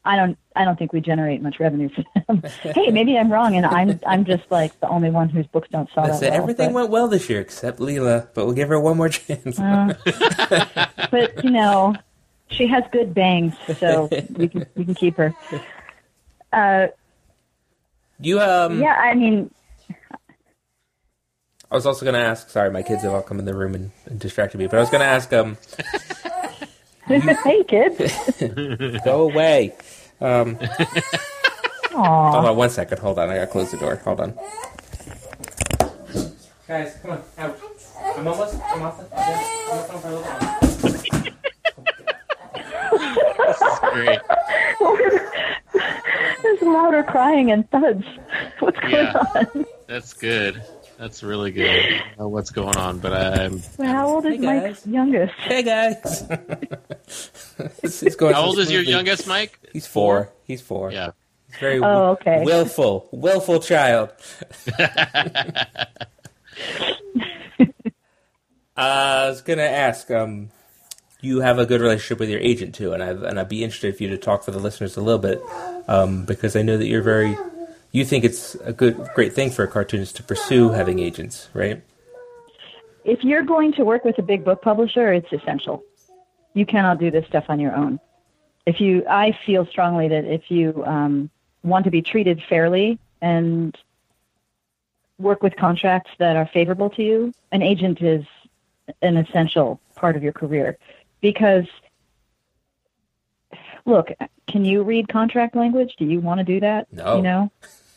I 0.04 0.16
don't 0.16 0.38
I 0.54 0.64
don't 0.64 0.78
think 0.78 0.92
we 0.92 1.00
generate 1.00 1.42
much 1.42 1.58
revenue 1.58 1.88
for 1.88 2.04
them. 2.26 2.42
hey, 2.62 2.90
maybe 2.90 3.18
I'm 3.18 3.30
wrong, 3.30 3.56
and 3.56 3.66
I'm 3.66 4.00
I'm 4.06 4.24
just 4.24 4.44
like 4.50 4.78
the 4.80 4.88
only 4.88 5.10
one 5.10 5.28
whose 5.28 5.46
books 5.48 5.68
don't 5.70 5.88
sell 5.92 6.04
I 6.04 6.08
that 6.08 6.18
said 6.20 6.30
well. 6.30 6.42
everything 6.42 6.68
but, 6.68 6.74
went 6.74 6.90
well 6.90 7.08
this 7.08 7.28
year 7.28 7.40
except 7.40 7.78
Leela, 7.78 8.28
but 8.32 8.46
we'll 8.46 8.54
give 8.54 8.68
her 8.68 8.80
one 8.80 8.96
more 8.96 9.08
chance. 9.08 9.58
uh, 9.58 9.94
but 11.10 11.44
you 11.44 11.50
know, 11.50 11.94
she 12.48 12.68
has 12.68 12.84
good 12.92 13.12
bangs, 13.12 13.54
so 13.78 14.08
we 14.34 14.48
can 14.48 14.66
we 14.76 14.84
can 14.84 14.94
keep 14.94 15.16
her. 15.16 15.34
Uh, 16.52 16.86
you 18.20 18.40
um, 18.40 18.80
yeah, 18.80 18.94
I 18.94 19.14
mean, 19.14 19.50
I 21.70 21.74
was 21.74 21.86
also 21.86 22.04
going 22.04 22.14
to 22.14 22.20
ask. 22.20 22.48
Sorry, 22.50 22.70
my 22.70 22.82
kids 22.82 23.02
have 23.02 23.12
all 23.12 23.22
come 23.22 23.38
in 23.38 23.44
the 23.44 23.54
room 23.54 23.74
and, 23.74 23.90
and 24.06 24.18
distracted 24.20 24.58
me. 24.58 24.66
But 24.66 24.76
I 24.76 24.80
was 24.80 24.90
going 24.90 25.00
to 25.00 25.06
ask. 25.06 25.32
Um, 25.32 25.56
hey 27.08 27.64
kids. 27.64 27.98
go 29.04 29.22
away. 29.30 29.74
Um, 30.20 30.56
hold 31.92 32.46
on 32.46 32.56
one 32.56 32.70
second. 32.70 32.98
Hold 33.00 33.18
on. 33.18 33.30
I 33.30 33.34
got 33.36 33.40
to 33.40 33.46
close 33.48 33.70
the 33.70 33.78
door. 33.78 33.96
Hold 33.96 34.20
on. 34.20 34.38
Guys, 36.68 36.96
come 37.02 37.12
on 37.12 37.22
out. 37.38 37.58
I'm 38.16 38.26
almost. 38.28 38.54
I'm 38.70 38.82
off 38.82 38.98
the. 38.98 39.06
Yeah, 39.14 39.70
I'm 39.70 39.78
off 39.78 40.02
for 40.02 40.08
a 40.08 40.10
little 40.10 40.22
while. 40.22 40.56
Great. 43.92 44.20
There's 46.42 46.62
louder 46.62 47.02
crying 47.02 47.50
and 47.50 47.68
thuds. 47.70 48.04
What's 48.60 48.78
going 48.80 48.92
Yeah. 48.94 49.22
on? 49.34 49.66
That's 49.86 50.12
good. 50.12 50.62
That's 50.98 51.22
really 51.22 51.50
good. 51.50 51.68
I 51.68 51.98
don't 52.08 52.18
know 52.18 52.28
what's 52.28 52.50
going 52.50 52.76
on, 52.76 52.98
but 53.00 53.12
I'm. 53.12 53.62
Well, 53.76 53.92
how 53.92 54.08
old 54.08 54.26
is 54.26 54.36
Hey, 54.36 54.60
Mike's 54.60 54.86
youngest? 54.86 55.34
Hey 55.34 55.62
guys. 55.62 56.24
it's, 57.82 58.02
it's 58.02 58.16
going 58.16 58.34
How 58.34 58.40
so 58.42 58.46
old 58.46 58.58
is 58.58 58.70
your 58.70 58.82
youngest, 58.82 59.26
Mike? 59.26 59.58
He's 59.72 59.86
four. 59.86 60.30
He's 60.44 60.62
four. 60.62 60.90
Yeah. 60.92 61.10
He's 61.48 61.58
very 61.60 61.80
Oh, 61.80 62.12
okay. 62.12 62.42
willful, 62.44 63.08
willful 63.12 63.60
child. 63.60 64.10
Uh, 68.78 69.24
I 69.24 69.28
was 69.30 69.40
gonna 69.40 69.62
ask. 69.62 70.10
Um, 70.10 70.50
you 71.22 71.40
have 71.40 71.58
a 71.58 71.64
good 71.64 71.80
relationship 71.80 72.20
with 72.20 72.28
your 72.28 72.40
agent 72.40 72.74
too, 72.74 72.92
and 72.92 73.02
I 73.02 73.08
and 73.08 73.40
I'd 73.40 73.48
be 73.48 73.64
interested 73.64 73.96
for 73.96 74.02
you 74.02 74.10
to 74.10 74.18
talk 74.18 74.42
for 74.44 74.50
the 74.50 74.58
listeners 74.58 74.98
a 74.98 75.00
little 75.00 75.18
bit, 75.18 75.40
um, 75.88 76.26
because 76.26 76.54
I 76.56 76.60
know 76.62 76.76
that 76.76 76.86
you're 76.86 77.00
very. 77.02 77.36
You 77.92 78.04
think 78.04 78.24
it's 78.24 78.54
a 78.56 78.72
good, 78.72 79.08
great 79.14 79.32
thing 79.32 79.50
for 79.50 79.62
a 79.62 79.68
cartoonist 79.68 80.16
to 80.16 80.22
pursue 80.22 80.70
having 80.70 80.98
agents, 80.98 81.48
right? 81.54 81.82
If 83.04 83.22
you're 83.22 83.42
going 83.42 83.72
to 83.74 83.84
work 83.84 84.04
with 84.04 84.18
a 84.18 84.22
big 84.22 84.44
book 84.44 84.62
publisher, 84.62 85.12
it's 85.12 85.32
essential. 85.32 85.84
You 86.54 86.66
cannot 86.66 86.98
do 86.98 87.10
this 87.10 87.26
stuff 87.26 87.44
on 87.48 87.60
your 87.60 87.74
own. 87.74 88.00
If 88.66 88.80
you, 88.80 89.06
I 89.08 89.38
feel 89.46 89.64
strongly 89.66 90.08
that 90.08 90.24
if 90.24 90.50
you 90.50 90.84
um, 90.84 91.30
want 91.62 91.84
to 91.84 91.90
be 91.90 92.02
treated 92.02 92.42
fairly 92.48 92.98
and 93.20 93.76
work 95.18 95.42
with 95.42 95.56
contracts 95.56 96.10
that 96.18 96.36
are 96.36 96.46
favorable 96.52 96.90
to 96.90 97.02
you, 97.02 97.32
an 97.52 97.62
agent 97.62 98.02
is 98.02 98.24
an 99.02 99.16
essential 99.16 99.80
part 99.94 100.16
of 100.16 100.22
your 100.22 100.32
career 100.32 100.76
because 101.20 101.66
look 103.86 104.08
can 104.46 104.64
you 104.64 104.82
read 104.82 105.08
contract 105.08 105.56
language 105.56 105.94
do 105.96 106.04
you 106.04 106.20
want 106.20 106.38
to 106.38 106.44
do 106.44 106.60
that 106.60 106.86
No. 106.92 107.16
you 107.16 107.22
know 107.22 107.50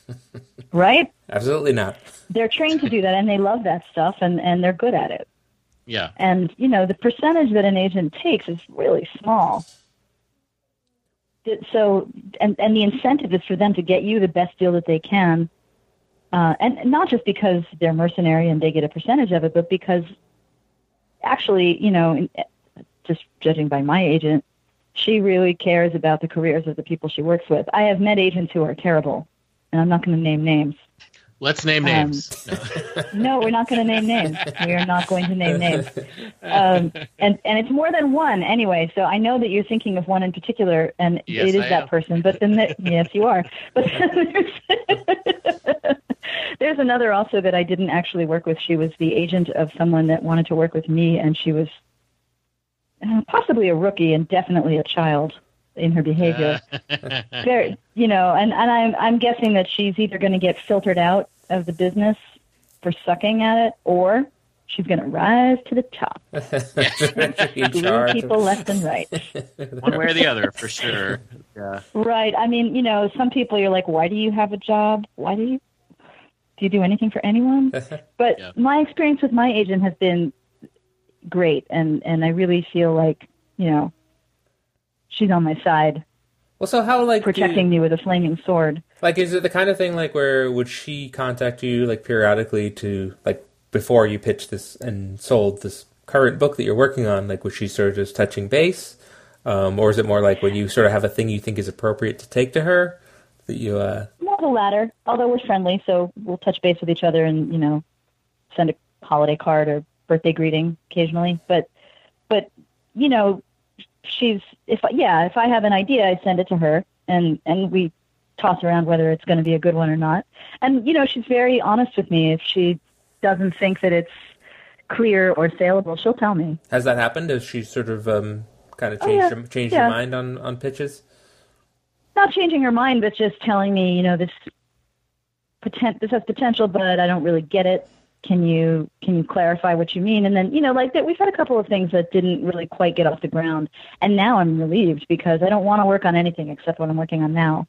right 0.72 1.12
Absolutely 1.30 1.74
not. 1.74 1.98
they're 2.30 2.48
trained 2.48 2.82
to 2.82 2.90
do 2.90 3.02
that 3.02 3.14
and 3.14 3.28
they 3.28 3.38
love 3.38 3.64
that 3.66 3.84
stuff 3.92 4.16
and 4.22 4.40
and 4.40 4.64
they're 4.64 4.74
good 4.74 4.94
at 4.94 5.12
it 5.12 5.28
Yeah. 5.86 6.12
and 6.18 6.54
you 6.58 6.68
know 6.68 6.86
the 6.86 6.94
percentage 6.94 7.52
that 7.54 7.66
an 7.66 7.78
agent 7.78 8.14
takes 8.14 8.48
is 8.48 8.60
really 8.70 9.08
small 9.20 9.66
so 11.72 12.08
and 12.40 12.56
and 12.60 12.76
the 12.76 12.84
incentive 12.84 13.34
is 13.34 13.42
for 13.48 13.56
them 13.56 13.74
to 13.74 13.82
get 13.82 14.04
you 14.04 14.20
the 14.20 14.28
best 14.28 14.58
deal 14.60 14.72
that 14.74 14.86
they 14.86 15.00
can 15.00 15.50
uh, 16.32 16.54
and 16.60 16.86
not 16.92 17.10
just 17.10 17.26
because 17.26 17.64
they're 17.80 17.94
mercenary 17.94 18.50
and 18.50 18.62
they 18.62 18.72
get 18.72 18.84
a 18.84 18.90
percentage 18.90 19.32
of 19.32 19.44
it 19.44 19.54
but 19.54 19.68
because 19.70 20.04
actually 21.24 21.82
you 21.84 21.90
know 21.90 22.28
just 23.04 23.22
judging 23.42 23.68
by 23.68 23.82
my 23.82 24.04
agent 24.06 24.44
she 25.00 25.20
really 25.20 25.54
cares 25.54 25.93
about 25.95 26.22
the 26.22 26.28
careers 26.28 26.68
of 26.68 26.76
the 26.76 26.84
people 26.84 27.08
she 27.10 27.22
works 27.22 27.47
with 27.50 27.66
i 27.74 27.84
have 27.84 28.00
met 28.00 28.20
agents 28.20 28.52
who 28.54 28.64
are 28.64 28.76
terrible 28.76 29.28
and 29.72 29.80
i'm 29.82 29.89
not 29.89 30.04
going 30.06 30.16
to 30.18 30.24
name 30.24 30.43
names 30.43 30.76
Let's 31.41 31.64
name 31.64 31.86
Um, 31.86 31.91
names. 31.93 32.47
No. 32.47 33.04
no, 33.14 33.39
we're 33.39 33.50
not 33.50 33.70
going 33.70 33.80
to 33.80 33.86
name 33.86 34.06
names. 34.06 34.38
We 34.66 34.74
are 34.74 34.86
not 34.86 35.08
going 35.08 35.26
to 35.30 35.36
name 35.36 35.58
names. 35.58 35.88
Um, 36.43 36.91
and 37.18 37.39
and 37.45 37.58
it's 37.58 37.72
more 37.72 37.89
than 37.93 38.12
one 38.12 38.43
anyway. 38.43 38.91
So 38.93 39.04
I 39.04 39.18
know 39.18 39.39
that 39.39 39.47
you're 39.50 39.64
thinking 39.64 39.95
of 39.97 40.06
one 40.06 40.22
in 40.22 40.34
particular, 40.34 40.93
and 41.00 41.24
Yes, 41.28 41.47
it 41.47 41.56
is 41.56 41.62
I 41.64 41.70
that 41.70 41.84
am. 41.84 41.88
person. 41.88 42.22
But 42.22 42.41
then, 42.41 42.58
the, 42.58 42.76
yes, 42.80 43.08
you 43.14 43.24
are. 43.24 43.45
But 43.74 43.86
then 43.86 44.34
there's, 44.34 45.95
there's 46.60 46.80
another 46.80 47.14
also 47.14 47.39
that 47.39 47.56
I 47.56 47.64
didn't 47.64 47.89
actually 47.89 48.26
work 48.26 48.45
with. 48.45 48.58
She 48.60 48.76
was 48.76 48.91
the 49.00 49.14
agent 49.16 49.47
of 49.52 49.72
someone 49.78 50.08
that 50.08 50.24
wanted 50.24 50.45
to 50.47 50.56
work 50.56 50.74
with 50.74 50.89
me, 50.89 51.20
and 51.20 51.38
she 51.38 51.54
was 51.54 51.70
possibly 53.28 53.70
a 53.70 53.76
rookie 53.76 54.14
and 54.14 54.28
definitely 54.28 54.78
a 54.78 54.84
child 54.84 55.34
in 55.76 55.91
her 55.93 56.04
behavior 56.04 56.60
very, 57.43 57.78
you 57.93 58.08
know, 58.08 58.34
and, 58.34 58.52
and 58.52 58.70
I'm 58.72 58.95
I'm 58.95 59.20
guessing 59.20 59.54
that 59.54 59.68
she's 59.70 59.97
either 59.97 60.18
going 60.18 60.34
to 60.34 60.39
get 60.39 60.58
filtered 60.68 60.97
out 60.97 61.30
of 61.50 61.66
the 61.66 61.74
business 61.74 62.18
for 62.82 62.91
sucking 63.06 63.43
at 63.43 63.68
it, 63.68 63.74
or 63.84 64.26
she's 64.68 64.86
going 64.88 65.00
to 65.00 65.06
rise 65.06 65.58
to 65.68 65.76
the 65.76 65.82
top, 65.84 66.22
In 66.34 67.74
screw 67.74 68.06
people 68.12 68.41
left 68.41 68.70
and 68.70 68.84
right. 68.84 69.08
One 69.80 69.97
way 69.97 70.06
or 70.06 70.14
the 70.14 70.28
other, 70.28 70.52
for 70.52 70.68
sure. 70.68 71.20
Yeah. 71.56 71.82
right. 71.93 72.34
I 72.38 72.47
mean, 72.47 72.76
you 72.76 72.82
know, 72.82 73.10
some 73.18 73.30
people 73.30 73.58
you're 73.58 73.70
like, 73.70 73.88
why 73.88 74.08
do 74.08 74.16
you 74.16 74.32
have 74.32 74.54
a 74.54 74.58
job? 74.58 75.06
Why 75.16 75.36
do 75.36 75.43
you 75.43 75.62
do 76.58 76.66
you 76.66 76.70
do 76.70 76.84
anything 76.84 77.10
for 77.10 77.26
anyone? 77.26 77.72
But 78.18 78.38
Yeah. 78.39 78.52
my 78.56 78.80
experience 78.80 79.22
with 79.22 79.32
my 79.32 79.52
agent 79.52 79.82
has 79.84 79.93
been 79.95 80.34
great, 81.28 81.66
and 81.70 82.02
and 82.06 82.24
I 82.24 82.30
really 82.30 82.66
feel 82.72 82.94
like 82.94 83.28
you 83.58 83.70
know 83.70 83.92
she's 85.10 85.32
on 85.32 85.44
my 85.44 85.60
side, 85.64 86.06
Well, 86.60 86.68
so 86.68 86.84
how 86.84 87.04
like 87.04 87.24
protecting 87.24 87.70
me 87.70 87.80
with 87.80 87.92
a 87.94 87.98
flaming 87.98 88.38
sword. 88.46 88.84
Like, 89.02 89.18
is 89.18 89.34
it 89.34 89.44
the 89.44 89.50
kind 89.50 89.70
of 89.70 89.78
thing 89.78 89.96
like 89.96 90.14
where 90.14 90.52
would 90.52 90.68
she 90.68 91.10
contact 91.10 91.64
you 91.64 91.86
like 91.86 92.04
periodically 92.04 92.70
to 92.72 93.16
like 93.26 93.46
before 93.72 94.06
you 94.08 94.20
pitch 94.20 94.50
this 94.50 94.76
and 94.76 95.20
sold 95.20 95.62
this 95.62 95.86
current 96.06 96.40
book 96.40 96.58
that 96.58 96.64
you're 96.64 96.76
working 96.76 97.06
on? 97.08 97.28
Like, 97.28 97.44
was 97.44 97.54
she 97.56 97.68
sort 97.68 97.90
of 97.90 97.96
just 97.96 98.16
touching 98.16 98.48
base, 98.48 98.98
um, 99.46 99.80
or 99.80 99.90
is 99.90 99.98
it 99.98 100.06
more 100.06 100.22
like 100.22 100.42
when 100.42 100.56
you 100.56 100.68
sort 100.68 100.86
of 100.86 100.92
have 100.92 101.04
a 101.04 101.10
thing 101.10 101.30
you 101.30 101.40
think 101.40 101.58
is 101.58 101.68
appropriate 101.68 102.20
to 102.20 102.30
take 102.30 102.54
to 102.54 102.62
her 102.62 103.00
that 103.46 103.58
you? 103.58 103.78
uh 103.78 104.08
More 104.22 104.38
the 104.40 104.48
latter, 104.48 104.92
although 105.06 105.28
we're 105.28 105.40
friendly, 105.40 105.82
so 105.86 106.12
we'll 106.24 106.38
touch 106.38 106.62
base 106.62 106.78
with 106.82 106.90
each 106.90 107.04
other 107.04 107.24
and, 107.26 107.52
you 107.54 107.60
know, 107.60 107.84
send 108.56 108.70
a 108.72 108.76
holiday 109.06 109.38
card 109.38 109.68
or 109.68 109.86
birthday 110.10 110.34
greeting 110.34 110.76
occasionally. 110.91 111.39
But, 111.47 111.70
but, 112.28 112.51
you 112.95 113.07
know, 113.07 113.41
she's, 114.03 114.41
if, 114.68 114.84
I- 114.84 114.89
yeah, 114.91 115.26
if 115.26 115.38
I 115.38 115.47
have 115.47 115.64
an 115.64 115.72
idea, 115.72 116.05
I 116.05 116.20
send 116.24 116.41
it 116.41 116.49
to 116.49 116.57
her 116.57 116.84
and, 117.07 117.39
and 117.45 117.72
we 117.72 117.93
toss 118.38 118.62
around 118.64 118.86
whether 118.86 119.10
it's 119.12 119.24
going 119.26 119.38
to 119.38 119.43
be 119.43 119.53
a 119.53 119.60
good 119.60 119.76
one 119.76 119.89
or 119.89 119.95
not. 119.95 120.26
And, 120.62 120.86
you 120.86 120.93
know, 120.93 121.05
she's 121.05 121.26
very 121.26 121.62
honest 121.62 121.95
with 121.95 122.10
me. 122.12 122.34
If 122.34 122.41
she 122.41 122.80
doesn't 123.22 123.55
think 123.57 123.80
that 123.82 123.93
it's 123.93 124.12
clear 124.89 125.32
or 125.32 125.49
saleable, 125.57 125.95
she'll 125.95 126.14
tell 126.14 126.36
me. 126.36 126.57
Has 126.72 126.84
that 126.86 126.97
happened? 126.97 127.30
Has 127.30 127.43
she 127.43 127.64
sort 127.64 127.89
of 127.89 128.07
um, 128.07 128.45
kind 128.78 128.93
of 128.93 128.99
Oh, 129.01 129.05
changed 129.07 129.24
yeah. 129.32 129.36
her, 129.41 129.47
changed 129.47 129.74
Yeah. 129.74 129.84
her 129.84 129.89
mind 129.89 130.14
on 130.16 130.38
on 130.38 130.57
pitches? 130.57 131.03
not 132.16 132.34
changing 132.34 132.62
her 132.64 132.72
mind, 132.72 132.99
but 133.01 133.16
just 133.16 133.39
telling 133.41 133.74
me, 133.74 133.95
you 133.95 134.03
know, 134.03 134.18
this 134.18 134.32
potent 135.62 135.99
this 136.01 136.12
has 136.12 136.22
potential, 136.26 136.68
but 136.68 136.99
I 136.99 137.07
don't 137.07 137.24
really 137.24 137.41
get 137.41 137.66
it. 137.66 137.88
Can 138.24 138.46
you 138.46 138.90
can 139.02 139.16
you 139.16 139.24
clarify 139.24 139.74
what 139.76 139.96
you 139.96 140.02
mean? 140.02 140.26
And 140.26 140.36
then, 140.36 140.54
you 140.54 140.60
know, 140.60 140.74
like 140.74 140.94
that, 140.94 141.06
we've 141.06 141.18
had 141.18 141.30
a 141.30 141.32
couple 141.32 141.58
of 141.58 141.68
things 141.68 141.92
that 141.92 142.12
didn't 142.12 142.46
really 142.46 142.68
quite 142.68 142.96
get 142.96 143.08
off 143.08 143.22
the 143.22 143.28
ground, 143.28 143.70
and 144.02 144.16
now 144.16 144.40
I'm 144.40 144.60
relieved 144.60 145.08
because 145.08 145.42
I 145.42 145.50
don't 145.50 145.64
want 145.64 145.82
to 145.82 145.86
work 145.86 146.04
on 146.04 146.16
anything 146.16 146.50
except 146.50 146.80
what 146.80 146.90
I'm 146.90 146.98
working 146.98 147.24
on 147.24 147.34
now. 147.34 147.68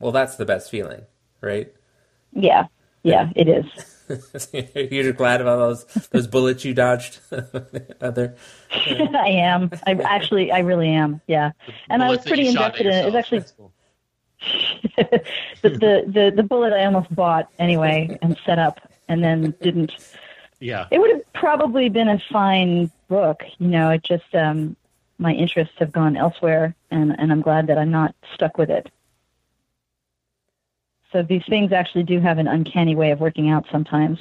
Well, 0.00 0.10
that's 0.10 0.34
the 0.36 0.44
best 0.44 0.68
feeling, 0.68 1.02
right? 1.40 1.72
Yeah, 2.32 2.66
yeah, 3.04 3.30
it 3.36 3.48
is. 3.48 3.66
You're 4.90 5.12
glad 5.12 5.40
about 5.40 5.56
those 5.58 5.84
those 6.10 6.26
bullets 6.26 6.64
you 6.64 6.74
dodged. 6.74 7.20
Other 8.00 8.36
I 8.72 9.28
am. 9.28 9.70
I 9.86 9.92
actually, 9.94 10.50
I 10.50 10.60
really 10.60 10.88
am. 10.88 11.20
Yeah, 11.26 11.52
and 11.88 12.02
I 12.02 12.08
was 12.08 12.24
pretty 12.24 12.44
you 12.44 12.52
shot 12.52 12.80
at 12.80 12.86
invested 12.86 12.86
in 12.86 12.92
it. 12.92 13.02
It 13.02 13.06
was 13.06 13.14
actually 13.14 13.44
the, 14.96 15.22
the 15.62 16.04
the 16.06 16.32
the 16.36 16.42
bullet 16.42 16.72
I 16.72 16.84
almost 16.84 17.14
bought 17.14 17.48
anyway 17.58 18.18
and 18.22 18.36
set 18.44 18.58
up, 18.58 18.80
and 19.08 19.22
then 19.22 19.54
didn't 19.62 19.92
Yeah. 20.60 20.86
It 20.90 21.00
would 21.00 21.10
have 21.10 21.32
probably 21.32 21.88
been 21.88 22.08
a 22.08 22.22
fine 22.30 22.90
book. 23.08 23.42
You 23.58 23.68
know, 23.68 23.90
it 23.90 24.02
just 24.04 24.34
um, 24.34 24.76
my 25.18 25.32
interests 25.32 25.74
have 25.78 25.92
gone 25.92 26.16
elsewhere, 26.16 26.74
and 26.90 27.18
and 27.18 27.32
I'm 27.32 27.42
glad 27.42 27.66
that 27.66 27.78
I'm 27.78 27.90
not 27.90 28.14
stuck 28.34 28.58
with 28.58 28.70
it. 28.70 28.90
So 31.12 31.22
these 31.22 31.42
things 31.48 31.72
actually 31.72 32.04
do 32.04 32.20
have 32.20 32.38
an 32.38 32.48
uncanny 32.48 32.94
way 32.94 33.10
of 33.10 33.20
working 33.20 33.50
out 33.50 33.66
sometimes. 33.70 34.18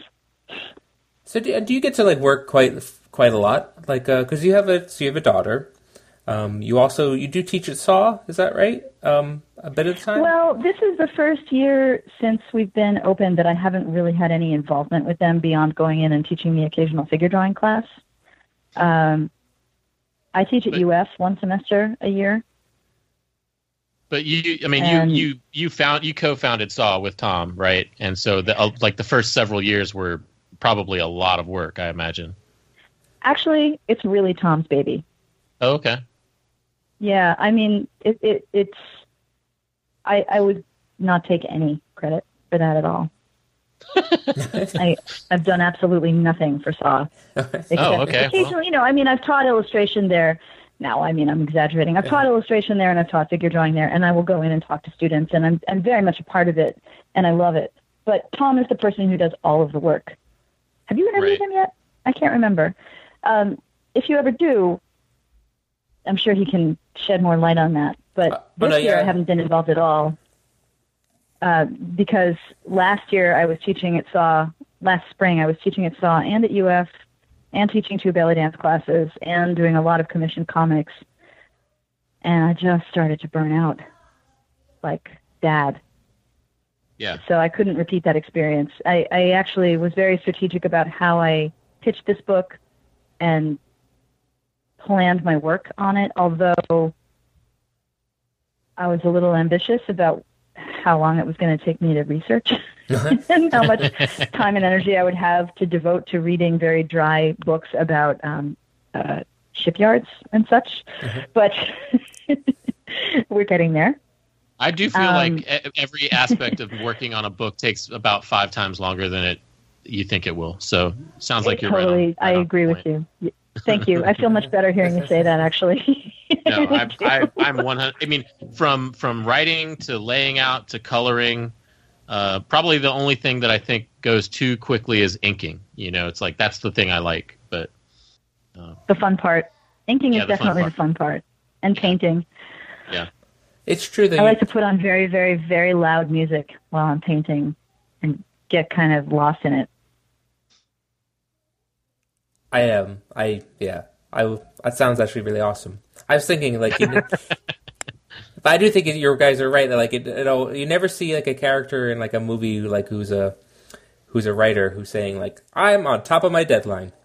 So 1.24 1.40
do, 1.40 1.62
do 1.62 1.74
you 1.74 1.80
get 1.80 1.94
to 1.96 2.04
like 2.04 2.20
work 2.20 2.48
quite 2.48 2.74
quite 3.12 3.34
a 3.34 3.38
lot? 3.38 3.88
Like, 3.88 4.06
because 4.06 4.44
you 4.44 4.54
have 4.54 4.68
a 4.68 4.90
so 4.90 5.06
you 5.06 5.10
have 5.10 5.18
a 5.18 5.22
daughter. 5.22 5.72
Um, 6.28 6.62
you 6.62 6.78
also 6.78 7.14
you 7.14 7.28
do 7.28 7.42
teach 7.42 7.68
at 7.68 7.78
SAW, 7.78 8.20
is 8.28 8.38
that 8.38 8.56
right? 8.56 8.84
Um, 9.02 9.42
a 9.58 9.72
bit 9.72 9.88
of 9.88 9.96
the 9.96 10.02
time. 10.02 10.22
Well, 10.22 10.54
this 10.54 10.76
is 10.78 10.98
the 10.98 11.08
first 11.16 11.52
year 11.52 12.04
since 12.20 12.42
we've 12.54 12.72
been 12.74 13.00
open 13.04 13.36
that 13.36 13.48
I 13.48 13.54
haven't 13.54 13.92
really 13.92 14.14
had 14.14 14.32
any 14.32 14.54
involvement 14.54 15.06
with 15.06 15.18
them 15.18 15.40
beyond 15.40 15.76
going 15.76 16.02
in 16.02 16.12
and 16.12 16.26
teaching 16.26 16.56
the 16.56 16.64
occasional 16.64 17.06
figure 17.06 17.28
drawing 17.28 17.54
class. 17.56 17.86
Um, 18.76 19.32
I 20.34 20.44
teach 20.44 20.68
at 20.68 20.74
But- 20.74 20.82
UF 20.84 21.08
one 21.18 21.40
semester 21.40 21.98
a 22.02 22.08
year. 22.08 22.44
But 24.10 24.26
you, 24.26 24.60
I 24.64 24.68
mean, 24.68 24.84
And- 24.84 25.12
you 25.16 25.28
you 25.28 25.40
you 25.54 25.70
found 25.70 26.04
you 26.04 26.14
co-founded 26.14 26.72
Saw 26.72 27.00
with 27.00 27.18
Tom, 27.18 27.54
right? 27.56 27.90
And 28.00 28.18
so 28.18 28.42
the 28.42 28.60
uh, 28.60 28.72
like 28.82 28.98
the 28.98 29.04
first 29.04 29.34
several 29.34 29.62
years 29.62 29.94
were 29.94 30.22
probably 30.60 31.00
a 31.00 31.08
lot 31.08 31.40
of 31.40 31.48
work, 31.48 31.80
I 31.80 31.88
imagine. 31.90 32.36
Actually, 33.24 33.80
it's 33.88 34.04
really 34.04 34.34
Tom's 34.34 34.68
baby. 34.68 35.04
Oh, 35.62 35.74
okay. 35.76 35.98
Yeah, 37.02 37.36
I 37.40 37.50
mean, 37.50 37.88
it, 38.02 38.20
it 38.22 38.48
it's. 38.54 38.78
I 40.06 40.24
I 40.30 40.40
would 40.40 40.64
not 41.00 41.26
take 41.26 41.44
any 41.50 41.82
credit 41.96 42.24
for 42.52 42.60
that 42.60 42.78
at 42.78 42.86
all. 42.86 43.10
I 43.96 44.96
I've 45.32 45.44
done 45.44 45.62
absolutely 45.62 46.12
nothing 46.12 46.60
for 46.60 46.72
Saw. 46.72 47.08
Except 47.36 47.72
Oh, 47.82 48.02
okay, 48.02 48.26
Occasionally, 48.26 48.54
well. 48.54 48.64
you 48.64 48.72
know, 48.72 48.84
I 48.84 48.92
mean, 48.92 49.08
I've 49.08 49.24
taught 49.26 49.48
illustration 49.48 50.08
there. 50.10 50.40
Now, 50.80 51.02
I 51.02 51.12
mean, 51.12 51.28
I'm 51.30 51.42
exaggerating. 51.42 51.98
I've 51.98 52.08
taught 52.08 52.26
illustration 52.28 52.78
there, 52.78 52.92
and 52.92 53.00
I've 53.00 53.10
taught 53.10 53.30
figure 53.32 53.50
drawing 53.50 53.74
there, 53.74 53.88
and 53.88 54.06
I 54.06 54.12
will 54.12 54.24
go 54.24 54.44
in 54.44 54.52
and 54.52 54.62
talk 54.64 54.84
to 54.84 54.92
students, 54.92 55.34
and 55.34 55.44
I'm 55.44 55.60
I'm 55.68 55.82
very 55.82 56.04
much 56.04 56.20
a 56.20 56.24
part 56.24 56.48
of 56.50 56.60
it, 56.60 56.80
and 57.16 57.26
I 57.26 57.32
love 57.32 57.56
it. 57.56 57.74
But 58.06 58.32
Tom 58.38 58.60
is 58.60 58.68
the 58.70 58.76
person 58.76 59.10
who 59.10 59.18
does 59.18 59.32
all 59.44 59.64
of 59.64 59.72
the 59.72 59.80
work. 59.80 60.16
Have 60.86 61.00
you 61.00 61.08
interviewed 61.10 61.40
Right. 61.40 61.48
him 61.50 61.52
yet? 61.54 61.74
I 62.06 62.12
can't 62.12 62.34
remember. 62.34 62.76
Um, 63.24 63.60
if 63.96 64.08
you 64.10 64.18
ever 64.18 64.30
do, 64.32 64.80
I'm 66.06 66.18
sure 66.18 66.34
he 66.34 66.46
can 66.46 66.78
shed 66.96 67.22
more 67.22 67.38
light 67.38 67.58
on 67.58 67.74
that. 67.74 67.98
But 68.14 68.32
Uh, 68.32 68.40
this 68.58 68.70
no, 68.70 68.78
year. 68.78 69.00
I 69.00 69.04
haven't 69.04 69.26
been 69.26 69.40
involved 69.40 69.70
at 69.70 69.78
all. 69.78 70.18
Uh, 71.42 71.66
because 71.66 72.36
last 72.66 73.12
year 73.12 73.36
I 73.36 73.46
was 73.46 73.58
teaching 73.66 73.98
at 73.98 74.06
SAW, 74.14 74.52
last 74.82 75.10
spring 75.10 75.40
I 75.40 75.48
was 75.48 75.58
teaching 75.64 75.86
at 75.86 75.96
SAW 76.00 76.22
and 76.22 76.46
at 76.46 76.52
UF 76.52 76.88
and 77.54 77.70
teaching 77.70 77.98
two 77.98 78.12
belly 78.12 78.36
dance 78.36 78.56
classes 78.56 79.10
and 79.24 79.56
doing 79.56 79.76
a 79.76 79.82
lot 79.82 80.00
of 80.00 80.08
commissioned 80.08 80.48
comics. 80.48 80.94
And 82.22 82.46
I 82.46 82.54
just 82.54 82.88
started 82.90 83.20
to 83.22 83.28
burn 83.28 83.52
out 83.52 83.80
like 84.84 85.10
dad. 85.42 85.82
Yeah. 86.98 87.18
So 87.28 87.40
I 87.40 87.50
couldn't 87.50 87.78
repeat 87.78 88.04
that 88.04 88.16
experience. 88.16 88.72
I, 88.86 89.08
I 89.12 89.32
actually 89.32 89.76
was 89.78 89.94
very 89.96 90.20
strategic 90.20 90.66
about 90.66 90.88
how 90.88 91.20
I 91.20 91.52
pitched 91.82 92.06
this 92.06 92.22
book 92.22 92.60
and 93.20 93.58
planned 94.86 95.24
my 95.24 95.38
work 95.38 95.72
on 95.78 95.98
it, 95.98 96.12
although 96.16 96.94
I 98.78 98.88
was 98.88 99.02
a 99.04 99.10
little 99.10 99.36
ambitious 99.36 99.82
about 99.88 100.26
how 100.56 101.00
long 101.00 101.20
it 101.20 101.26
was 101.26 101.38
going 101.38 101.58
to 101.58 101.64
take 101.64 101.82
me 101.82 101.94
to 101.94 102.04
research 102.04 102.54
and 103.30 103.54
how 103.54 103.64
much 103.66 103.82
time 104.34 104.56
and 104.56 104.66
energy 104.66 104.98
I 104.98 105.04
would 105.04 105.16
have 105.16 105.54
to 105.56 105.66
devote 105.66 106.08
to 106.08 106.20
reading 106.20 106.58
very 106.58 106.84
dry 106.84 107.36
books 107.46 107.70
about 107.78 108.20
um, 108.24 108.58
uh, 108.94 109.22
shipyards 109.54 110.08
and 110.32 110.48
such. 110.48 110.84
But 111.34 111.54
we're 113.30 113.44
getting 113.46 113.74
there. 113.74 114.00
I 114.60 114.72
do 114.72 114.90
feel 114.90 115.02
Um, 115.02 115.16
like 115.16 115.42
e- 115.42 115.72
every 115.78 116.12
aspect 116.12 116.60
of 116.60 116.72
working 116.84 117.14
on 117.14 117.26
a 117.26 117.30
book 117.30 117.58
takes 117.58 117.90
about 117.90 118.24
five 118.26 118.52
times 118.52 118.80
longer 118.80 119.10
than 119.10 119.24
it 119.24 119.40
you 119.84 120.04
think 120.04 120.28
it 120.28 120.36
will. 120.36 120.58
So 120.60 120.94
sounds 121.18 121.46
like 121.48 121.62
you're 121.62 121.72
totally. 121.72 122.08
right. 122.08 122.16
On, 122.20 122.28
right 122.28 122.38
I 122.38 122.42
agree 122.42 122.68
with 122.68 122.86
you. 122.86 123.06
Y- 123.56 123.62
Thank 123.66 123.88
you. 123.88 124.06
I 124.06 124.14
feel 124.14 124.30
much 124.30 124.50
better 124.52 124.72
hearing 124.72 124.98
you 124.98 125.08
say 125.08 125.24
that. 125.24 125.40
Actually. 125.40 126.14
No, 126.48 126.66
I, 126.66 126.90
I, 127.02 127.32
I'm 127.38 127.62
100. 127.62 127.94
I 128.02 128.06
mean, 128.06 128.24
from 128.56 128.94
from 128.94 129.26
writing 129.26 129.76
to 129.78 130.00
laying 130.00 130.40
out 130.40 130.70
to 130.70 130.80
coloring, 130.80 131.52
uh, 132.08 132.40
probably 132.40 132.78
the 132.78 132.92
only 132.92 133.16
thing 133.16 133.42
that 133.42 133.52
I 133.52 133.58
think 133.60 133.88
goes 134.02 134.28
too 134.28 134.58
quickly 134.58 135.02
is 135.02 135.20
inking. 135.22 135.60
You 135.76 135.92
know, 135.92 136.08
it's 136.08 136.22
like 136.22 136.38
that's 136.38 136.60
the 136.60 136.72
thing 136.72 136.90
I 136.90 137.00
like, 137.00 137.38
but 137.50 137.70
the 138.88 138.96
fun 138.96 139.18
part. 139.18 139.52
Inking 139.88 140.14
Yeah, 140.14 140.22
is 140.22 140.28
the 140.28 140.34
definitely 140.34 140.64
part. 140.64 140.74
the 140.74 140.78
fun 140.78 140.94
part, 140.94 141.24
and 141.64 141.76
painting. 141.76 142.26
Yeah, 142.92 143.10
it's 143.66 143.88
true 143.88 144.08
that 144.08 144.16
I 144.18 144.20
you, 144.20 144.26
like 144.26 144.40
to 144.40 144.46
put 144.46 144.64
on 144.64 144.82
very, 144.82 145.08
very, 145.08 145.36
very 145.36 145.74
loud 145.74 146.10
music 146.10 146.54
while 146.70 146.86
I'm 146.86 147.02
painting, 147.02 147.56
and 148.02 148.24
get 148.50 148.70
kind 148.70 148.94
of 148.94 149.12
lost 149.12 149.44
in 149.44 149.54
it. 149.54 149.70
I 152.52 152.62
am. 152.62 153.02
I 153.16 153.42
yeah. 153.60 153.84
I 154.14 154.38
that 154.64 154.78
sounds 154.78 155.00
actually 155.00 155.22
really 155.22 155.40
awesome. 155.40 155.80
I 156.10 156.16
was 156.16 156.26
thinking 156.26 156.60
like, 156.60 156.80
you 156.80 156.88
know, 156.88 157.02
but 158.44 158.46
I 158.46 158.58
do 158.58 158.70
think 158.70 158.88
it- 158.88 158.98
your 158.98 159.16
guys 159.16 159.40
are 159.40 159.50
right. 159.50 159.70
That 159.70 159.78
like 159.78 159.94
it, 159.94 160.08
it'll 160.08 160.56
you 160.56 160.66
never 160.66 160.88
see 160.88 161.16
like 161.16 161.28
a 161.28 161.34
character 161.34 161.90
in 161.90 162.00
like 162.00 162.14
a 162.14 162.20
movie 162.20 162.62
like 162.62 162.90
who's 162.90 163.12
a 163.12 163.36
who's 164.08 164.26
a 164.26 164.34
writer 164.34 164.70
who's 164.70 164.90
saying 164.90 165.20
like 165.20 165.42
I'm 165.54 165.88
on 165.88 166.04
top 166.04 166.24
of 166.24 166.32
my 166.32 166.44
deadline. 166.44 166.92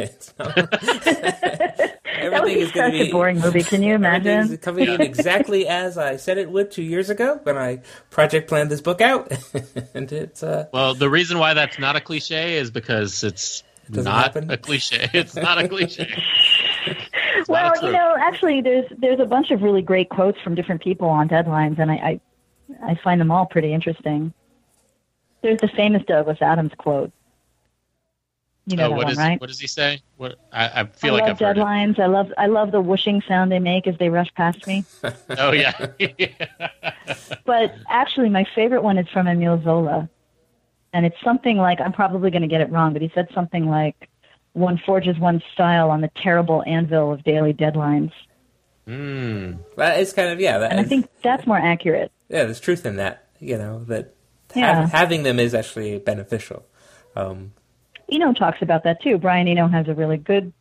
It's 0.00 0.32
That 0.38 2.42
would 2.42 2.52
everything 2.52 2.58
be 2.58 2.60
is 2.60 2.72
going 2.72 2.90
such 2.90 2.92
to 2.92 2.98
be 3.04 3.08
a 3.08 3.12
boring 3.12 3.40
movie. 3.40 3.62
Can 3.62 3.82
you 3.82 3.94
Everything's 3.94 4.26
imagine? 4.26 4.58
coming 4.58 4.88
in 4.88 5.00
exactly 5.00 5.66
as 5.66 5.98
I 5.98 6.16
said 6.16 6.38
it 6.38 6.50
would 6.50 6.70
two 6.70 6.82
years 6.82 7.10
ago 7.10 7.40
when 7.42 7.56
I 7.56 7.80
project 8.10 8.48
planned 8.48 8.70
this 8.70 8.80
book 8.80 9.00
out, 9.00 9.32
and 9.94 10.10
it's 10.12 10.42
uh, 10.42 10.66
well, 10.72 10.94
the 10.94 11.08
reason 11.10 11.38
why 11.38 11.54
that's 11.54 11.78
not 11.78 11.96
a 11.96 12.00
cliche 12.00 12.56
is 12.58 12.70
because 12.70 13.24
it's 13.24 13.62
Doesn't 13.90 14.04
not 14.04 14.22
happen? 14.24 14.50
a 14.50 14.56
cliche. 14.56 15.08
It's 15.12 15.34
not 15.36 15.58
a 15.58 15.68
cliche. 15.68 16.08
Well, 17.48 17.72
a 17.80 17.86
you 17.86 17.92
know, 17.92 18.16
actually, 18.18 18.60
there's 18.62 18.86
there's 18.98 19.20
a 19.20 19.24
bunch 19.24 19.50
of 19.52 19.62
really 19.62 19.80
great 19.80 20.08
quotes 20.10 20.38
from 20.40 20.54
different 20.54 20.82
people 20.82 21.08
on 21.08 21.28
deadlines, 21.28 21.78
and 21.78 21.90
I 21.90 21.94
I, 21.94 22.20
I 22.90 22.94
find 22.96 23.20
them 23.20 23.30
all 23.30 23.46
pretty 23.46 23.72
interesting. 23.72 24.34
There's 25.42 25.60
the 25.60 25.68
famous 25.68 26.02
Douglas 26.06 26.38
Adams 26.42 26.72
quote. 26.76 27.12
You 28.66 28.76
know 28.76 28.86
Oh, 28.86 28.88
that 28.90 28.96
what 28.96 29.04
one, 29.04 29.12
is 29.12 29.18
right? 29.18 29.40
what 29.40 29.46
does 29.46 29.60
he 29.60 29.66
say? 29.66 30.02
What 30.16 30.34
I, 30.52 30.80
I 30.80 30.84
feel 30.86 31.12
I 31.14 31.18
like 31.18 31.22
love 31.22 31.30
I've 31.30 31.38
heard 31.38 31.56
it. 31.56 31.60
deadlines. 31.60 31.98
I 31.98 32.06
love 32.06 32.32
I 32.36 32.46
love 32.46 32.70
the 32.72 32.80
whooshing 32.82 33.22
sound 33.26 33.50
they 33.52 33.60
make 33.60 33.86
as 33.86 33.96
they 33.98 34.08
rush 34.10 34.32
past 34.34 34.66
me. 34.66 34.84
Oh 35.38 35.52
yeah. 35.52 35.86
But 37.46 37.74
actually, 37.88 38.28
my 38.30 38.46
favorite 38.54 38.82
one 38.82 38.98
is 38.98 39.08
from 39.08 39.26
Emile 39.28 39.62
Zola, 39.62 40.08
and 40.92 41.06
it's 41.06 41.16
something 41.22 41.56
like 41.56 41.80
I'm 41.80 41.92
probably 41.92 42.30
going 42.30 42.42
to 42.42 42.48
get 42.48 42.60
it 42.60 42.70
wrong, 42.70 42.92
but 42.92 43.02
he 43.02 43.10
said 43.14 43.28
something 43.34 43.66
like, 43.66 44.08
"One 44.52 44.78
forges 44.84 45.18
one's 45.18 45.42
style 45.52 45.90
on 45.90 46.00
the 46.00 46.10
terrible 46.22 46.62
anvil 46.66 47.12
of 47.12 47.22
daily 47.24 47.52
deadlines," 47.52 48.12
mm. 48.86 49.58
that 49.76 50.00
is 50.00 50.12
kind 50.12 50.30
of 50.30 50.40
yeah. 50.40 50.62
And 50.62 50.80
I 50.80 50.84
think 50.84 51.08
that's 51.22 51.46
more 51.46 51.58
accurate. 51.58 52.12
yeah, 52.28 52.44
there's 52.44 52.60
truth 52.60 52.86
in 52.86 52.96
that. 52.96 53.26
You 53.40 53.58
know 53.58 53.84
that 53.84 54.14
Yeah. 54.54 54.80
hav- 54.80 54.90
having 54.92 55.22
them 55.22 55.38
is 55.38 55.54
actually 55.54 55.98
beneficial. 55.98 56.64
Um, 57.14 57.52
Eno 58.10 58.32
talks 58.32 58.62
about 58.62 58.84
that 58.84 59.02
too. 59.02 59.18
Brian 59.18 59.46
Eno 59.48 59.68
has 59.68 59.88
a 59.88 59.94
really 59.94 60.16
good 60.16 60.52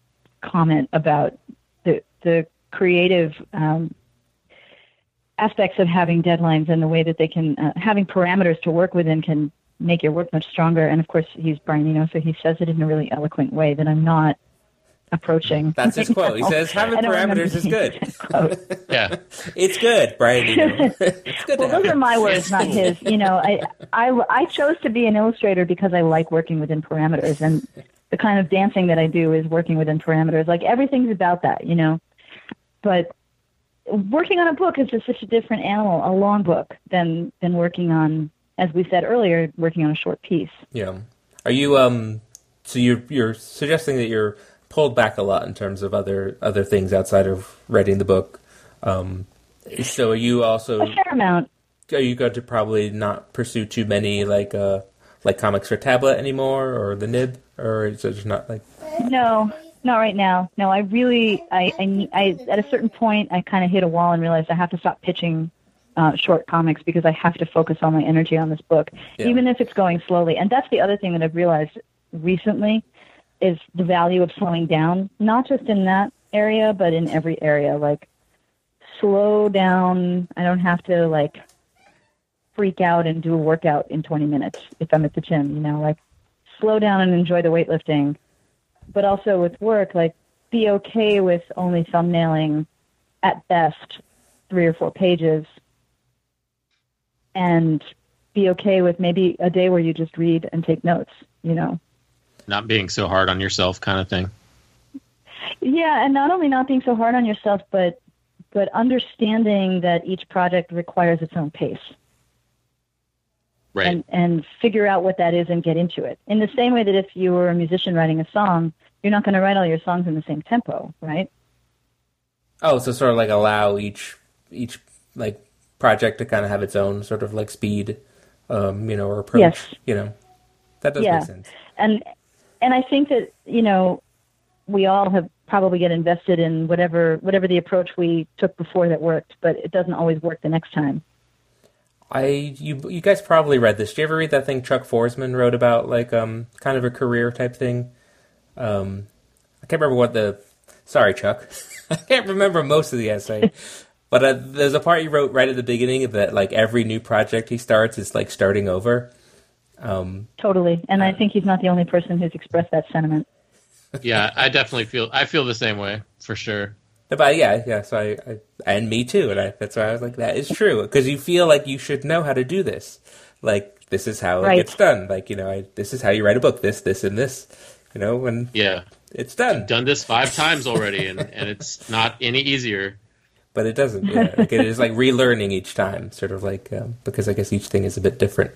comment 0.42 0.90
about 0.94 1.38
the 1.84 2.04
the 2.22 2.46
creative 2.72 3.34
um, 3.54 3.94
aspects 5.38 5.80
of 5.80 5.88
having 5.88 6.22
deadlines 6.22 6.70
and 6.70 6.82
the 6.82 6.88
way 6.88 7.04
that 7.04 7.18
they 7.18 7.28
can 7.28 7.58
uh, 7.58 7.74
having 7.76 8.06
parameters 8.06 8.62
to 8.62 8.72
work 8.72 8.94
within 8.94 9.22
can 9.22 9.52
make 9.80 10.04
your 10.04 10.12
work 10.12 10.32
much 10.34 10.48
stronger. 10.48 10.88
And 10.88 11.00
of 11.00 11.08
course, 11.08 11.28
he's 11.34 11.60
Brian 11.60 11.88
Eno, 11.88 12.08
so 12.12 12.20
he 12.20 12.36
says 12.42 12.58
it 12.60 12.70
in 12.70 12.82
a 12.82 12.88
really 12.88 13.12
eloquent 13.12 13.54
way 13.54 13.74
that 13.74 13.88
I'm 13.88 14.04
not 14.04 14.38
approaching. 15.12 15.74
that's 15.76 15.96
his 15.96 16.10
quote. 16.10 16.38
He 16.38 16.44
says, 16.44 16.72
"Having 16.72 17.00
I 17.00 17.02
don't 17.02 17.12
remember 17.12 17.36
parameters 17.36 17.56
is 17.56 17.66
good. 17.66 17.98
Yeah. 18.90 19.18
it's 19.56 19.78
good, 19.78 20.16
Brian. 20.18 20.58
Know. 20.58 20.96
it's 21.00 21.46
good 21.46 21.60
well, 21.60 21.68
those 21.70 21.86
are 21.86 21.96
my 21.96 22.18
words, 22.18 22.50
not 22.50 22.66
his. 22.68 23.02
You 23.02 23.18
know, 23.18 23.38
I, 23.38 23.62
I, 23.94 24.22
I 24.30 24.46
chose 24.46 24.76
to 24.82 24.90
be 24.90 25.06
an 25.06 25.16
illustrator 25.16 25.66
because 25.66 25.94
I 25.94 26.02
like 26.02 26.32
working 26.32 26.60
within 26.60 26.82
parameters, 26.82 27.42
and 27.42 27.68
the 28.10 28.18
kind 28.18 28.40
of 28.40 28.50
dancing 28.50 28.88
that 28.88 28.98
I 28.98 29.08
do 29.08 29.34
is 29.34 29.46
working 29.46 29.78
within 29.78 30.00
parameters. 30.00 30.48
Like 30.48 30.64
everything's 30.64 31.12
about 31.12 31.42
that, 31.44 31.66
you 31.66 31.76
know. 31.76 32.00
But 32.82 33.12
working 33.86 34.40
on 34.40 34.48
a 34.48 34.54
book 34.54 34.78
is 34.78 34.88
just 34.88 35.06
such 35.06 35.22
a 35.22 35.26
different 35.26 35.64
animal, 35.64 36.02
a 36.06 36.12
long 36.12 36.44
book, 36.44 36.76
than 36.90 37.32
than 37.42 37.54
working 37.54 37.92
on, 37.92 38.32
as 38.58 38.74
we 38.74 38.84
said 38.90 39.04
earlier, 39.04 39.52
working 39.58 39.84
on 39.86 39.92
a 39.92 39.96
short 39.96 40.22
piece. 40.22 40.50
Yeah. 40.72 40.98
Are 41.46 41.52
you 41.52 41.78
um? 41.78 42.22
So 42.64 42.80
you're 42.80 43.04
you're 43.10 43.34
suggesting 43.34 43.98
that 43.98 44.08
you're 44.08 44.38
pulled 44.70 44.96
back 44.96 45.18
a 45.18 45.24
lot 45.24 45.48
in 45.48 45.54
terms 45.54 45.82
of 45.82 45.94
other 45.94 46.38
other 46.42 46.64
things 46.64 46.92
outside 46.94 47.28
of 47.28 47.56
writing 47.70 47.98
the 47.98 48.06
book. 48.06 48.40
Um, 48.84 49.26
so 49.84 50.12
are 50.12 50.16
you 50.16 50.44
also 50.44 50.82
A 50.82 50.94
fair 50.94 51.06
amount. 51.12 51.50
are 51.92 52.00
you 52.00 52.16
going 52.16 52.34
to 52.34 52.42
probably 52.42 52.90
not 52.90 53.34
pursue 53.34 53.66
too 53.66 53.86
many 53.86 54.24
like 54.26 54.54
uh 54.54 54.82
like 55.24 55.38
comics 55.38 55.70
for 55.70 55.78
tablet 55.78 56.18
anymore 56.18 56.74
or 56.74 56.96
the 56.96 57.08
nib 57.08 57.38
or 57.58 57.86
is 57.88 58.04
it 58.06 58.14
just 58.14 58.26
not 58.26 58.50
like 58.50 58.62
No, 59.02 59.52
not 59.84 59.98
right 59.98 60.16
now. 60.16 60.50
No, 60.58 60.70
I 60.70 60.80
really, 60.80 61.44
I, 61.52 61.72
I, 61.80 62.10
I 62.14 62.38
at 62.50 62.60
a 62.60 62.70
certain 62.70 62.90
point, 62.90 63.32
I 63.32 63.42
kind 63.42 63.64
of 63.66 63.72
hit 63.72 63.84
a 63.84 63.88
wall 63.88 64.12
and 64.12 64.22
realized 64.22 64.50
I 64.50 64.54
have 64.56 64.70
to 64.72 64.78
stop 64.78 65.02
pitching 65.02 65.50
uh, 65.98 66.16
short 66.16 66.48
comics 66.48 66.82
because 66.84 67.04
I 67.04 67.12
have 67.12 67.34
to 67.36 67.46
focus 67.46 67.78
all 67.82 67.92
my 67.92 68.04
energy 68.04 68.38
on 68.38 68.50
this 68.50 68.62
book, 68.62 68.92
Yeah. 69.18 69.28
even 69.28 69.48
if 69.48 69.60
it's 69.60 69.74
going 69.74 70.02
slowly. 70.08 70.38
And 70.38 70.50
that's 70.50 70.70
the 70.70 70.80
other 70.80 70.96
thing 70.96 71.12
that 71.14 71.24
I've 71.24 71.36
realized 71.36 71.78
recently 72.14 72.84
is 73.42 73.58
the 73.76 73.84
value 73.84 74.24
of 74.24 74.32
slowing 74.32 74.68
down, 74.68 75.10
not 75.20 75.48
just 75.48 75.64
in 75.64 75.86
that 75.86 76.14
area, 76.32 76.74
but 76.74 76.94
in 76.94 77.10
every 77.10 77.42
area. 77.42 77.78
Like, 77.78 78.08
slow 79.00 79.50
down. 79.50 80.28
I 80.38 80.44
don't 80.44 80.60
have 80.60 80.82
to 80.84 81.08
like 81.08 81.38
freak 82.56 82.82
out 82.82 83.06
and 83.06 83.22
do 83.22 83.34
a 83.34 83.38
workout 83.38 83.90
in 83.92 84.02
20 84.02 84.26
minutes 84.26 84.60
if 84.80 84.92
I'm 84.94 85.06
at 85.06 85.14
the 85.14 85.22
gym. 85.22 85.56
You 85.56 85.62
know, 85.62 85.82
like 85.82 85.98
slow 86.60 86.80
down 86.80 87.02
and 87.02 87.14
enjoy 87.14 87.42
the 87.42 87.50
weightlifting. 87.50 88.16
But 88.94 89.06
also 89.06 89.42
with 89.42 89.60
work, 89.62 89.94
like 89.94 90.16
be 90.50 90.70
okay 90.70 91.20
with 91.20 91.44
only 91.56 91.84
thumbnailing 91.84 92.66
at 93.24 93.48
best 93.48 94.00
three 94.50 94.66
or 94.66 94.74
four 94.74 94.92
pages 94.92 95.46
and 97.38 97.84
be 98.34 98.50
okay 98.50 98.82
with 98.82 99.00
maybe 99.00 99.36
a 99.40 99.50
day 99.50 99.70
where 99.70 99.80
you 99.80 99.94
just 99.94 100.18
read 100.18 100.50
and 100.52 100.64
take 100.64 100.84
notes, 100.84 101.12
you 101.44 101.54
know. 101.54 101.80
Not 102.48 102.68
being 102.68 102.90
so 102.90 103.08
hard 103.08 103.30
on 103.30 103.40
yourself, 103.40 103.80
kind 103.80 104.00
of 104.00 104.10
thing. 104.10 104.30
Yeah, 105.62 106.04
and 106.04 106.14
not 106.14 106.32
only 106.32 106.48
not 106.48 106.68
being 106.68 106.82
so 106.82 106.96
hard 106.96 107.14
on 107.16 107.26
yourself, 107.26 107.62
but 107.72 108.02
but 108.52 108.70
understanding 108.74 109.82
that 109.82 110.06
each 110.06 110.28
project 110.30 110.72
requires 110.72 111.22
its 111.22 111.34
own 111.36 111.52
pace. 111.52 111.78
Right. 113.74 113.88
and 113.88 114.04
and 114.10 114.46
figure 114.60 114.88
out 114.88 115.04
what 115.04 115.20
that 115.20 115.36
is 115.36 115.50
and 115.50 115.62
get 115.62 115.78
into 115.78 116.04
it. 116.04 116.18
In 116.26 116.40
the 116.40 116.50
same 116.56 116.74
way 116.74 116.84
that 116.84 116.96
if 116.96 117.08
you 117.14 117.34
were 117.34 117.50
a 117.50 117.54
musician 117.54 117.94
writing 117.94 118.20
a 118.20 118.28
song, 118.32 118.74
you're 119.04 119.12
not 119.12 119.24
going 119.24 119.36
to 119.36 119.42
write 119.42 119.56
all 119.56 119.66
your 119.66 119.80
songs 119.80 120.08
in 120.08 120.16
the 120.16 120.24
same 120.24 120.42
tempo, 120.42 120.94
right? 121.00 121.30
Oh, 122.64 122.80
so 122.80 122.92
sort 122.92 123.12
of 123.12 123.18
like 123.18 123.30
allow 123.30 123.78
each 123.78 124.18
each 124.52 124.80
like 125.16 125.47
project 125.80 126.18
to 126.20 126.26
kind 126.26 126.44
of 126.44 126.52
have 126.52 126.64
its 126.64 126.76
own 126.76 127.04
sort 127.04 127.24
of 127.24 127.34
like 127.34 127.50
speed, 127.50 127.98
um, 128.50 128.90
you 128.90 128.98
know, 128.98 129.08
or 129.08 129.20
approach. 129.20 129.42
Yes. 129.42 129.68
You 129.86 129.96
know, 129.96 130.14
that 130.82 130.94
does 130.94 131.04
Yeah. 131.04 131.18
make 131.20 131.26
sense. 131.28 131.48
And 131.78 132.04
and 132.62 132.74
I 132.74 132.82
think 132.90 133.10
that 133.10 133.34
you 133.46 133.62
know 133.62 134.02
we 134.68 134.86
all 134.86 135.10
have 135.10 135.30
probably 135.48 135.80
get 135.80 135.92
invested 135.92 136.40
in 136.40 136.68
whatever 136.68 137.18
whatever 137.22 137.48
the 137.48 137.58
approach 137.58 137.92
we 137.98 138.28
took 138.38 138.56
before 138.58 138.90
that 138.90 139.02
worked, 139.02 139.36
but 139.42 139.56
it 139.58 139.72
doesn't 139.72 139.94
always 139.94 140.22
work 140.22 140.42
the 140.42 140.50
next 140.50 140.74
time. 140.74 141.04
I 142.12 142.56
you 142.58 142.80
you 142.90 143.02
guys 143.02 143.22
probably 143.22 143.58
read 143.58 143.78
this. 143.78 143.90
Did 143.90 143.98
you 144.00 144.04
ever 144.06 144.18
read 144.18 144.32
that 144.32 144.46
thing 144.46 144.62
Chuck 144.62 144.84
Forsman 144.84 145.36
wrote 145.36 145.54
about 145.54 145.88
like 145.90 146.14
um 146.14 146.48
kind 146.60 146.78
of 146.78 146.84
a 146.86 146.90
career 146.90 147.32
type 147.32 147.56
thing? 147.56 147.92
Um, 148.56 149.08
I 149.62 149.68
can't 149.68 149.82
remember 149.82 149.96
what 149.98 150.14
the. 150.14 150.40
Sorry, 150.86 151.14
Chuck. 151.14 151.50
I 151.92 151.96
can't 151.96 152.28
remember 152.28 152.64
most 152.64 152.94
of 152.94 153.00
the 153.00 153.10
essay. 153.10 153.52
But 154.10 154.24
uh, 154.24 154.34
there's 154.40 154.74
a 154.74 154.80
part 154.80 155.02
he 155.02 155.08
wrote 155.10 155.34
right 155.34 155.50
at 155.50 155.56
the 155.56 155.64
beginning 155.64 156.10
that 156.12 156.34
like 156.34 156.54
every 156.54 156.84
new 156.86 157.00
project 157.00 157.50
he 157.50 157.58
starts 157.58 157.98
is 157.98 158.16
like 158.16 158.32
starting 158.32 158.70
over. 158.70 159.12
Um, 159.80 160.28
Totally. 160.38 160.84
And 160.90 161.04
I 161.04 161.12
think 161.12 161.34
he's 161.34 161.46
not 161.46 161.62
the 161.62 161.68
only 161.70 161.86
person 161.86 162.18
who's 162.18 162.34
expressed 162.34 162.72
that 162.72 162.86
sentiment. 162.92 163.28
yeah, 164.02 164.32
I 164.36 164.50
definitely 164.50 164.86
feel 164.86 165.10
I 165.12 165.26
feel 165.26 165.46
the 165.46 165.54
same 165.56 165.78
way 165.78 166.02
for 166.22 166.36
sure. 166.36 166.76
but 167.10 167.36
yeah, 167.36 167.64
yeah. 167.68 167.82
So 167.84 167.98
I, 167.98 168.32
I 168.32 168.38
and 168.66 168.90
me 168.90 169.06
too, 169.06 169.30
and 169.32 169.40
I, 169.40 169.54
that's 169.60 169.76
why 169.76 169.84
I 169.90 169.92
was 169.94 170.02
like, 170.02 170.16
that 170.18 170.36
is 170.38 170.50
true 170.50 170.82
because 170.84 171.08
you 171.08 171.18
feel 171.18 171.48
like 171.48 171.68
you 171.68 171.78
should 171.78 172.04
know 172.04 172.24
how 172.24 172.34
to 172.34 172.44
do 172.44 172.64
this. 172.64 173.00
Like 173.42 173.88
this 173.90 174.08
is 174.08 174.20
how 174.20 174.42
Right. 174.42 174.54
it 174.58 174.64
gets 174.66 174.76
done. 174.76 175.08
Like 175.08 175.30
you 175.30 175.36
know, 175.36 175.50
I, 175.50 175.66
this 175.76 175.94
is 175.94 176.02
how 176.02 176.10
you 176.10 176.26
write 176.26 176.38
a 176.38 176.42
book. 176.42 176.62
This, 176.62 176.82
this, 176.82 177.04
and 177.04 177.18
this. 177.18 177.48
You 177.94 178.02
know, 178.02 178.16
when 178.18 178.50
Yeah, 178.54 178.82
it's 179.12 179.36
done. 179.36 179.66
done 179.66 179.86
this 179.86 180.04
five 180.04 180.34
times 180.36 180.66
already, 180.68 181.08
and 181.08 181.20
and 181.20 181.50
it's 181.50 181.90
not 181.90 182.16
any 182.22 182.40
easier. 182.40 182.98
But 183.58 183.66
it 183.66 183.74
doesn't. 183.76 184.06
Yeah. 184.06 184.36
like 184.38 184.54
it 184.54 184.64
is 184.64 184.78
like 184.78 184.92
relearning 184.92 185.52
each 185.52 185.74
time, 185.74 186.12
sort 186.12 186.32
of 186.32 186.44
like 186.44 186.72
um, 186.72 186.94
because 187.04 187.28
I 187.28 187.34
guess 187.34 187.52
each 187.52 187.68
thing 187.74 187.86
is 187.86 187.98
a 187.98 188.02
bit 188.02 188.20
different, 188.20 188.52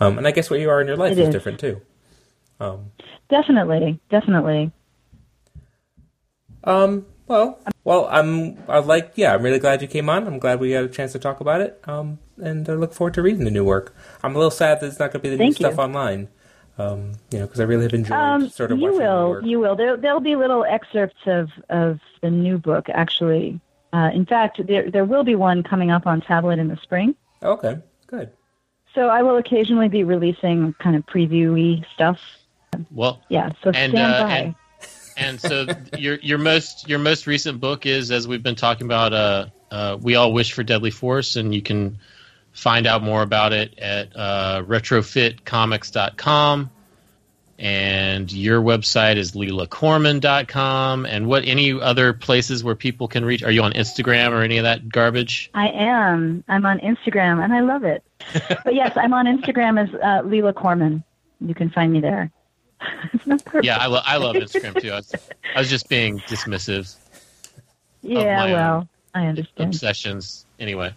um, 0.00 0.18
and 0.18 0.26
I 0.28 0.32
guess 0.32 0.50
where 0.50 0.60
you 0.60 0.68
are 0.68 0.82
in 0.82 0.86
your 0.86 0.98
life 0.98 1.12
is 1.16 1.28
is. 1.28 1.32
different 1.32 1.58
too. 1.58 1.80
Um, 2.60 2.92
Definitely, 3.30 3.98
definitely. 4.10 4.70
um, 6.64 7.06
well, 7.26 7.58
well, 7.84 8.06
I'm. 8.10 8.58
I 8.68 8.80
like. 8.80 9.12
Yeah, 9.16 9.34
I'm 9.34 9.42
really 9.42 9.58
glad 9.58 9.80
you 9.80 9.88
came 9.88 10.10
on. 10.10 10.26
I'm 10.26 10.38
glad 10.38 10.60
we 10.60 10.72
had 10.72 10.84
a 10.84 10.88
chance 10.88 11.12
to 11.12 11.18
talk 11.18 11.40
about 11.40 11.62
it. 11.62 11.80
Um, 11.88 12.18
and 12.36 12.68
I 12.68 12.74
look 12.74 12.92
forward 12.92 13.14
to 13.14 13.22
reading 13.22 13.44
the 13.44 13.50
new 13.50 13.64
work. 13.64 13.96
I'm 14.22 14.34
a 14.34 14.38
little 14.38 14.50
sad 14.50 14.80
that 14.80 14.86
it's 14.86 14.98
not 14.98 15.10
going 15.12 15.22
to 15.22 15.28
be 15.28 15.30
the 15.30 15.38
Thank 15.38 15.58
new 15.58 15.66
you. 15.66 15.72
stuff 15.72 15.78
online. 15.78 16.28
Um, 16.76 17.12
you 17.30 17.38
know, 17.38 17.46
because 17.46 17.60
I 17.60 17.64
really 17.64 17.84
have 17.84 17.94
enjoyed 17.94 18.18
Um, 18.18 18.48
sort 18.50 18.72
of 18.72 18.78
you 18.78 18.92
watching 18.92 18.98
the 18.98 19.04
new 19.04 19.10
will, 19.10 19.46
you 19.46 19.58
will. 19.60 19.76
There, 19.76 19.96
there'll 19.96 20.20
be 20.20 20.36
little 20.36 20.64
excerpts 20.64 21.22
of 21.26 21.48
of 21.70 22.00
the 22.20 22.30
new 22.30 22.58
book. 22.58 22.88
Actually, 22.88 23.60
uh, 23.94 24.10
in 24.12 24.26
fact, 24.26 24.60
there 24.66 24.90
there 24.90 25.04
will 25.04 25.22
be 25.22 25.36
one 25.36 25.62
coming 25.62 25.92
up 25.92 26.04
on 26.04 26.20
tablet 26.20 26.58
in 26.58 26.66
the 26.66 26.76
spring. 26.78 27.14
Okay, 27.42 27.78
good. 28.08 28.32
So 28.92 29.08
I 29.08 29.22
will 29.22 29.36
occasionally 29.36 29.88
be 29.88 30.02
releasing 30.02 30.72
kind 30.74 30.96
of 30.96 31.06
previewy 31.06 31.84
stuff. 31.94 32.18
Well, 32.90 33.22
Yeah, 33.28 33.50
so 33.62 33.70
and 33.70 33.92
stand 33.92 33.96
uh, 33.96 34.22
by. 34.24 34.36
and 34.36 34.54
and 35.16 35.40
so 35.40 35.66
your 35.98 36.16
your 36.16 36.38
most 36.38 36.88
your 36.88 36.98
most 36.98 37.28
recent 37.28 37.60
book 37.60 37.86
is 37.86 38.10
as 38.10 38.26
we've 38.26 38.42
been 38.42 38.56
talking 38.56 38.86
about 38.86 39.12
uh, 39.12 39.46
uh, 39.70 39.96
we 40.00 40.16
all 40.16 40.32
wish 40.32 40.52
for 40.52 40.64
deadly 40.64 40.90
force 40.90 41.36
and 41.36 41.54
you 41.54 41.62
can 41.62 41.98
find 42.50 42.88
out 42.88 43.02
more 43.02 43.22
about 43.22 43.52
it 43.52 43.78
at 43.78 44.08
uh, 44.16 44.62
retrofitcomics.com 44.66 46.70
and 47.58 48.32
your 48.32 48.60
website 48.60 49.16
is 49.16 49.32
leelacorman.com 49.32 51.06
and 51.06 51.26
what 51.26 51.44
any 51.44 51.72
other 51.80 52.12
places 52.12 52.64
where 52.64 52.74
people 52.74 53.06
can 53.08 53.24
reach 53.24 53.42
are 53.42 53.50
you 53.50 53.62
on 53.62 53.72
instagram 53.74 54.30
or 54.32 54.42
any 54.42 54.58
of 54.58 54.64
that 54.64 54.88
garbage 54.88 55.50
I 55.54 55.68
am. 55.68 56.42
I'm 56.48 56.66
on 56.66 56.78
Instagram, 56.80 57.42
and 57.42 57.52
I 57.52 57.60
love 57.60 57.84
it. 57.84 58.02
but 58.64 58.74
yes, 58.74 58.96
I'm 58.96 59.14
on 59.14 59.26
Instagram 59.26 59.80
as 59.80 59.94
uh, 59.94 60.22
Leela 60.28 60.54
Corman. 60.54 61.04
You 61.40 61.54
can 61.54 61.70
find 61.70 61.92
me 61.92 62.00
there. 62.00 62.30
It's 63.12 63.26
not 63.26 63.44
perfect. 63.44 63.64
yeah 63.64 63.78
i, 63.78 63.86
lo- 63.86 64.02
I 64.04 64.16
love 64.18 64.34
instagram 64.36 64.78
too 64.80 64.90
I 64.90 64.96
was, 64.96 65.14
I 65.54 65.58
was 65.60 65.70
just 65.70 65.88
being 65.88 66.18
dismissive 66.20 66.94
yeah. 68.02 68.44
Well, 68.52 68.88
I 69.14 69.26
understand. 69.26 69.68
obsessions 69.74 70.44
anyway 70.58 70.92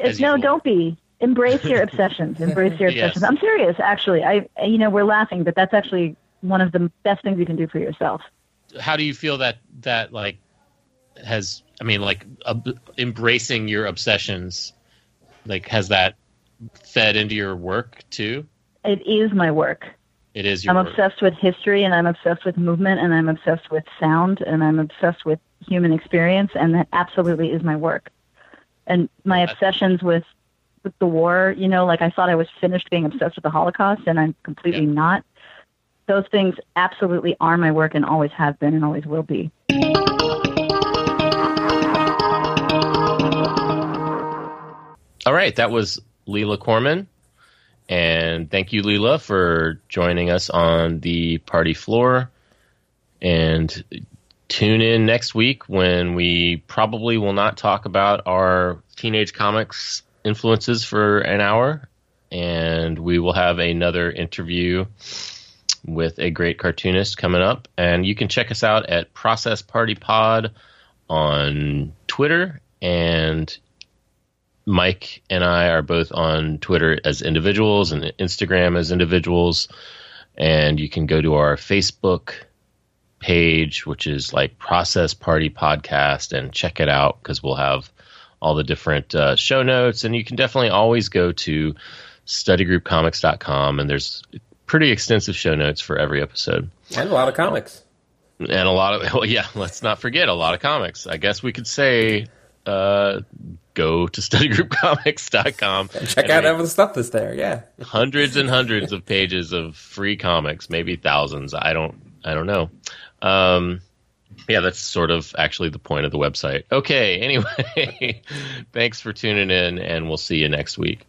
It's- 0.00 0.18
no, 0.18 0.34
usual. 0.34 0.42
don't 0.42 0.64
be. 0.64 0.96
Embrace 1.22 1.64
your 1.64 1.82
obsessions. 1.88 2.40
Embrace 2.40 2.78
your 2.78 2.90
Yes. 2.90 3.16
obsessions. 3.16 3.24
I'm 3.24 3.38
serious, 3.38 3.76
actually. 3.80 4.22
I, 4.24 4.46
you 4.64 4.76
know, 4.78 4.90
we're 4.90 5.04
laughing, 5.04 5.44
but 5.44 5.54
that's 5.54 5.72
actually 5.72 6.16
one 6.42 6.60
of 6.60 6.72
the 6.72 6.90
best 7.04 7.22
things 7.22 7.38
you 7.38 7.46
can 7.46 7.56
do 7.56 7.66
for 7.68 7.78
yourself. 7.78 8.20
how 8.80 8.96
do 8.96 9.04
you 9.04 9.14
feel 9.14 9.38
that 9.38 9.58
that 9.80 10.12
like 10.12 10.38
has 11.24 11.62
i 11.80 11.84
mean 11.84 12.00
like 12.00 12.24
ob- 12.46 12.78
embracing 12.98 13.68
your 13.68 13.84
obsessions 13.86 14.72
like 15.46 15.68
has 15.68 15.88
that 15.88 16.14
fed 16.84 17.14
into 17.16 17.34
your 17.34 17.54
work 17.54 18.02
too 18.10 18.46
It 18.84 19.06
is 19.06 19.30
my 19.32 19.50
work. 19.50 19.86
it 20.34 20.46
is 20.46 20.64
your 20.64 20.74
I'm 20.74 20.84
work. 20.84 20.88
obsessed 20.88 21.20
with 21.22 21.34
history, 21.34 21.84
and 21.84 21.94
I'm 21.94 22.06
obsessed 22.06 22.44
with 22.44 22.56
movement, 22.56 22.98
and 23.00 23.12
I'm 23.14 23.28
obsessed 23.28 23.70
with 23.70 23.84
sound, 24.00 24.40
and 24.40 24.64
I'm 24.64 24.78
obsessed 24.78 25.24
with 25.26 25.38
human 25.68 25.92
experience, 25.92 26.50
and 26.54 26.74
that 26.74 26.88
absolutely 26.92 27.50
is 27.52 27.62
my 27.62 27.76
work. 27.76 28.10
And 28.86 29.08
my 29.24 29.40
obsessions 29.40 30.02
with 30.02 30.24
with 30.84 30.94
the 30.98 31.06
war, 31.06 31.54
you 31.56 31.68
know, 31.68 31.86
like 31.86 32.02
I 32.02 32.10
thought 32.10 32.28
I 32.28 32.34
was 32.34 32.48
finished 32.60 32.90
being 32.90 33.04
obsessed 33.04 33.36
with 33.36 33.44
the 33.44 33.50
Holocaust, 33.50 34.02
and 34.06 34.18
I'm 34.18 34.34
completely 34.44 34.84
Yeah. 34.86 34.92
not. 34.92 35.24
Those 36.08 36.24
things 36.30 36.56
absolutely 36.76 37.36
are 37.40 37.56
my 37.56 37.70
work, 37.70 37.94
and 37.94 38.04
always 38.04 38.32
have 38.32 38.58
been, 38.58 38.74
and 38.74 38.84
always 38.84 39.06
will 39.06 39.22
be. 39.22 39.50
all 45.26 45.32
right 45.32 45.54
that 45.56 45.70
was 45.70 46.00
leela 46.26 46.58
corman 46.58 47.06
and 47.88 48.50
thank 48.50 48.72
you 48.72 48.82
leela 48.82 49.20
for 49.20 49.80
joining 49.88 50.30
us 50.30 50.50
on 50.50 51.00
the 51.00 51.38
party 51.38 51.74
floor 51.74 52.30
and 53.20 53.84
tune 54.48 54.80
in 54.80 55.06
next 55.06 55.34
week 55.34 55.68
when 55.68 56.14
we 56.14 56.56
probably 56.66 57.16
will 57.18 57.32
not 57.32 57.56
talk 57.56 57.84
about 57.84 58.20
our 58.26 58.78
teenage 58.96 59.32
comics 59.32 60.02
influences 60.24 60.84
for 60.84 61.18
an 61.18 61.40
hour 61.40 61.88
and 62.30 62.98
we 62.98 63.18
will 63.18 63.34
have 63.34 63.58
another 63.58 64.10
interview 64.10 64.86
with 65.86 66.18
a 66.18 66.30
great 66.30 66.58
cartoonist 66.58 67.18
coming 67.18 67.42
up. 67.42 67.68
And 67.76 68.06
you 68.06 68.14
can 68.14 68.28
check 68.28 68.50
us 68.50 68.64
out 68.64 68.86
at 68.86 69.12
process 69.12 69.62
party 69.62 69.94
pod 69.94 70.52
on 71.10 71.92
twitter 72.06 72.60
and 72.80 73.58
mike 74.64 75.22
and 75.28 75.44
i 75.44 75.68
are 75.68 75.82
both 75.82 76.12
on 76.12 76.56
twitter 76.58 76.98
as 77.04 77.20
individuals 77.20 77.92
and 77.92 78.04
instagram 78.18 78.78
as 78.78 78.92
individuals. 78.92 79.68
And 80.38 80.80
you 80.80 80.88
can 80.88 81.04
go 81.04 81.20
to 81.20 81.34
our 81.34 81.56
facebook 81.56 82.32
page, 83.22 83.86
which 83.86 84.06
is 84.06 84.32
like 84.32 84.58
Process 84.58 85.14
Party 85.14 85.48
Podcast, 85.48 86.36
and 86.36 86.52
check 86.52 86.80
it 86.80 86.88
out 86.88 87.22
because 87.22 87.42
we'll 87.42 87.54
have 87.54 87.90
all 88.42 88.56
the 88.56 88.64
different 88.64 89.14
uh, 89.14 89.36
show 89.36 89.62
notes. 89.62 90.02
And 90.02 90.16
you 90.16 90.24
can 90.24 90.34
definitely 90.34 90.70
always 90.70 91.08
go 91.08 91.30
to 91.30 91.76
studygroupcomics.com, 92.26 93.78
and 93.78 93.88
there's 93.88 94.24
pretty 94.66 94.90
extensive 94.90 95.36
show 95.36 95.54
notes 95.54 95.80
for 95.80 95.96
every 95.96 96.20
episode. 96.20 96.68
And 96.96 97.08
a 97.08 97.12
lot 97.14 97.28
of 97.28 97.34
comics. 97.34 97.84
And 98.40 98.50
a 98.50 98.72
lot 98.72 98.94
of, 98.94 99.14
well, 99.14 99.24
yeah, 99.24 99.46
let's 99.54 99.82
not 99.82 100.00
forget 100.00 100.28
a 100.28 100.34
lot 100.34 100.54
of 100.54 100.60
comics. 100.60 101.06
I 101.06 101.18
guess 101.18 101.40
we 101.40 101.52
could 101.52 101.68
say 101.68 102.26
uh, 102.66 103.20
go 103.74 104.08
to 104.08 104.20
studygroupcomics.com 104.20 105.88
Check 106.06 106.24
and 106.24 106.32
out 106.32 106.44
all 106.44 106.58
the 106.58 106.66
stuff 106.66 106.94
that's 106.94 107.10
there. 107.10 107.32
Yeah. 107.34 107.62
hundreds 107.80 108.36
and 108.36 108.50
hundreds 108.50 108.92
of 108.92 109.06
pages 109.06 109.52
of 109.52 109.76
free 109.76 110.16
comics, 110.16 110.68
maybe 110.68 110.96
thousands. 110.96 111.54
I 111.54 111.72
don't 111.72 111.94
I 112.24 112.34
don't 112.34 112.46
know. 112.46 112.70
Um, 113.20 113.82
yeah, 114.52 114.60
that's 114.60 114.78
sort 114.78 115.10
of 115.10 115.34
actually 115.38 115.70
the 115.70 115.78
point 115.78 116.04
of 116.04 116.12
the 116.12 116.18
website. 116.18 116.64
Okay, 116.70 117.20
anyway, 117.20 118.22
thanks 118.72 119.00
for 119.00 119.12
tuning 119.12 119.50
in, 119.50 119.78
and 119.78 120.08
we'll 120.08 120.18
see 120.18 120.36
you 120.36 120.48
next 120.48 120.76
week. 120.76 121.06